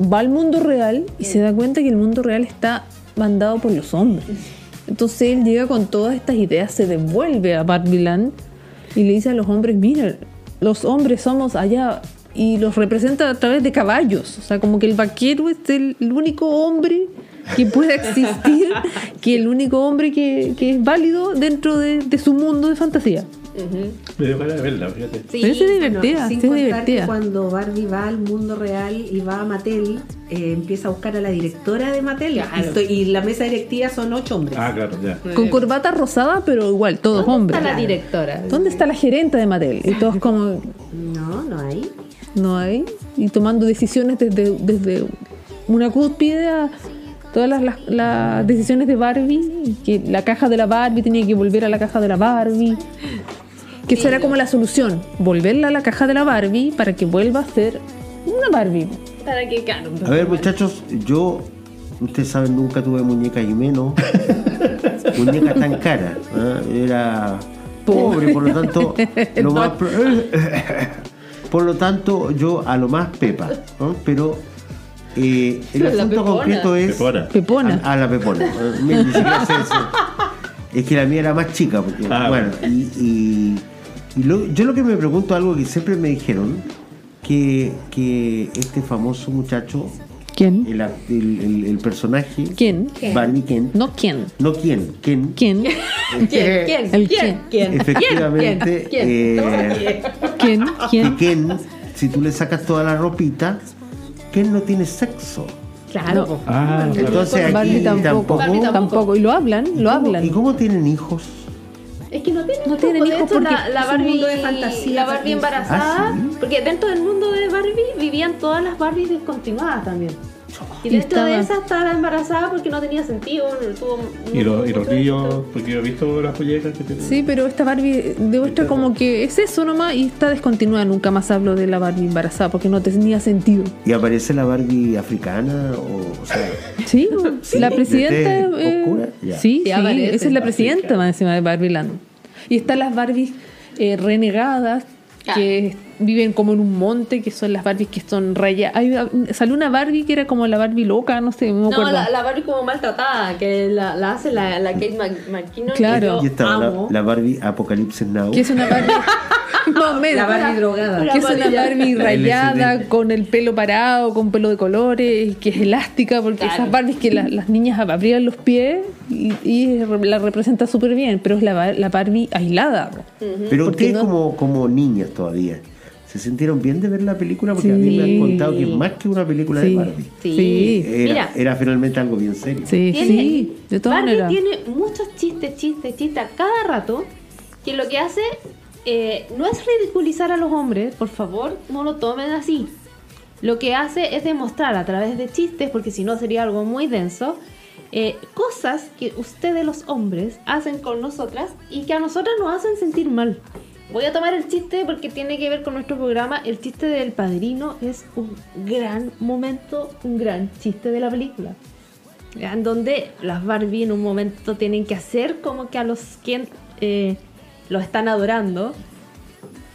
va 0.00 0.20
al 0.20 0.28
mundo 0.28 0.60
real 0.60 1.04
y 1.18 1.24
se 1.24 1.40
da 1.40 1.52
cuenta 1.52 1.80
que 1.80 1.88
el 1.88 1.96
mundo 1.96 2.22
real 2.22 2.42
está 2.42 2.84
mandado 3.16 3.58
por 3.58 3.72
los 3.72 3.94
hombres. 3.94 4.26
Entonces 4.86 5.22
él 5.22 5.44
llega 5.44 5.66
con 5.66 5.86
todas 5.86 6.14
estas 6.14 6.36
ideas, 6.36 6.72
se 6.72 6.86
devuelve 6.86 7.54
a 7.54 7.62
Barbieland 7.62 8.32
y 8.94 9.04
le 9.04 9.12
dice 9.12 9.30
a 9.30 9.34
los 9.34 9.48
hombres, 9.48 9.76
mira, 9.76 10.16
los 10.60 10.84
hombres 10.84 11.22
somos 11.22 11.56
allá 11.56 12.02
y 12.34 12.58
los 12.58 12.74
representa 12.74 13.30
a 13.30 13.34
través 13.34 13.62
de 13.62 13.72
caballos. 13.72 14.38
O 14.38 14.42
sea, 14.42 14.58
como 14.60 14.78
que 14.78 14.86
el 14.86 14.94
vaquero 14.94 15.48
es 15.48 15.56
el, 15.68 15.96
único 16.00 16.48
hombre 16.48 17.06
que 17.56 17.66
pueda 17.66 17.94
existir, 17.94 18.68
que 19.20 19.36
el 19.36 19.48
único 19.48 19.86
hombre 19.86 20.12
que, 20.12 20.54
es 20.58 20.84
válido 20.84 21.34
dentro 21.34 21.78
de, 21.78 21.98
de 21.98 22.18
su 22.18 22.34
mundo 22.34 22.68
de 22.68 22.76
fantasía. 22.76 23.24
Me 24.18 24.26
dio 24.26 24.38
ganas 24.38 24.56
de 24.56 24.62
verla, 24.62 24.88
fíjate. 24.88 25.18
Sí, 25.30 25.38
Pero 25.42 25.52
es 25.54 25.58
divertida, 25.60 26.28
sin 26.28 26.38
esa 26.38 26.46
es 26.46 26.50
contar 26.50 26.56
divertida. 26.66 27.00
que 27.02 27.06
cuando 27.06 27.50
Barbie 27.50 27.86
va 27.86 28.08
al 28.08 28.18
mundo 28.18 28.56
real 28.56 28.94
y 29.10 29.20
va 29.20 29.40
a 29.40 29.44
Mattel, 29.44 30.00
eh, 30.30 30.52
empieza 30.54 30.88
a 30.88 30.90
buscar 30.90 31.16
a 31.16 31.20
la 31.20 31.30
directora 31.30 31.92
de 31.92 32.02
Mattel. 32.02 32.32
Claro. 32.34 32.50
Y, 32.56 32.60
estoy- 32.60 32.84
y 32.86 33.04
la 33.06 33.20
mesa 33.20 33.44
directiva 33.44 33.88
son 33.90 34.12
ocho 34.12 34.36
hombres. 34.36 34.58
Ah, 34.58 34.72
claro, 34.74 34.96
ya. 35.02 35.18
Con 35.34 35.48
corbata 35.48 35.92
rosada, 35.92 36.42
pero 36.44 36.68
igual, 36.68 36.98
todos 36.98 37.18
¿Dónde 37.26 37.32
hombres. 37.32 37.58
está 37.60 37.72
la 37.72 37.78
directora? 37.78 38.42
¿Dónde 38.48 38.70
está 38.70 38.86
la 38.86 38.94
gerente 38.94 39.36
de 39.36 39.46
Mattel? 39.46 39.80
Y 39.84 39.92
todos 39.94 40.16
como, 40.16 40.60
No, 40.92 41.42
no 41.44 41.60
hay. 41.60 41.90
no 42.34 42.58
hay. 42.58 42.84
Y 43.16 43.28
tomando 43.28 43.66
decisiones 43.66 44.18
desde, 44.18 44.50
desde 44.58 45.04
una 45.68 45.90
cúspide 45.90 46.48
a 46.48 46.70
todas 47.32 47.48
las, 47.48 47.62
las- 47.62 47.80
las 47.88 48.46
decisiones 48.46 48.86
de 48.88 48.96
Barbie. 48.96 49.40
y 49.64 49.72
Que 49.84 50.00
la 50.10 50.22
caja 50.22 50.48
de 50.48 50.56
la 50.56 50.66
Barbie 50.66 51.02
tenía 51.02 51.24
que 51.26 51.34
volver 51.34 51.64
a 51.64 51.68
la 51.68 51.78
caja 51.78 52.00
de 52.00 52.08
la 52.08 52.16
Barbie. 52.16 52.76
Que 53.88 53.94
esa 53.94 54.08
era 54.08 54.20
como 54.20 54.36
la 54.36 54.46
solución. 54.46 55.02
Volverla 55.18 55.68
a 55.68 55.70
la 55.70 55.82
caja 55.82 56.06
de 56.06 56.14
la 56.14 56.24
Barbie 56.24 56.72
para 56.76 56.94
que 56.94 57.04
vuelva 57.06 57.40
a 57.40 57.44
ser 57.44 57.80
una 58.26 58.48
Barbie. 58.50 58.88
Para 59.24 59.48
que, 59.48 59.64
claro, 59.64 59.90
A 60.06 60.10
ver, 60.10 60.28
muchachos, 60.28 60.82
yo, 61.06 61.42
ustedes 62.00 62.28
saben, 62.28 62.56
nunca 62.56 62.82
tuve 62.82 63.02
muñecas 63.02 63.44
y 63.44 63.54
menos 63.54 63.94
muñecas 65.18 65.54
tan 65.54 65.74
caras. 65.78 66.16
¿ah? 66.36 66.60
Era 66.72 67.38
pobre, 67.84 68.32
por 68.32 68.42
lo 68.48 68.54
tanto, 68.62 68.94
lo 69.36 69.50
más 69.50 69.70
pro- 69.72 69.88
por 71.50 71.62
lo 71.64 71.74
tanto, 71.74 72.30
yo 72.30 72.66
a 72.66 72.76
lo 72.76 72.88
más 72.88 73.08
pepa, 73.18 73.50
¿no? 73.78 73.94
pero 74.04 74.38
eh, 75.16 75.60
el 75.74 75.86
asunto 75.86 76.24
concreto 76.24 76.74
es 76.76 76.92
Pepona. 76.92 77.28
Pepona. 77.28 77.80
a, 77.84 77.92
a 77.92 77.96
la 77.96 78.08
pepona. 78.08 78.44
Eh, 78.46 78.72
Ni 78.82 79.04
siquiera 79.04 79.44
sé 79.46 79.52
eso. 79.54 79.74
Es 80.74 80.84
que 80.86 80.96
la 80.96 81.04
mía 81.04 81.20
era 81.20 81.34
más 81.34 81.52
chica, 81.52 81.80
porque, 81.82 82.06
Ah, 82.10 82.28
bueno, 82.28 82.48
y, 82.66 82.88
y- 82.98 83.60
y 84.16 84.22
lo- 84.22 84.46
yo 84.52 84.64
lo 84.64 84.74
que 84.74 84.82
me 84.82 84.96
pregunto, 84.96 85.34
algo 85.34 85.56
que 85.56 85.64
siempre 85.64 85.96
me 85.96 86.08
dijeron, 86.08 86.56
que, 87.22 87.72
que 87.90 88.50
este 88.56 88.82
famoso 88.82 89.30
muchacho, 89.30 89.86
¿Quién? 90.36 90.66
el, 90.68 90.80
el- 90.80 91.40
el- 91.40 91.64
el 91.66 91.78
personaje, 91.78 92.44
¿Quién? 92.56 92.88
Barbie 93.14 93.42
Ken, 93.42 93.70
No 93.72 93.92
quién. 93.96 94.26
no 94.38 94.52
quién, 94.52 94.92
Ken, 95.00 95.32
¿Quién? 95.34 95.62
¿Quién? 96.28 96.28
¿Quién? 96.66 96.94
El 96.94 97.08
¿Quién? 97.08 97.40
¿Quién? 97.50 97.74
efectivamente, 97.80 98.86
¿Quién? 98.90 99.08
eh, 99.08 100.02
¿Quién? 100.38 100.64
que 100.64 100.76
¿Quién? 100.90 101.16
Ken, 101.16 101.48
si 101.94 102.08
tú 102.08 102.20
le 102.20 102.30
sacas 102.32 102.64
toda 102.66 102.82
la 102.84 102.96
ropita, 102.96 103.58
Ken 104.32 104.52
no 104.52 104.60
tiene 104.62 104.84
sexo. 104.84 105.46
Claro. 105.92 106.26
po. 106.26 106.40
Ah. 106.48 106.90
Entonces 106.92 107.54
aquí 107.54 107.80
tampoco. 107.84 108.36
tampoco. 108.36 108.72
Tampoco. 108.72 109.16
Y 109.16 109.20
lo 109.20 109.30
hablan, 109.30 109.64
lo 109.76 109.90
¿Y 109.90 109.92
hablan. 109.94 110.28
cómo 110.30 110.54
tienen 110.54 110.86
hijos? 110.88 111.22
Es 112.14 112.22
que 112.22 112.30
no 112.32 112.44
tienen 112.44 112.62
No 112.68 112.74
hijos, 112.76 112.78
tienen 112.80 113.02
de 113.02 113.08
hijos 113.08 113.22
hecho, 113.22 113.34
porque 113.34 113.50
la, 113.54 113.68
la 113.70 113.80
es 113.80 113.86
un 113.86 113.90
Barbie 113.92 114.08
mundo 114.10 114.26
de 114.28 114.36
fantasía, 114.38 114.94
la 114.94 115.04
Barbie 115.04 115.32
embarazada, 115.32 115.96
Ah, 116.10 116.14
¿sí? 116.16 116.36
porque 116.38 116.60
dentro 116.62 116.88
del 116.88 117.02
mundo 117.02 117.32
de 117.32 117.48
Barbie 117.48 117.72
vivían 117.98 118.34
todas 118.38 118.62
las 118.62 118.78
Barbies 118.78 119.08
descontinuadas 119.10 119.84
también. 119.84 120.12
Y 120.84 120.88
Y 120.88 120.90
dentro 120.98 121.24
de 121.24 121.38
estaba- 121.40 121.56
esa 121.58 121.64
estaba 121.64 121.90
embarazada 121.92 122.50
porque 122.50 122.68
no 122.68 122.78
tenía 122.80 123.02
sentido. 123.04 123.46
tuvo- 123.80 123.98
Y, 124.34 124.42
los- 124.42 124.68
y 124.68 124.72
los 124.74 124.86
niños, 124.88 125.44
porque 125.52 125.72
yo 125.72 125.78
he 125.78 125.82
visto 125.82 126.20
las 126.20 126.38
muñecas 126.38 126.76
que 126.76 126.84
tienen. 126.84 127.04
Sí, 127.08 127.22
pero 127.26 127.46
esta 127.46 127.64
Barbie 127.64 128.14
demuestra 128.18 128.66
como 128.66 128.92
que 128.92 129.24
es 129.24 129.38
eso 129.38 129.64
nomás 129.64 129.94
y 129.94 130.06
está 130.06 130.28
descontinuada. 130.28 130.84
Nunca 130.84 131.10
más 131.10 131.30
hablo 131.30 131.54
de 131.54 131.66
la 131.66 131.78
Barbie 131.78 132.06
embarazada 132.06 132.50
porque 132.50 132.68
no 132.68 132.82
tenía 132.82 133.18
sentido. 133.20 133.64
¿Y 133.86 133.92
aparece 133.92 134.34
la 134.34 134.44
Barbie 134.44 134.96
africana? 134.98 135.72
O, 135.76 136.22
o 136.22 136.26
sea, 136.26 136.50
Sí, 136.84 137.08
la 137.58 137.70
¿De 137.70 137.76
presidenta. 137.76 138.56
tez 138.56 138.64
eh, 138.66 138.82
oscura? 138.82 139.08
Ya. 139.22 139.38
sí, 139.38 139.54
Sí, 139.58 139.62
sí, 139.64 139.72
aparece. 139.72 140.14
esa 140.16 140.26
es 140.26 140.32
la 140.32 140.42
presidenta 140.42 140.96
más 140.96 141.08
encima 141.08 141.34
de 141.34 141.40
Barbie 141.40 141.70
Land. 141.70 141.90
Y 142.50 142.56
están 142.56 142.78
las 142.80 142.94
Barbies 142.94 143.30
eh, 143.78 143.96
renegadas 143.96 144.84
que 145.34 145.74
viven 145.98 146.32
como 146.32 146.52
en 146.52 146.60
un 146.60 146.78
monte, 146.78 147.22
que 147.22 147.30
son 147.30 147.52
las 147.52 147.64
Barbies 147.64 147.88
que 147.88 148.00
son 148.00 148.34
rayadas. 148.34 148.76
Hay- 148.76 148.94
Salió 149.32 149.54
una 149.54 149.68
Barbie 149.70 150.04
que 150.04 150.12
era 150.12 150.26
como 150.26 150.46
la 150.46 150.58
Barbie 150.58 150.84
loca, 150.84 151.20
no 151.20 151.32
sé, 151.32 151.48
no 151.48 151.54
me 151.54 151.60
No, 151.62 151.68
acuerdo. 151.72 151.92
la, 151.92 152.10
la 152.10 152.22
Barbie 152.22 152.42
como 152.42 152.62
maltratada, 152.62 153.36
que 153.38 153.68
la, 153.68 153.94
la 153.96 154.12
hace 154.12 154.32
la, 154.32 154.58
la 154.58 154.72
Kate 154.72 154.96
Mc- 154.98 155.28
McKinnon. 155.30 155.74
Claro. 155.76 156.18
Y 156.20 156.24
yo 156.24 156.30
estaba 156.30 156.58
la, 156.58 156.66
amo. 156.66 156.88
la 156.90 157.02
Barbie 157.02 157.38
Apocalipsis 157.42 158.06
Now. 158.06 158.30
Que 158.32 158.40
es 158.40 158.50
una 158.50 158.66
Barbie. 158.68 158.92
más 159.74 159.96
o 159.96 160.00
menos. 160.00 160.16
La 160.16 160.26
Barbie 160.26 160.56
drogada. 160.60 161.12
Que 161.12 161.18
es 161.18 161.24
una 161.24 161.50
Barbie 161.50 161.94
rayada, 161.98 162.84
con 162.88 163.10
el 163.10 163.24
pelo 163.24 163.54
parado, 163.54 164.12
con 164.14 164.30
pelo 164.30 164.50
de 164.50 164.56
colores, 164.56 165.36
que 165.38 165.48
es 165.50 165.56
elástica, 165.58 166.20
porque 166.22 166.38
Claro. 166.38 166.54
esas 166.54 166.70
Barbies 166.70 166.96
que 166.98 167.10
la- 167.10 167.28
las 167.28 167.48
niñas 167.48 167.78
abrían 167.78 168.24
los 168.24 168.36
pies 168.36 168.78
y, 169.08 169.32
y 169.44 169.78
la 170.02 170.18
representa 170.18 170.66
súper 170.66 170.94
bien, 170.94 171.20
pero 171.22 171.36
es 171.36 171.42
la, 171.42 171.54
Bar- 171.54 171.78
la 171.78 171.88
Barbie 171.88 172.28
aislada. 172.32 172.90
Pero 173.50 173.68
ustedes 173.68 173.92
no- 173.94 174.00
como, 174.00 174.36
como 174.36 174.68
niñas 174.68 175.10
todavía, 175.10 175.60
¿se 176.14 176.20
sintieron 176.20 176.62
bien 176.62 176.80
de 176.80 176.88
ver 176.88 177.02
la 177.02 177.18
película? 177.18 177.54
Porque 177.54 177.72
a 177.72 177.74
mí 177.74 177.96
me 177.96 178.04
Sí. 178.04 178.14
han 178.14 178.20
contado 178.20 178.52
que 178.56 178.62
es 178.62 178.68
más 178.68 178.92
que 178.92 179.08
una 179.08 179.26
película 179.26 179.60
Sí. 179.62 179.70
de 179.70 179.74
Barbie. 179.74 180.04
Sí. 180.22 180.36
Sí. 180.36 180.84
Era, 180.86 181.02
Mira. 181.12 181.30
era 181.34 181.56
finalmente 181.56 181.98
algo 181.98 182.16
bien 182.16 182.36
serio. 182.36 182.62
Sí, 182.66 182.92
Tiene- 182.92 183.06
sí, 183.08 183.56
de 183.68 183.80
todas 183.80 183.98
Barbie 183.98 184.20
maneras. 184.20 184.30
tiene 184.30 184.76
muchos 184.76 185.12
chistes, 185.16 185.56
chistes, 185.56 185.96
chistes 185.96 186.24
a 186.24 186.28
cada 186.36 186.62
rato. 186.68 187.04
Que 187.64 187.72
lo 187.74 187.88
que 187.88 187.98
hace 187.98 188.20
eh, 188.86 189.26
no 189.36 189.44
es 189.46 189.58
ridiculizar 189.66 190.30
a 190.30 190.36
los 190.36 190.52
hombres, 190.52 190.94
por 190.94 191.08
favor, 191.08 191.58
no 191.68 191.82
lo 191.82 191.96
tomen 191.96 192.30
así. 192.30 192.68
Lo 193.42 193.58
que 193.58 193.74
hace 193.74 194.14
es 194.14 194.22
demostrar 194.24 194.76
a 194.76 194.84
través 194.84 195.18
de 195.18 195.28
chistes, 195.28 195.68
porque 195.70 195.90
si 195.90 196.04
no 196.04 196.16
sería 196.18 196.42
algo 196.44 196.64
muy 196.64 196.86
denso, 196.86 197.36
eh, 197.92 198.16
cosas 198.34 198.90
que 198.98 199.12
ustedes 199.16 199.64
los 199.66 199.84
hombres 199.88 200.38
hacen 200.46 200.78
con 200.78 201.00
nosotras 201.00 201.50
y 201.70 201.82
que 201.86 201.94
a 201.94 201.98
nosotras 201.98 202.34
nos 202.38 202.54
hacen 202.54 202.76
sentir 202.78 203.08
mal. 203.10 203.40
Voy 203.92 204.06
a 204.06 204.12
tomar 204.12 204.34
el 204.34 204.48
chiste 204.48 204.84
porque 204.86 205.10
tiene 205.10 205.38
que 205.38 205.48
ver 205.50 205.62
con 205.62 205.74
nuestro 205.74 205.96
programa. 205.96 206.38
El 206.38 206.58
chiste 206.58 206.86
del 206.86 207.12
padrino 207.12 207.76
es 207.82 208.06
un 208.16 208.34
gran 208.64 209.12
momento, 209.20 209.90
un 210.02 210.16
gran 210.18 210.50
chiste 210.58 210.90
de 210.90 211.00
la 211.00 211.10
película. 211.10 211.54
En 212.38 212.62
donde 212.62 213.10
las 213.22 213.44
Barbie 213.44 213.84
en 213.84 213.92
un 213.92 214.02
momento 214.02 214.56
tienen 214.56 214.86
que 214.86 214.94
hacer 214.94 215.40
como 215.40 215.68
que 215.68 215.78
a 215.78 215.84
los 215.84 216.18
quien 216.24 216.48
eh, 216.80 217.16
los 217.68 217.82
están 217.82 218.08
adorando. 218.08 218.72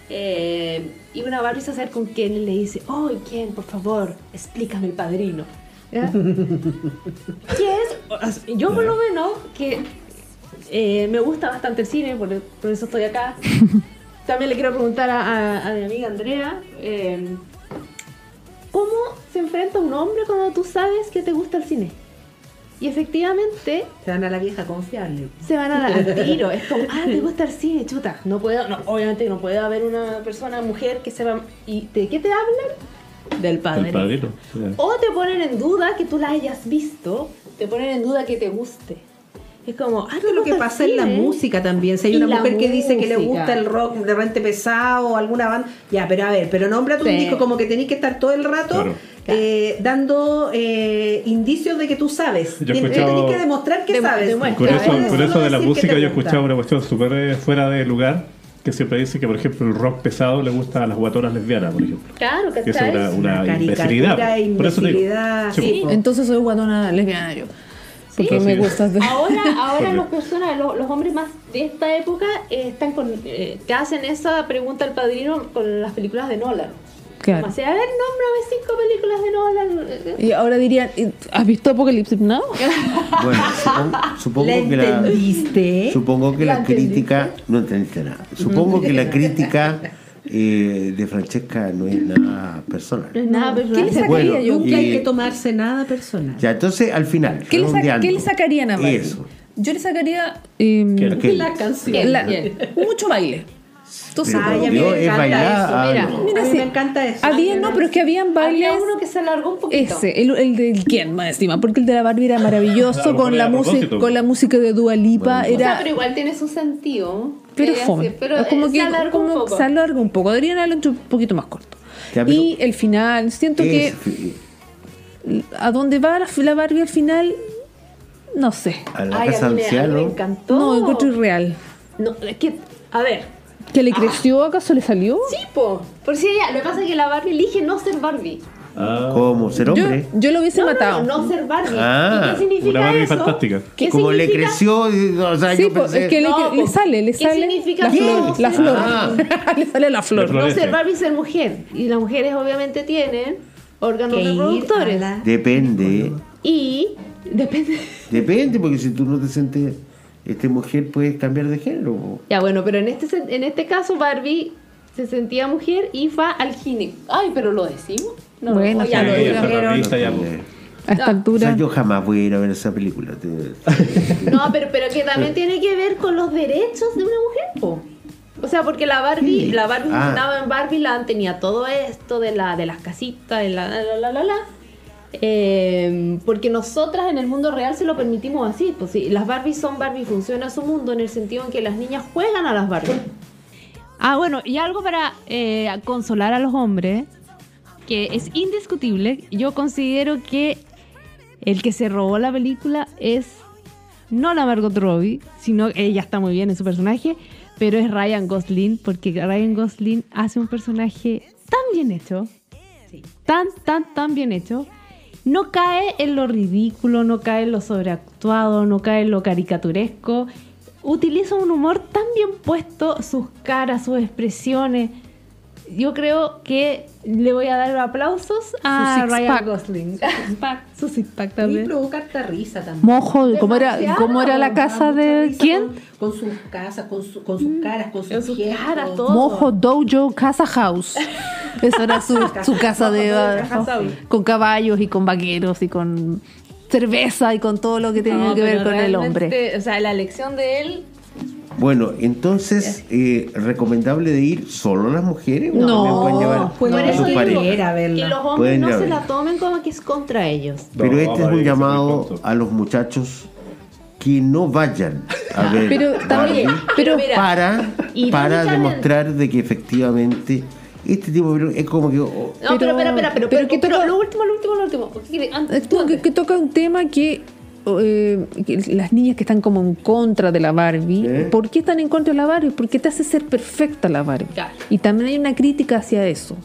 Eh, 0.09 0.91
y 1.13 1.21
una 1.21 1.41
Barbie 1.41 1.61
se 1.61 1.71
acerca 1.71 1.93
con 1.93 2.07
Ken 2.07 2.33
y 2.33 2.45
le 2.45 2.51
dice, 2.51 2.81
oh, 2.87 3.11
Ken, 3.29 3.53
por 3.53 3.63
favor, 3.63 4.15
explícame 4.33 4.87
el 4.87 4.93
padrino. 4.93 5.45
¿Ya? 5.91 6.11
¿Qué 7.57 7.75
es? 8.27 8.45
Yo 8.57 8.73
por 8.73 8.83
lo 8.83 8.97
menos, 8.97 9.31
que 9.55 9.83
eh, 10.71 11.07
me 11.09 11.19
gusta 11.19 11.49
bastante 11.49 11.83
el 11.83 11.87
cine, 11.87 12.15
por, 12.15 12.27
por 12.39 12.71
eso 12.71 12.85
estoy 12.85 13.03
acá. 13.03 13.35
También 14.29 14.49
le 14.49 14.55
quiero 14.55 14.71
preguntar 14.73 15.09
a, 15.09 15.21
a- 15.21 15.67
a 15.69 15.73
mi 15.73 15.83
amiga 15.85 16.07
Andrea, 16.07 16.61
eh, 16.79 17.35
¿cómo 18.71 18.91
se 19.33 19.39
enfrenta 19.39 19.79
un 19.79 19.91
hombre 19.93 20.21
cuando 20.27 20.51
tú 20.51 20.63
sabes 20.63 21.07
que 21.11 21.21
te 21.23 21.31
gusta 21.31 21.57
el 21.57 21.63
cine? 21.63 21.91
Y 22.81 22.87
efectivamente 22.87 23.85
Se 24.05 24.11
van 24.11 24.23
a 24.23 24.29
la 24.29 24.37
vieja 24.39 24.65
confiable. 24.65 25.27
se 25.45 25.57
van 25.57 25.71
a 25.71 25.79
dar 25.81 25.91
al 25.93 26.15
tiro. 26.25 26.49
Es 26.51 26.63
como, 26.67 26.83
ah, 26.89 27.03
te 27.05 27.19
gusta 27.19 27.43
el 27.43 27.51
cine, 27.51 27.85
chuta. 27.85 28.19
No 28.23 28.39
puedo, 28.39 28.67
no, 28.69 28.77
obviamente 28.85 29.27
no 29.27 29.39
puede 29.39 29.57
haber 29.57 29.83
una 29.83 30.19
persona, 30.19 30.61
mujer, 30.61 30.99
que 30.99 31.11
sepa. 31.11 31.41
¿Y 31.65 31.87
de 31.93 32.07
qué 32.07 32.19
te 32.19 32.29
hablan? 32.31 33.41
Del 33.41 33.59
padre. 33.59 33.87
El 33.89 33.93
padrino. 33.93 34.29
sí. 34.53 34.59
O 34.77 34.93
te 34.95 35.11
ponen 35.11 35.41
en 35.41 35.59
duda 35.59 35.95
que 35.97 36.05
tú 36.05 36.17
la 36.19 36.29
hayas 36.29 36.69
visto, 36.69 37.29
te 37.57 37.67
ponen 37.67 37.89
en 37.89 38.03
duda 38.03 38.25
que 38.25 38.37
te 38.37 38.47
guste. 38.49 38.97
Es 39.69 39.75
como, 39.75 40.07
ah, 40.09 40.15
lo 40.33 40.43
que 40.43 40.55
pasa 40.55 40.83
en 40.85 40.97
la 40.97 41.05
música 41.05 41.61
también. 41.61 41.97
Si 41.99 42.07
hay 42.07 42.13
Y 42.13 42.17
una 42.17 42.37
mujer 42.37 42.57
que 42.57 42.69
dice 42.69 42.97
que 42.97 43.05
le 43.05 43.17
gusta 43.17 43.53
el 43.53 43.65
rock 43.65 43.97
de 43.97 44.13
repente 44.15 44.41
pesado 44.41 45.09
o 45.09 45.15
alguna 45.17 45.47
banda, 45.47 45.67
ya, 45.91 46.07
pero 46.07 46.23
a 46.25 46.31
ver, 46.31 46.47
pero 46.49 46.67
nómbrate 46.67 47.03
un 47.03 47.09
Sí. 47.09 47.15
disco 47.17 47.37
como 47.37 47.55
que 47.55 47.65
tenés 47.65 47.85
que 47.87 47.93
estar 47.93 48.17
todo 48.19 48.31
el 48.33 48.43
rato 48.45 48.73
Claro. 48.75 48.95
eh, 49.27 49.77
dando 49.81 50.49
eh, 50.53 51.21
indicios 51.25 51.77
de 51.77 51.87
que 51.87 51.95
tú 51.95 52.09
sabes. 52.09 52.57
Yo 52.61 52.73
escuchado- 52.73 53.15
Tenés 53.25 53.31
que 53.35 53.39
demostrar 53.41 53.85
que 53.85 54.01
sabes. 54.01 54.35
Con 54.35 54.67
eso, 55.21 55.39
de 55.39 55.49
la 55.51 55.59
que 55.59 55.65
música 55.67 55.93
yo 55.93 55.99
he 55.99 56.07
escuchado 56.07 56.43
una 56.43 56.55
cuestión 56.55 56.81
súper 56.81 57.13
eh, 57.13 57.35
fuera 57.35 57.69
de 57.69 57.85
lugar 57.85 58.25
que 58.63 58.71
siempre 58.73 58.97
dice 58.97 59.19
que, 59.19 59.27
por 59.27 59.35
ejemplo, 59.35 59.67
el 59.67 59.75
rock 59.75 60.01
pesado 60.01 60.41
le 60.41 60.49
gusta 60.49 60.83
a 60.83 60.87
las 60.87 60.97
guatonas 60.97 61.31
lesbianas, 61.33 61.73
por 61.73 61.83
ejemplo. 61.83 62.13
Claro, 62.17 62.51
Que 62.51 62.61
eso 62.61 62.71
es 62.71 62.81
una, 62.81 63.09
una 63.11 63.41
Una 63.43 63.57
imbecilidad. 63.59 64.17
caricatura, 64.17 64.57
Por 64.57 64.65
eso 64.65 64.81
te 64.81 64.87
digo. 64.87 64.99
imbecilidad, 64.99 65.53
Sí, 65.53 65.61
sí. 65.61 65.83
Entonces 65.89 66.25
soy 66.27 66.37
guatona 66.37 66.91
lesbiana 66.91 67.33
yo. 67.35 67.45
Porque 68.19 68.39
Sí. 68.39 68.45
me 68.45 68.55
de- 68.57 68.99
Ahora, 69.09 69.41
ahora 69.57 69.93
las 69.93 70.07
personas, 70.07 70.57
los, 70.57 70.77
los 70.77 70.89
hombres 70.91 71.13
más 71.13 71.27
de 71.53 71.65
esta 71.65 71.95
época 71.95 72.25
eh, 72.49 72.67
están 72.67 72.91
con, 72.91 73.09
eh, 73.23 73.57
te 73.65 73.73
hacen 73.73 74.03
esa 74.03 74.45
pregunta 74.45 74.83
al 74.83 74.91
padrino 74.93 75.43
con 75.53 75.81
las 75.81 75.93
películas 75.93 76.27
de 76.27 76.35
Nolan. 76.35 76.67
Claro. 77.21 77.41
Como 77.41 77.51
así, 77.53 77.61
a 77.61 77.69
ver, 77.71 77.79
nómbrame 77.79 78.39
cinco 78.49 78.73
películas 78.77 79.21
de 79.23 79.31
Nolan. 79.31 80.19
Y 80.19 80.31
ahora 80.33 80.57
dirían, 80.57 80.89
¿has 81.31 81.45
visto 81.45 81.69
Apocalipsis 81.69 82.19
Now? 82.19 82.41
Bueno, 83.23 83.43
supongo, 83.63 83.97
supongo 84.19 84.47
¿La 84.49 84.69
que 84.69 84.75
la, 84.77 84.83
entendiste? 84.97 85.89
supongo 85.93 86.37
que 86.37 86.45
¿La 86.45 86.53
la 86.59 86.63
crítica. 86.63 87.29
No 87.47 87.59
entendiste 87.59 88.03
nada. 88.03 88.25
Supongo 88.35 88.81
que 88.81 88.93
la 88.93 89.09
crítica 89.09 89.79
eh, 90.29 90.93
de 90.95 91.07
Francesca 91.07 91.71
no 91.73 91.87
es 91.87 92.01
nada 92.01 92.61
personal. 92.69 93.09
No 93.13 93.19
es 93.19 93.27
nada 93.27 93.55
¿Qué 93.55 93.61
personal. 93.61 93.85
le 93.85 93.91
sacaría 93.93 94.07
Bueno, 94.31 94.39
yo? 94.41 94.63
Que 94.63 94.75
hay 94.75 94.91
que 94.91 94.99
tomarse 94.99 95.53
nada 95.53 95.85
personal. 95.85 96.37
Ya, 96.37 96.51
entonces 96.51 96.91
al 96.93 97.05
final. 97.05 97.43
¿Qué 97.49 97.59
le, 97.59 97.99
qué 98.01 98.11
le 98.11 98.19
sacarían 98.19 98.71
a 98.71 98.77
Barbie? 98.77 98.95
Eso. 98.95 99.25
Yo 99.55 99.73
le 99.73 99.79
sacaría 99.79 100.35
¿Qué? 100.57 101.11
Ok. 101.15 101.23
La 101.35 101.53
canción. 101.53 102.11
la- 102.11 102.25
mucho 102.75 103.09
baile. 103.09 103.45
Entonces, 104.09 104.35
Ay, 104.39 104.65
a 104.67 104.71
mí 104.71 104.79
me 104.79 105.03
encanta 105.05 105.25
eso, 105.41 105.75
ah, 105.75 105.87
mira. 105.91 106.09
Mira, 106.25 106.41
a 106.41 106.43
mí 106.43 106.51
sí. 106.51 106.57
me 106.57 106.63
encanta 106.63 107.07
eso. 107.07 107.25
había, 107.25 107.55
no, 107.55 107.73
pero 107.73 107.85
es 107.87 107.91
que 107.91 108.01
habían 108.01 108.33
bailes. 108.35 108.67
Había 108.69 108.83
uno 108.83 108.99
que 108.99 109.07
se 109.07 109.17
alargó 109.19 109.53
un 109.55 109.59
poquito. 109.59 109.95
Ese, 109.95 110.21
el, 110.21 110.35
el 110.37 110.55
del 110.55 110.83
quién 110.83 111.15
más 111.15 111.29
encima, 111.29 111.59
porque 111.59 111.79
el 111.79 111.85
de 111.87 111.93
la 111.95 112.03
Barbie 112.03 112.25
era 112.25 112.37
maravilloso 112.39 113.01
Claro, 113.01 113.17
con 113.17 113.37
la 113.37 113.49
música 113.49 113.97
con 113.97 114.13
la 114.13 114.21
música 114.21 114.57
de 114.59 114.73
Dua 114.73 114.95
Lipa, 114.95 115.39
Bueno, 115.41 115.55
O 115.55 115.57
sea, 115.59 115.69
era 115.71 115.77
pero 115.79 115.89
igual 115.91 116.13
tiene 116.13 116.35
su 116.35 116.47
sentido. 116.47 117.31
Pero 117.65 117.73
Eh, 117.73 117.85
fome. 117.85 118.11
pero 118.11 118.37
es 118.37 118.47
como 118.47 118.67
eh, 118.67 118.71
que 118.71 118.79
se 118.79 118.81
alargó 118.85 119.19
un 119.19 119.27
como 119.27 119.39
poco. 119.45 119.57
se 119.57 119.63
alarga 119.63 119.99
un 119.99 120.09
poco, 120.09 120.29
deberían 120.31 120.57
haberlo 120.57 120.75
hecho 120.75 120.89
un 120.91 120.97
poquito 120.97 121.35
más 121.35 121.45
corto. 121.45 121.77
Ya, 122.15 122.23
y 122.27 122.57
el 122.59 122.73
final, 122.73 123.31
siento 123.31 123.63
que 123.63 123.93
a 125.57 125.71
dónde 125.71 125.99
va 125.99 126.19
la, 126.19 126.27
la 126.37 126.53
Barbie 126.55 126.81
al 126.81 126.87
final 126.87 127.33
no 128.35 128.51
sé. 128.51 128.75
a 128.93 129.05
la 129.05 129.21
Ay, 129.21 129.29
casa 129.29 129.47
a 129.47 129.49
mí, 129.49 129.61
me, 129.71 129.79
a 129.79 129.83
mí 129.87 129.93
me 129.93 130.01
encantó. 130.01 130.55
No, 130.57 130.77
encuentro 130.77 131.07
irreal. 131.09 131.55
No, 131.97 132.15
es 132.21 132.37
que, 132.37 132.55
a 132.91 133.01
ver, 133.01 133.23
¿Que 133.73 133.83
le 133.83 133.91
creció 133.91 134.43
acaso 134.43 134.73
le 134.73 134.81
salió? 134.81 135.19
sí, 135.29 135.37
po. 135.53 135.81
Por 136.05 136.15
si 136.15 136.27
ella, 136.27 136.51
lo 136.51 136.59
que 136.59 136.63
pasa 136.63 136.81
es 136.81 136.87
que 136.87 136.95
la 136.95 137.07
Barbie 137.07 137.31
elige 137.31 137.61
no 137.61 137.77
ser 137.79 137.97
Barbie. 137.97 138.41
Ah, 138.77 139.09
¿Cómo? 139.13 139.51
¿Ser 139.51 139.69
hombre? 139.69 140.05
yo 140.13 140.31
lo 140.31 140.39
hubiese 140.39 140.61
No, 140.61 140.67
matado. 140.67 141.03
no, 141.03 141.17
no 141.23 141.27
ser 141.27 141.45
Barbie. 141.45 141.75
Ah, 141.77 142.21
¿Y 142.27 142.31
qué 142.33 142.39
significa 142.39 142.69
una 142.69 142.79
Barbie 142.81 143.01
eso? 143.03 143.15
fantástica. 143.17 143.61
¿Qué 143.75 143.89
Como 143.89 144.11
le 144.11 144.31
creció, 144.31 144.79
o 144.81 145.37
sea, 145.37 145.55
Sí, 145.55 145.63
yo 145.63 145.69
pues, 145.73 145.83
pensé. 145.91 146.03
es 146.03 146.09
que 146.09 146.21
le, 146.21 146.29
No, 146.29 146.49
le 146.53 146.61
pues, 146.61 146.71
sale, 146.71 147.01
le 147.01 147.11
¿qué 147.11 147.17
sale 147.17 147.39
significa 147.41 147.83
la 147.83 147.89
no 147.89 147.95
flor, 148.35 148.39
la 148.39 148.51
flor. 148.51 148.77
Ah. 148.79 149.11
le 149.57 149.65
sale 149.65 149.89
la 149.89 150.01
flor. 150.01 150.25
La 150.25 150.29
flor. 150.29 150.43
No 150.45 150.51
ser. 150.51 150.71
Barbie, 150.71 150.95
ser 150.95 151.11
mujer. 151.13 151.57
Y 151.73 151.87
las 151.87 151.99
mujeres 151.99 152.33
obviamente 152.35 152.83
tienen 152.83 153.37
órganos 153.79 154.15
Que 154.15 154.21
ir 154.21 154.27
a 154.27 154.31
reproductores. 154.31 154.99
la- 155.01 155.21
Depende, 155.25 156.11
Y 156.43 156.87
depende. 157.25 157.79
depende, 158.11 158.59
porque 158.59 158.77
si 158.77 158.91
tú 158.91 159.03
no 159.05 159.19
te 159.19 159.27
sientes 159.27 159.73
este 160.25 160.47
mujer, 160.47 160.89
puedes 160.91 161.17
cambiar 161.17 161.47
de 161.47 161.57
género. 161.57 162.19
Ya 162.29 162.39
bueno, 162.39 162.63
pero 162.63 162.77
en 162.77 162.87
este 162.87 163.07
en 163.35 163.43
este 163.43 163.65
caso 163.65 163.95
Barbie 163.97 164.53
se 164.99 165.07
sentía 165.07 165.47
mujer 165.47 165.89
y 165.93 166.07
va 166.09 166.31
al 166.31 166.53
gine. 166.55 166.93
Ay, 167.07 167.31
pero 167.33 167.51
lo 167.51 167.65
decimos. 167.65 168.13
No, 168.41 168.53
Bueno, 168.53 168.85
ya 168.85 169.03
lo 169.03 169.13
dijeron. 169.15 169.73
A 169.73 169.75
esta 169.77 169.97
Ah. 170.87 171.07
O 171.07 171.09
altura. 171.11 171.39
sea, 171.49 171.55
yo 171.55 171.69
jamás 171.69 172.03
voy 172.05 172.19
a 172.19 172.23
ir 172.23 172.33
a 172.33 172.39
ver 172.39 172.49
esa 172.49 172.73
película. 172.73 173.13
No, 174.31 174.49
pero, 174.51 174.67
pero 174.71 174.87
que 174.91 175.03
también 175.03 175.33
tiene 175.33 175.59
que 175.61 175.75
ver 175.75 175.97
con 175.97 176.15
los 176.15 176.33
derechos 176.33 176.95
de 176.95 177.03
una 177.03 177.11
mujer, 177.27 177.61
po. 177.61 177.79
O 178.41 178.47
sea, 178.47 178.63
porque 178.63 178.85
la 178.85 179.01
Barbie, 179.01 179.45
Sí. 179.47 179.51
la 179.51 179.67
Barbie 179.67 179.89
Ah. 179.93 180.01
funcionaba 180.05 180.39
en 180.39 180.49
Barbie 180.49 180.79
Land, 180.79 181.05
tenía 181.05 181.39
todo 181.39 181.67
esto 181.67 182.19
de 182.19 182.35
la 182.35 182.55
de 182.55 182.65
las 182.65 182.77
casitas, 182.81 183.41
de 183.41 183.49
la 183.49 183.67
la 183.67 183.83
la 183.83 183.97
la 183.99 184.11
la. 184.13 184.23
la. 184.23 184.35
Eh, 185.21 186.19
porque 186.25 186.49
nosotras 186.49 187.09
en 187.09 187.17
el 187.17 187.27
mundo 187.27 187.51
real 187.51 187.75
se 187.75 187.83
lo 187.83 187.97
permitimos 187.97 188.49
así. 188.49 188.75
Pues 188.77 188.91
sí, 188.91 189.09
las 189.09 189.25
Barbies 189.27 189.57
son 189.59 189.77
Barbie, 189.79 190.05
funciona 190.05 190.49
su 190.49 190.61
mundo 190.61 190.93
en 190.93 190.99
el 191.01 191.09
sentido 191.09 191.43
en 191.45 191.51
que 191.51 191.61
las 191.61 191.75
niñas 191.75 192.03
juegan 192.13 192.45
a 192.45 192.53
las 192.53 192.69
Barbies. 192.69 192.97
Ah, 193.99 194.15
bueno, 194.17 194.41
y 194.45 194.57
algo 194.57 194.81
para 194.81 195.13
eh, 195.27 195.69
consolar 195.83 196.33
a 196.33 196.39
los 196.39 196.53
hombres, 196.53 197.05
que 197.85 198.09
es 198.13 198.31
indiscutible, 198.33 199.25
yo 199.29 199.53
considero 199.53 200.23
que 200.23 200.57
el 201.41 201.61
que 201.61 201.71
se 201.71 201.89
robó 201.89 202.17
la 202.17 202.31
película 202.31 202.87
es 202.99 203.27
no 204.09 204.33
la 204.33 204.45
Margot 204.45 204.75
Robbie, 204.75 205.19
sino 205.39 205.69
ella 205.75 206.01
está 206.01 206.19
muy 206.19 206.33
bien 206.33 206.49
en 206.49 206.55
su 206.55 206.63
personaje, 206.63 207.15
pero 207.57 207.77
es 207.77 207.91
Ryan 207.91 208.27
Gosling, 208.27 208.77
porque 208.77 209.11
Ryan 209.11 209.53
Gosling 209.53 210.03
hace 210.11 210.39
un 210.39 210.47
personaje 210.47 211.23
tan 211.49 211.59
bien 211.73 211.91
hecho, 211.91 212.27
tan, 213.25 213.47
tan, 213.65 213.93
tan 213.93 214.15
bien 214.15 214.31
hecho. 214.31 214.65
No 215.25 215.51
cae 215.51 215.95
en 215.99 216.15
lo 216.15 216.25
ridículo, 216.25 217.03
no 217.03 217.19
cae 217.19 217.43
en 217.43 217.51
lo 217.51 217.59
sobreactuado, 217.59 218.65
no 218.65 218.79
cae 218.79 219.01
en 219.01 219.11
lo 219.11 219.21
caricaturesco. 219.21 220.27
Utiliza 220.81 221.35
un 221.35 221.51
humor 221.51 221.79
tan 221.79 222.03
bien 222.15 222.29
puesto, 222.43 223.01
sus 223.01 223.27
caras, 223.43 223.85
sus 223.85 223.99
expresiones. 223.99 224.91
Yo 225.71 225.93
creo 225.93 226.41
que 226.43 226.87
le 227.03 227.31
voy 227.31 227.45
a 227.47 227.55
dar 227.55 227.77
aplausos 227.77 228.55
a 228.63 229.01
Su 229.01 229.13
Ryan 229.13 229.19
six-pack. 229.19 229.45
Gosling. 229.45 229.99
Su 230.79 230.89
six-pack 230.89 231.29
Y 231.31 231.35
también. 231.35 231.65
provoca 231.65 231.97
harta 231.97 232.23
risa 232.23 232.61
también. 232.61 232.83
Mojo, 232.83 233.27
¿cómo 233.39 233.55
era, 233.55 233.77
cómo 233.95 234.19
era 234.21 234.39
la 234.39 234.55
casa 234.55 234.93
de 234.93 235.35
quién? 235.37 235.67
Con, 235.99 236.09
con 236.11 236.19
sus 236.19 236.29
casas, 236.49 236.85
con, 236.87 237.03
su- 237.03 237.23
con 237.23 237.37
sus 237.37 237.61
caras, 237.61 237.91
con 237.91 238.03
sus, 238.03 238.25
sus 238.25 238.35
gestos. 238.37 238.65
caras, 238.65 238.95
todo. 238.95 239.09
Mojo 239.09 239.51
Dojo 239.51 240.11
Casa 240.15 240.47
House. 240.47 240.95
Esa 241.61 241.83
era 241.83 242.01
su, 242.01 242.17
su 242.43 242.57
casa 242.57 242.89
de 242.89 243.43
con 244.07 244.23
caballos 244.23 244.79
y 244.79 244.87
con 244.87 245.05
vaqueros 245.05 245.61
y 245.61 245.67
con 245.67 246.19
cerveza 246.69 247.33
y 247.33 247.39
con 247.39 247.57
todo 247.59 247.79
lo 247.79 247.93
que 247.93 248.01
tenía 248.03 248.29
No, 248.29 248.35
que 248.35 248.41
ver 248.41 248.57
pero 248.59 248.69
con 248.71 248.79
el 248.79 248.95
hombre. 248.95 249.53
O 249.57 249.61
sea, 249.61 249.79
la 249.79 249.91
elección 249.91 250.35
de 250.35 250.61
él. 250.61 250.85
Bueno, 251.57 251.91
entonces, 251.99 252.85
eh, 252.89 253.31
¿recomendable 253.33 254.11
de 254.11 254.21
ir 254.21 254.49
solo 254.49 254.89
las 254.89 255.03
mujeres? 255.03 255.51
¿O 255.53 255.57
No, 255.57 255.83
también 255.83 256.01
pueden 256.01 256.19
llevar 256.19 256.53
pueden 256.53 256.89
a 256.89 256.93
sus 256.95 257.09
parejas? 257.09 257.75
Que 257.75 258.07
los 258.07 258.19
hombres 258.19 258.35
Pueden 258.37 258.61
no 258.61 258.79
se 258.79 258.87
la 258.87 259.01
tomen 259.01 259.37
como 259.37 259.61
que 259.61 259.69
es 259.69 259.81
contra 259.81 260.27
ellos. 260.27 260.67
Pero 260.77 260.93
No, 260.93 260.99
este 260.99 261.21
es 261.23 261.27
un 261.27 261.43
llamado 261.43 262.19
a 262.23 262.33
los 262.33 262.51
muchachos 262.51 263.25
que 263.99 264.21
no 264.21 264.47
vayan 264.47 265.03
a 265.35 265.51
ver 265.51 265.67
Pero 265.67 265.91
también, 266.07 266.47
Barbie 266.47 266.61
pero 266.77 266.95
mira, 266.95 267.15
para, 267.15 267.69
para 268.09 268.45
demostrar 268.45 269.11
de 269.13 269.29
que 269.29 269.39
efectivamente 269.39 270.45
este 270.87 271.11
tipo 271.11 271.35
es 271.37 271.65
como 271.65 271.89
que 271.91 271.99
oh, 271.99 272.07
No, 272.07 272.33
pero, 272.41 272.57
Pero- 272.57 272.71
espera, 272.71 272.89
espera, 272.89 273.13
pero, 273.13 273.29
pero 273.29 273.29
pero, 273.29 273.47
que 273.47 273.59
pero 273.59 273.75
toca- 273.75 273.87
lo 273.87 273.99
último, 273.99 274.25
lo 274.25 274.33
último, 274.35 274.55
lo 274.55 274.63
último. 274.63 274.91
¿Qué 274.91 274.99
quiere? 275.09 275.29
Antes, 275.33 275.67
que, 275.87 275.99
que 275.99 276.11
toca 276.11 276.37
un 276.37 276.49
tema 276.49 276.85
que, 276.87 277.21
eh, 277.65 278.25
que 278.45 278.57
las 278.73 278.93
niñas 278.93 279.15
que 279.15 279.23
están 279.23 279.41
como 279.41 279.61
en 279.61 279.75
contra 279.75 280.31
de 280.31 280.39
la 280.39 280.51
Barbie, 280.51 281.05
¿Eh? 281.07 281.27
¿por 281.29 281.49
qué 281.49 281.59
están 281.59 281.79
en 281.79 281.89
contra 281.89 282.13
de 282.13 282.17
la 282.17 282.25
Barbie? 282.25 282.51
Porque 282.51 282.79
te 282.79 282.87
hace 282.87 283.03
ser 283.03 283.25
perfecta 283.25 283.89
la 283.89 284.03
Barbie. 284.03 284.27
Claro. 284.33 284.53
Y 284.69 284.77
también 284.77 285.09
hay 285.09 285.17
una 285.19 285.35
crítica 285.35 285.77
hacia 285.77 286.07
eso. 286.07 286.35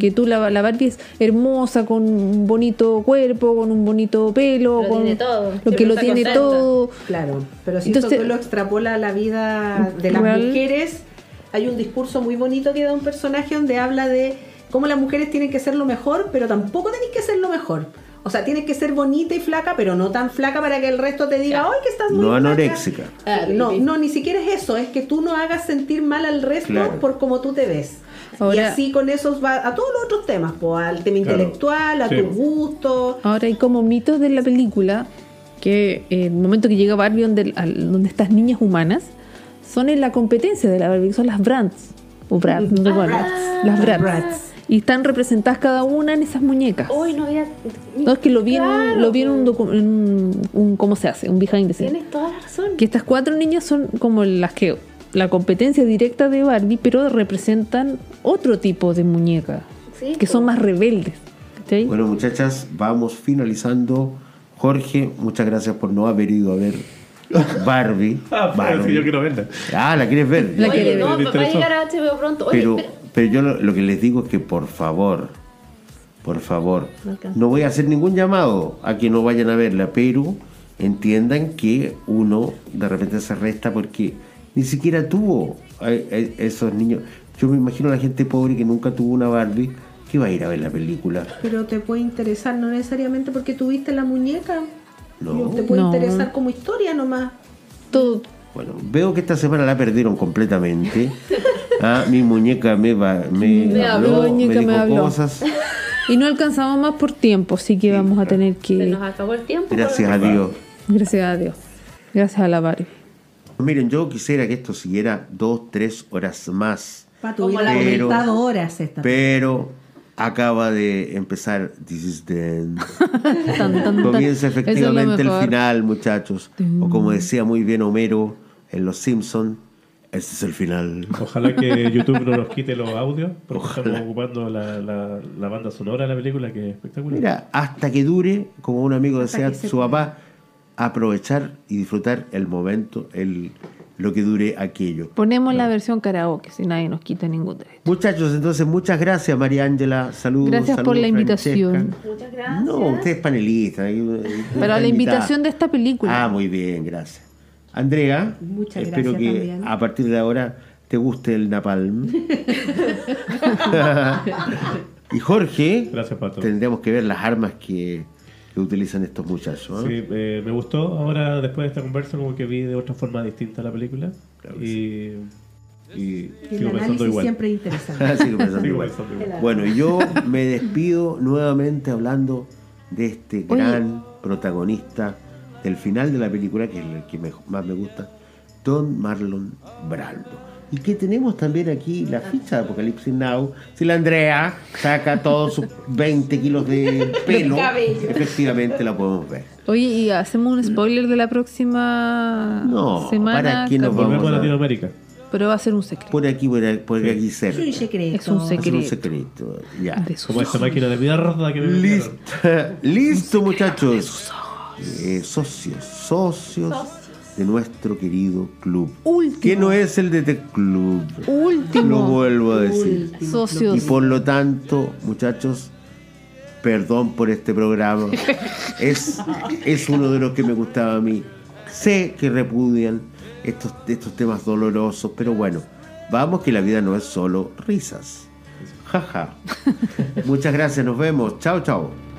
Que 0.00 0.10
tú, 0.10 0.26
la, 0.26 0.50
la 0.50 0.60
Barbie 0.60 0.88
es 0.88 0.98
hermosa, 1.18 1.86
con 1.86 2.02
un 2.02 2.46
bonito 2.46 3.02
cuerpo, 3.06 3.56
con 3.56 3.70
un 3.72 3.86
bonito 3.86 4.30
pelo, 4.34 4.82
Lo 4.82 4.88
con 4.88 5.02
tiene 5.04 5.16
todo. 5.16 5.52
lo 5.64 5.72
que 5.72 5.86
lo 5.86 5.94
tiene 5.96 6.22
contenta. 6.24 6.34
todo. 6.34 6.90
Claro, 7.06 7.38
pero 7.64 7.80
si 7.80 7.88
Entonces- 7.88 8.12
esto 8.12 8.22
tú 8.22 8.28
lo 8.28 8.34
extrapola 8.34 8.94
a 8.94 8.98
la 8.98 9.12
vida 9.12 9.92
de 10.02 10.10
las 10.10 10.20
Real. 10.20 10.46
mujeres, 10.46 11.02
hay 11.52 11.68
un 11.68 11.76
discurso 11.76 12.20
muy 12.22 12.36
bonito 12.36 12.72
que 12.72 12.84
da 12.84 12.92
un 12.92 13.00
personaje 13.00 13.54
donde 13.54 13.78
habla 13.78 14.08
de 14.08 14.36
cómo 14.70 14.86
las 14.86 14.98
mujeres 14.98 15.30
tienen 15.30 15.50
que 15.50 15.58
ser 15.58 15.74
lo 15.74 15.84
mejor, 15.84 16.30
pero 16.32 16.48
tampoco 16.48 16.90
tenéis 16.90 17.10
que 17.12 17.22
ser 17.22 17.38
lo 17.38 17.48
mejor. 17.48 17.86
O 18.24 18.30
sea, 18.30 18.44
tienes 18.44 18.64
que 18.64 18.74
ser 18.74 18.92
bonita 18.92 19.34
y 19.34 19.40
flaca, 19.40 19.74
pero 19.76 19.96
no 19.96 20.10
tan 20.12 20.30
flaca 20.30 20.60
para 20.60 20.80
que 20.80 20.88
el 20.88 20.96
resto 20.98 21.28
te 21.28 21.40
diga, 21.40 21.64
¡ay, 21.64 21.80
que 21.82 21.88
estás 21.88 22.10
muy 22.12 22.20
no 22.20 22.28
flaca". 22.30 22.36
anoréxica. 22.38 23.02
Ah, 23.26 23.46
No, 23.48 23.72
y- 23.72 23.80
no, 23.80 23.98
ni 23.98 24.08
siquiera 24.08 24.40
es 24.40 24.62
eso, 24.62 24.76
es 24.76 24.88
que 24.88 25.02
tú 25.02 25.20
no 25.22 25.34
hagas 25.36 25.66
sentir 25.66 26.02
mal 26.02 26.24
al 26.24 26.40
resto 26.40 26.68
Claro. 26.68 27.00
por 27.00 27.18
cómo 27.18 27.40
tú 27.40 27.52
te 27.52 27.66
ves. 27.66 27.98
y 28.32 28.42
Ahora- 28.44 28.68
así 28.72 28.90
con 28.92 29.08
eso 29.10 29.38
va 29.40 29.66
a 29.66 29.74
todos 29.74 29.88
los 29.92 30.04
otros 30.04 30.24
temas, 30.26 30.52
pues, 30.58 30.84
al 30.86 31.04
tema 31.04 31.18
Claro. 31.22 31.32
intelectual, 31.38 32.00
a 32.02 32.08
Sí. 32.08 32.16
tus 32.16 32.34
gustos. 32.34 33.16
Ahora 33.24 33.46
hay 33.46 33.54
como 33.54 33.82
mitos 33.82 34.18
de 34.20 34.30
la 34.30 34.42
película 34.42 35.06
que 35.60 36.04
eh, 36.10 36.26
el 36.26 36.30
momento 36.32 36.68
que 36.68 36.76
llega 36.76 36.94
Barbie 36.94 37.22
donde, 37.22 37.52
al- 37.56 37.92
donde 37.92 38.08
estas 38.08 38.30
niñas 38.30 38.58
humanas 38.60 39.04
son 39.72 39.88
en 39.88 40.00
la 40.00 40.12
competencia 40.12 40.68
de 40.70 40.78
la 40.78 40.88
Barbie, 40.88 41.08
que 41.08 41.14
son 41.14 41.26
las 41.26 41.40
Brands. 41.40 41.90
O 42.28 42.38
Bratz, 42.38 42.70
no 42.72 42.82
sé 42.84 42.90
cuál. 42.92 43.10
Las. 43.64 43.80
Bratz. 44.00 44.52
Y 44.68 44.78
están 44.78 45.04
representadas 45.04 45.58
cada 45.58 45.82
una 45.82 46.14
en 46.14 46.22
esas 46.22 46.40
muñecas. 46.40 46.88
Uy, 46.94 47.12
no 47.12 47.24
había. 47.26 47.46
No, 47.98 48.12
es 48.12 48.18
que 48.20 48.30
lo 48.30 48.42
vi 48.42 48.56
en, 48.56 49.00
lo 49.02 49.10
vi 49.12 49.22
en 49.22 49.30
un, 49.30 49.44
docu- 49.46 49.70
en 49.76 49.86
un- 49.86 50.48
un- 50.54 50.76
¿Cómo 50.76 50.96
se 50.96 51.08
hace? 51.08 51.28
Un 51.28 51.38
behind 51.38 51.66
the 51.68 51.74
scenes. 51.74 51.92
Tienes 51.92 52.10
toda 52.10 52.30
la 52.30 52.38
razón. 52.40 52.66
Que 52.78 52.84
estas 52.84 53.02
cuatro 53.02 53.34
niñas 53.36 53.64
son 53.64 53.88
como 53.98 54.24
las 54.24 54.52
que. 54.52 54.76
La 55.12 55.28
competencia 55.28 55.84
directa 55.84 56.30
de 56.30 56.42
Barbie, 56.42 56.78
pero 56.80 57.10
representan 57.10 57.98
otro 58.22 58.58
tipo 58.60 58.94
de 58.94 59.04
muñeca. 59.04 59.60
Sí, 60.00 60.14
que 60.18 60.26
son 60.26 60.44
pues. 60.44 60.56
más 60.56 60.62
rebeldes. 60.64 61.14
Bueno, 61.86 62.06
muchachas, 62.06 62.66
vamos 62.72 63.14
finalizando. 63.14 64.12
Jorge, 64.58 65.10
muchas 65.18 65.44
gracias 65.46 65.76
por 65.76 65.90
no 65.92 66.06
haber 66.06 66.30
ido 66.30 66.52
a 66.52 66.56
ver 66.56 66.74
Barbie. 67.66 68.18
Ah, 68.30 68.52
pero 68.56 68.68
es 68.68 68.74
que 68.74 68.78
Barbie. 68.78 68.94
yo 68.94 69.02
quiero 69.02 69.20
verla. 69.20 69.46
Ah, 69.74 69.96
la 69.96 70.06
quieres 70.06 70.28
ver. 70.28 70.54
La 70.56 70.68
Oye, 70.68 70.96
no, 70.96 71.16
ver. 71.16 71.26
va 71.26 71.40
a 71.42 71.48
llegar 71.52 71.72
a 71.72 71.84
HBO 71.84 72.18
pronto. 72.18 72.46
Oye, 72.46 72.58
pero, 72.60 72.76
pero 73.14 73.32
yo 73.32 73.42
lo, 73.42 73.60
lo 73.60 73.74
que 73.74 73.82
les 73.82 74.00
digo 74.00 74.22
es 74.24 74.28
que 74.28 74.38
por 74.38 74.66
favor, 74.66 75.28
por 76.22 76.40
favor, 76.40 76.88
No 77.34 77.48
voy 77.48 77.62
a 77.62 77.68
hacer 77.68 77.86
ningún 77.88 78.14
llamado 78.14 78.78
a 78.82 78.96
que 78.98 79.10
no 79.10 79.22
vayan 79.22 79.50
a 79.50 79.56
verla, 79.56 79.90
pero 79.92 80.34
entiendan 80.78 81.50
que 81.54 81.96
uno 82.06 82.52
de 82.72 82.88
repente 82.88 83.20
se 83.20 83.34
resta 83.34 83.72
porque 83.72 84.14
ni 84.54 84.64
siquiera 84.64 85.08
tuvo 85.08 85.56
a, 85.80 85.86
a 85.86 85.90
esos 85.90 86.72
niños. 86.74 87.02
Yo 87.38 87.48
me 87.48 87.56
imagino 87.56 87.88
a 87.88 87.92
la 87.92 87.98
gente 87.98 88.24
pobre 88.24 88.56
que 88.56 88.64
nunca 88.64 88.90
tuvo 88.92 89.12
una 89.14 89.28
Barbie 89.28 89.70
que 90.10 90.18
va 90.18 90.26
a 90.26 90.30
ir 90.30 90.44
a 90.44 90.48
ver 90.48 90.60
la 90.60 90.70
película. 90.70 91.26
Pero 91.40 91.64
te 91.64 91.80
puede 91.80 92.02
interesar, 92.02 92.54
no 92.54 92.68
necesariamente 92.68 93.30
porque 93.32 93.54
tuviste 93.54 93.92
la 93.92 94.04
muñeca. 94.04 94.60
No. 95.22 95.50
Te 95.50 95.62
puede 95.62 95.80
No. 95.82 95.94
interesar 95.94 96.32
como 96.32 96.50
historia 96.50 96.94
nomás. 96.94 97.32
Todo, 97.90 98.22
Bueno, 98.54 98.74
veo 98.82 99.14
que 99.14 99.20
esta 99.20 99.36
semana 99.36 99.64
la 99.64 99.76
perdieron 99.76 100.16
completamente. 100.16 101.10
Ah, 101.84 102.04
mi 102.08 102.22
muñeca 102.22 102.76
me, 102.76 102.94
va, 102.94 103.24
me, 103.32 103.66
Me 103.66 103.84
habló, 103.84 104.16
habló, 104.18 104.28
muñeca 104.28 104.52
me 104.54 104.60
dijo 104.60 104.70
me 104.70 104.78
habló. 104.78 105.02
cosas. 105.02 105.42
Y 106.08 106.16
no 106.16 106.26
alcanzamos 106.26 106.78
más 106.78 106.94
por 106.94 107.10
tiempo, 107.10 107.56
así 107.56 107.76
que 107.76 107.90
vamos 107.90 108.20
a 108.20 108.26
tener 108.26 108.54
Se 108.54 108.60
que. 108.60 108.86
nos 108.86 109.02
acabó 109.02 109.34
el 109.34 109.40
tiempo. 109.46 109.66
Gracias 109.74 110.08
a 110.08 110.16
Dios. 110.16 110.50
Gracias 110.86 111.24
a 111.24 111.36
Dios. 111.36 111.56
Gracias 112.14 112.40
a 112.40 112.46
la 112.46 112.60
Barbie. 112.60 112.86
Miren, 113.58 113.90
yo 113.90 114.08
quisiera 114.08 114.46
que 114.46 114.54
esto 114.54 114.74
siguiera 114.74 115.26
dos, 115.32 115.72
tres 115.72 116.06
horas 116.10 116.46
más. 116.50 117.08
Pato, 117.20 117.48
Pero- 117.48 118.34
horas 118.40 118.80
esta. 118.80 119.02
Pero 119.02 119.70
acaba 120.26 120.70
de 120.70 121.16
empezar 121.16 121.72
This 121.86 122.04
is 122.04 122.24
the 122.24 122.58
End. 122.58 122.78
Tan, 123.58 123.72
tan, 123.72 123.84
tan. 123.84 124.02
Comienza 124.02 124.48
es 124.48 124.56
efectivamente 124.56 125.22
el 125.22 125.30
final, 125.30 125.82
muchachos. 125.82 126.50
O 126.80 126.88
como 126.88 127.10
decía 127.10 127.44
muy 127.44 127.62
bien 127.64 127.82
Homero 127.82 128.36
en 128.70 128.84
Los 128.84 128.98
Simpsons, 128.98 129.58
este 130.12 130.34
es 130.34 130.42
el 130.42 130.52
final. 130.52 131.06
Ojalá 131.20 131.56
que 131.56 131.90
YouTube 131.90 132.20
no 132.20 132.36
nos 132.36 132.48
quite 132.48 132.76
los 132.76 132.90
audios, 132.90 133.32
porque 133.46 133.64
Ojalá. 133.64 133.86
estamos 133.86 134.10
ocupando 134.10 134.50
la, 134.50 134.80
la, 134.80 135.20
la 135.40 135.48
banda 135.48 135.70
sonora 135.70 136.04
de 136.04 136.08
la 136.10 136.16
película, 136.16 136.52
que 136.52 136.68
es 136.68 136.74
espectacular. 136.74 137.18
Mira, 137.18 137.48
hasta 137.52 137.90
que 137.90 138.04
dure, 138.04 138.48
como 138.60 138.82
un 138.82 138.92
amigo 138.92 139.20
Hasta 139.20 139.50
decía 139.50 139.68
su 139.70 139.78
papá, 139.78 140.18
aprovechar 140.76 141.52
y 141.68 141.78
disfrutar 141.78 142.26
el 142.32 142.46
momento, 142.46 143.08
el, 143.14 143.52
lo 144.02 144.12
que 144.12 144.22
dure 144.22 144.56
aquello. 144.58 145.08
Ponemos 145.10 145.54
la 145.54 145.68
versión 145.68 146.00
karaoke, 146.00 146.50
si 146.50 146.66
nadie 146.66 146.88
nos 146.88 147.00
quita 147.00 147.28
ningún 147.28 147.58
derecho. 147.58 147.80
Muchachos, 147.84 148.34
entonces 148.34 148.66
muchas 148.66 148.98
gracias 148.98 149.38
María 149.38 149.64
Ángela, 149.64 150.12
saludos. 150.12 150.50
Gracias 150.50 150.80
por 150.80 150.96
la 150.96 151.06
invitación. 151.06 151.94
Muchas 152.04 152.32
gracias. 152.32 152.64
No, 152.64 152.78
usted 152.78 153.10
es 153.12 153.18
panelista. 153.18 153.84
Pero 153.84 154.78
la 154.78 154.86
invitación 154.86 155.42
de 155.42 155.50
esta 155.50 155.68
película. 155.68 156.24
Ah, 156.24 156.28
muy 156.28 156.48
bien, 156.48 156.84
gracias. 156.84 157.22
Andrea, 157.72 158.36
Muchas 158.40 158.82
espero 158.82 159.12
gracias 159.12 159.32
que 159.32 159.38
también. 159.38 159.68
a 159.68 159.78
partir 159.78 160.06
de 160.06 160.18
ahora 160.18 160.58
te 160.88 160.96
guste 160.96 161.34
el 161.34 161.48
napalm. 161.48 162.06
y 165.12 165.18
Jorge, 165.20 165.88
Gracias, 165.92 166.18
Pato. 166.18 166.40
tendremos 166.40 166.80
que 166.80 166.90
ver 166.90 167.04
las 167.04 167.24
armas 167.24 167.52
que, 167.64 168.04
que 168.54 168.60
utilizan 168.60 169.02
estos 169.04 169.24
muchachos. 169.26 169.84
¿eh? 169.84 169.88
Sí, 169.88 170.06
eh, 170.10 170.42
me 170.44 170.50
gustó. 170.52 170.88
Ahora, 170.98 171.40
después 171.40 171.64
de 171.64 171.68
esta 171.68 171.80
conversa, 171.82 172.16
como 172.18 172.34
que 172.34 172.44
vi 172.46 172.62
de 172.62 172.74
otra 172.74 172.94
forma 172.94 173.22
distinta 173.22 173.62
la 173.62 173.72
película. 173.72 174.12
Claro 174.40 174.62
y, 174.62 175.16
y 175.94 176.00
Y 176.02 176.32
el 176.50 176.58
sigo 176.58 176.70
pensando 176.70 176.74
análisis 176.84 177.06
igual. 177.06 177.22
siempre 177.24 177.46
es 177.48 177.52
interesante. 177.58 178.16
Sigo 178.18 178.38
pensando 178.38 178.60
Sigo 178.62 178.74
igual. 178.74 178.88
pensando 178.88 179.24
igual. 179.24 179.40
Bueno, 179.40 179.66
y 179.66 179.74
yo 179.74 179.98
me 180.26 180.44
despido 180.44 181.18
nuevamente 181.20 181.90
hablando 181.90 182.46
de 182.90 183.06
este 183.06 183.46
Oye. 183.48 183.62
gran 183.62 184.04
protagonista 184.22 185.16
del 185.64 185.76
final 185.76 186.12
de 186.12 186.18
la 186.18 186.28
película, 186.30 186.66
que 186.68 186.78
es 186.80 186.84
el 186.84 187.06
que 187.06 187.18
me- 187.18 187.32
más 187.48 187.64
me 187.64 187.72
gusta, 187.74 188.10
Don 188.64 188.98
Marlon 189.00 189.54
Brando. 189.88 190.51
Y 190.72 190.78
que 190.78 190.94
tenemos 190.94 191.36
también 191.36 191.68
aquí 191.68 192.06
la 192.06 192.20
ficha 192.20 192.56
de 192.56 192.62
Apocalipsis 192.64 193.12
Now. 193.12 193.52
Si 193.74 193.84
la 193.84 193.94
Andrea 193.94 194.54
saca 194.80 195.22
todos 195.22 195.54
sus 195.54 195.66
20 195.88 196.40
kilos 196.40 196.66
de 196.66 197.12
pelo, 197.26 197.56
efectivamente 198.08 198.82
la 198.82 198.96
podemos 198.96 199.28
ver. 199.28 199.44
Oye, 199.66 199.82
¿y 199.82 200.10
hacemos 200.10 200.54
un 200.54 200.64
spoiler 200.64 201.06
de 201.08 201.16
la 201.16 201.28
próxima 201.28 202.64
No, 202.66 203.08
semana? 203.10 203.42
¿para 203.42 203.68
qué 203.68 203.78
nos 203.78 203.94
Vamos 203.94 204.26
a- 204.26 204.30
Latinoamérica. 204.30 204.88
Pero 205.30 205.48
va 205.48 205.54
a 205.54 205.58
ser 205.58 205.72
un 205.74 205.82
secreto. 205.82 206.10
Por 206.10 206.26
aquí, 206.26 206.46
por 206.48 206.64
aquí, 206.64 206.78
por 206.86 206.98
aquí 207.06 207.30
cerca. 207.30 207.60
Es 207.62 207.66
un 207.68 207.72
secreto. 207.74 208.16
Es 208.16 208.28
un 208.28 208.38
a 208.40 208.46
ser 208.46 208.58
un 208.58 208.82
secreto. 208.82 208.88
secreto. 208.88 209.62
Ya. 209.82 209.96
De 209.96 210.16
sus 210.16 210.26
Como 210.26 210.42
esta 210.42 210.58
máquina 210.58 210.88
de 210.88 210.96
mierda 210.96 211.52
que 211.52 211.60
me 211.60 211.66
Listo, 211.80 212.10
listo 212.82 213.40
muchachos. 213.42 214.30
eh, 215.00 215.20
socios, 215.22 215.84
socios 215.84 216.74
de 217.36 217.44
nuestro 217.44 217.98
querido 217.98 218.48
club. 218.60 218.92
Último. 219.04 219.40
Que 219.40 219.56
no 219.56 219.72
es 219.72 219.98
el 219.98 220.10
de 220.10 220.22
The 220.22 220.38
Club. 220.52 221.02
Último. 221.26 221.88
Lo 221.88 222.02
vuelvo 222.02 222.52
a 222.52 222.60
decir. 222.60 223.12
Socios. 223.20 223.76
Y 223.76 223.80
por 223.80 224.02
lo 224.02 224.22
tanto, 224.22 224.92
muchachos, 225.04 225.70
perdón 226.62 227.14
por 227.14 227.30
este 227.30 227.54
programa. 227.54 228.08
Es, 228.80 229.18
es 229.64 229.88
uno 229.88 230.10
de 230.10 230.18
los 230.18 230.32
que 230.32 230.42
me 230.42 230.54
gustaba 230.54 230.96
a 230.96 231.00
mí. 231.00 231.22
Sé 231.70 232.16
que 232.18 232.28
repudian 232.30 233.00
estos, 233.44 233.72
estos 233.86 234.16
temas 234.16 234.44
dolorosos, 234.44 235.12
pero 235.16 235.34
bueno, 235.34 235.62
vamos 236.10 236.42
que 236.42 236.50
la 236.50 236.60
vida 236.60 236.80
no 236.80 236.96
es 236.96 237.04
solo 237.04 237.52
risas. 237.64 238.26
Jaja. 238.86 239.34
Muchas 240.24 240.52
gracias, 240.52 240.84
nos 240.84 240.98
vemos. 240.98 241.38
Chao, 241.38 241.60
chao. 241.60 242.11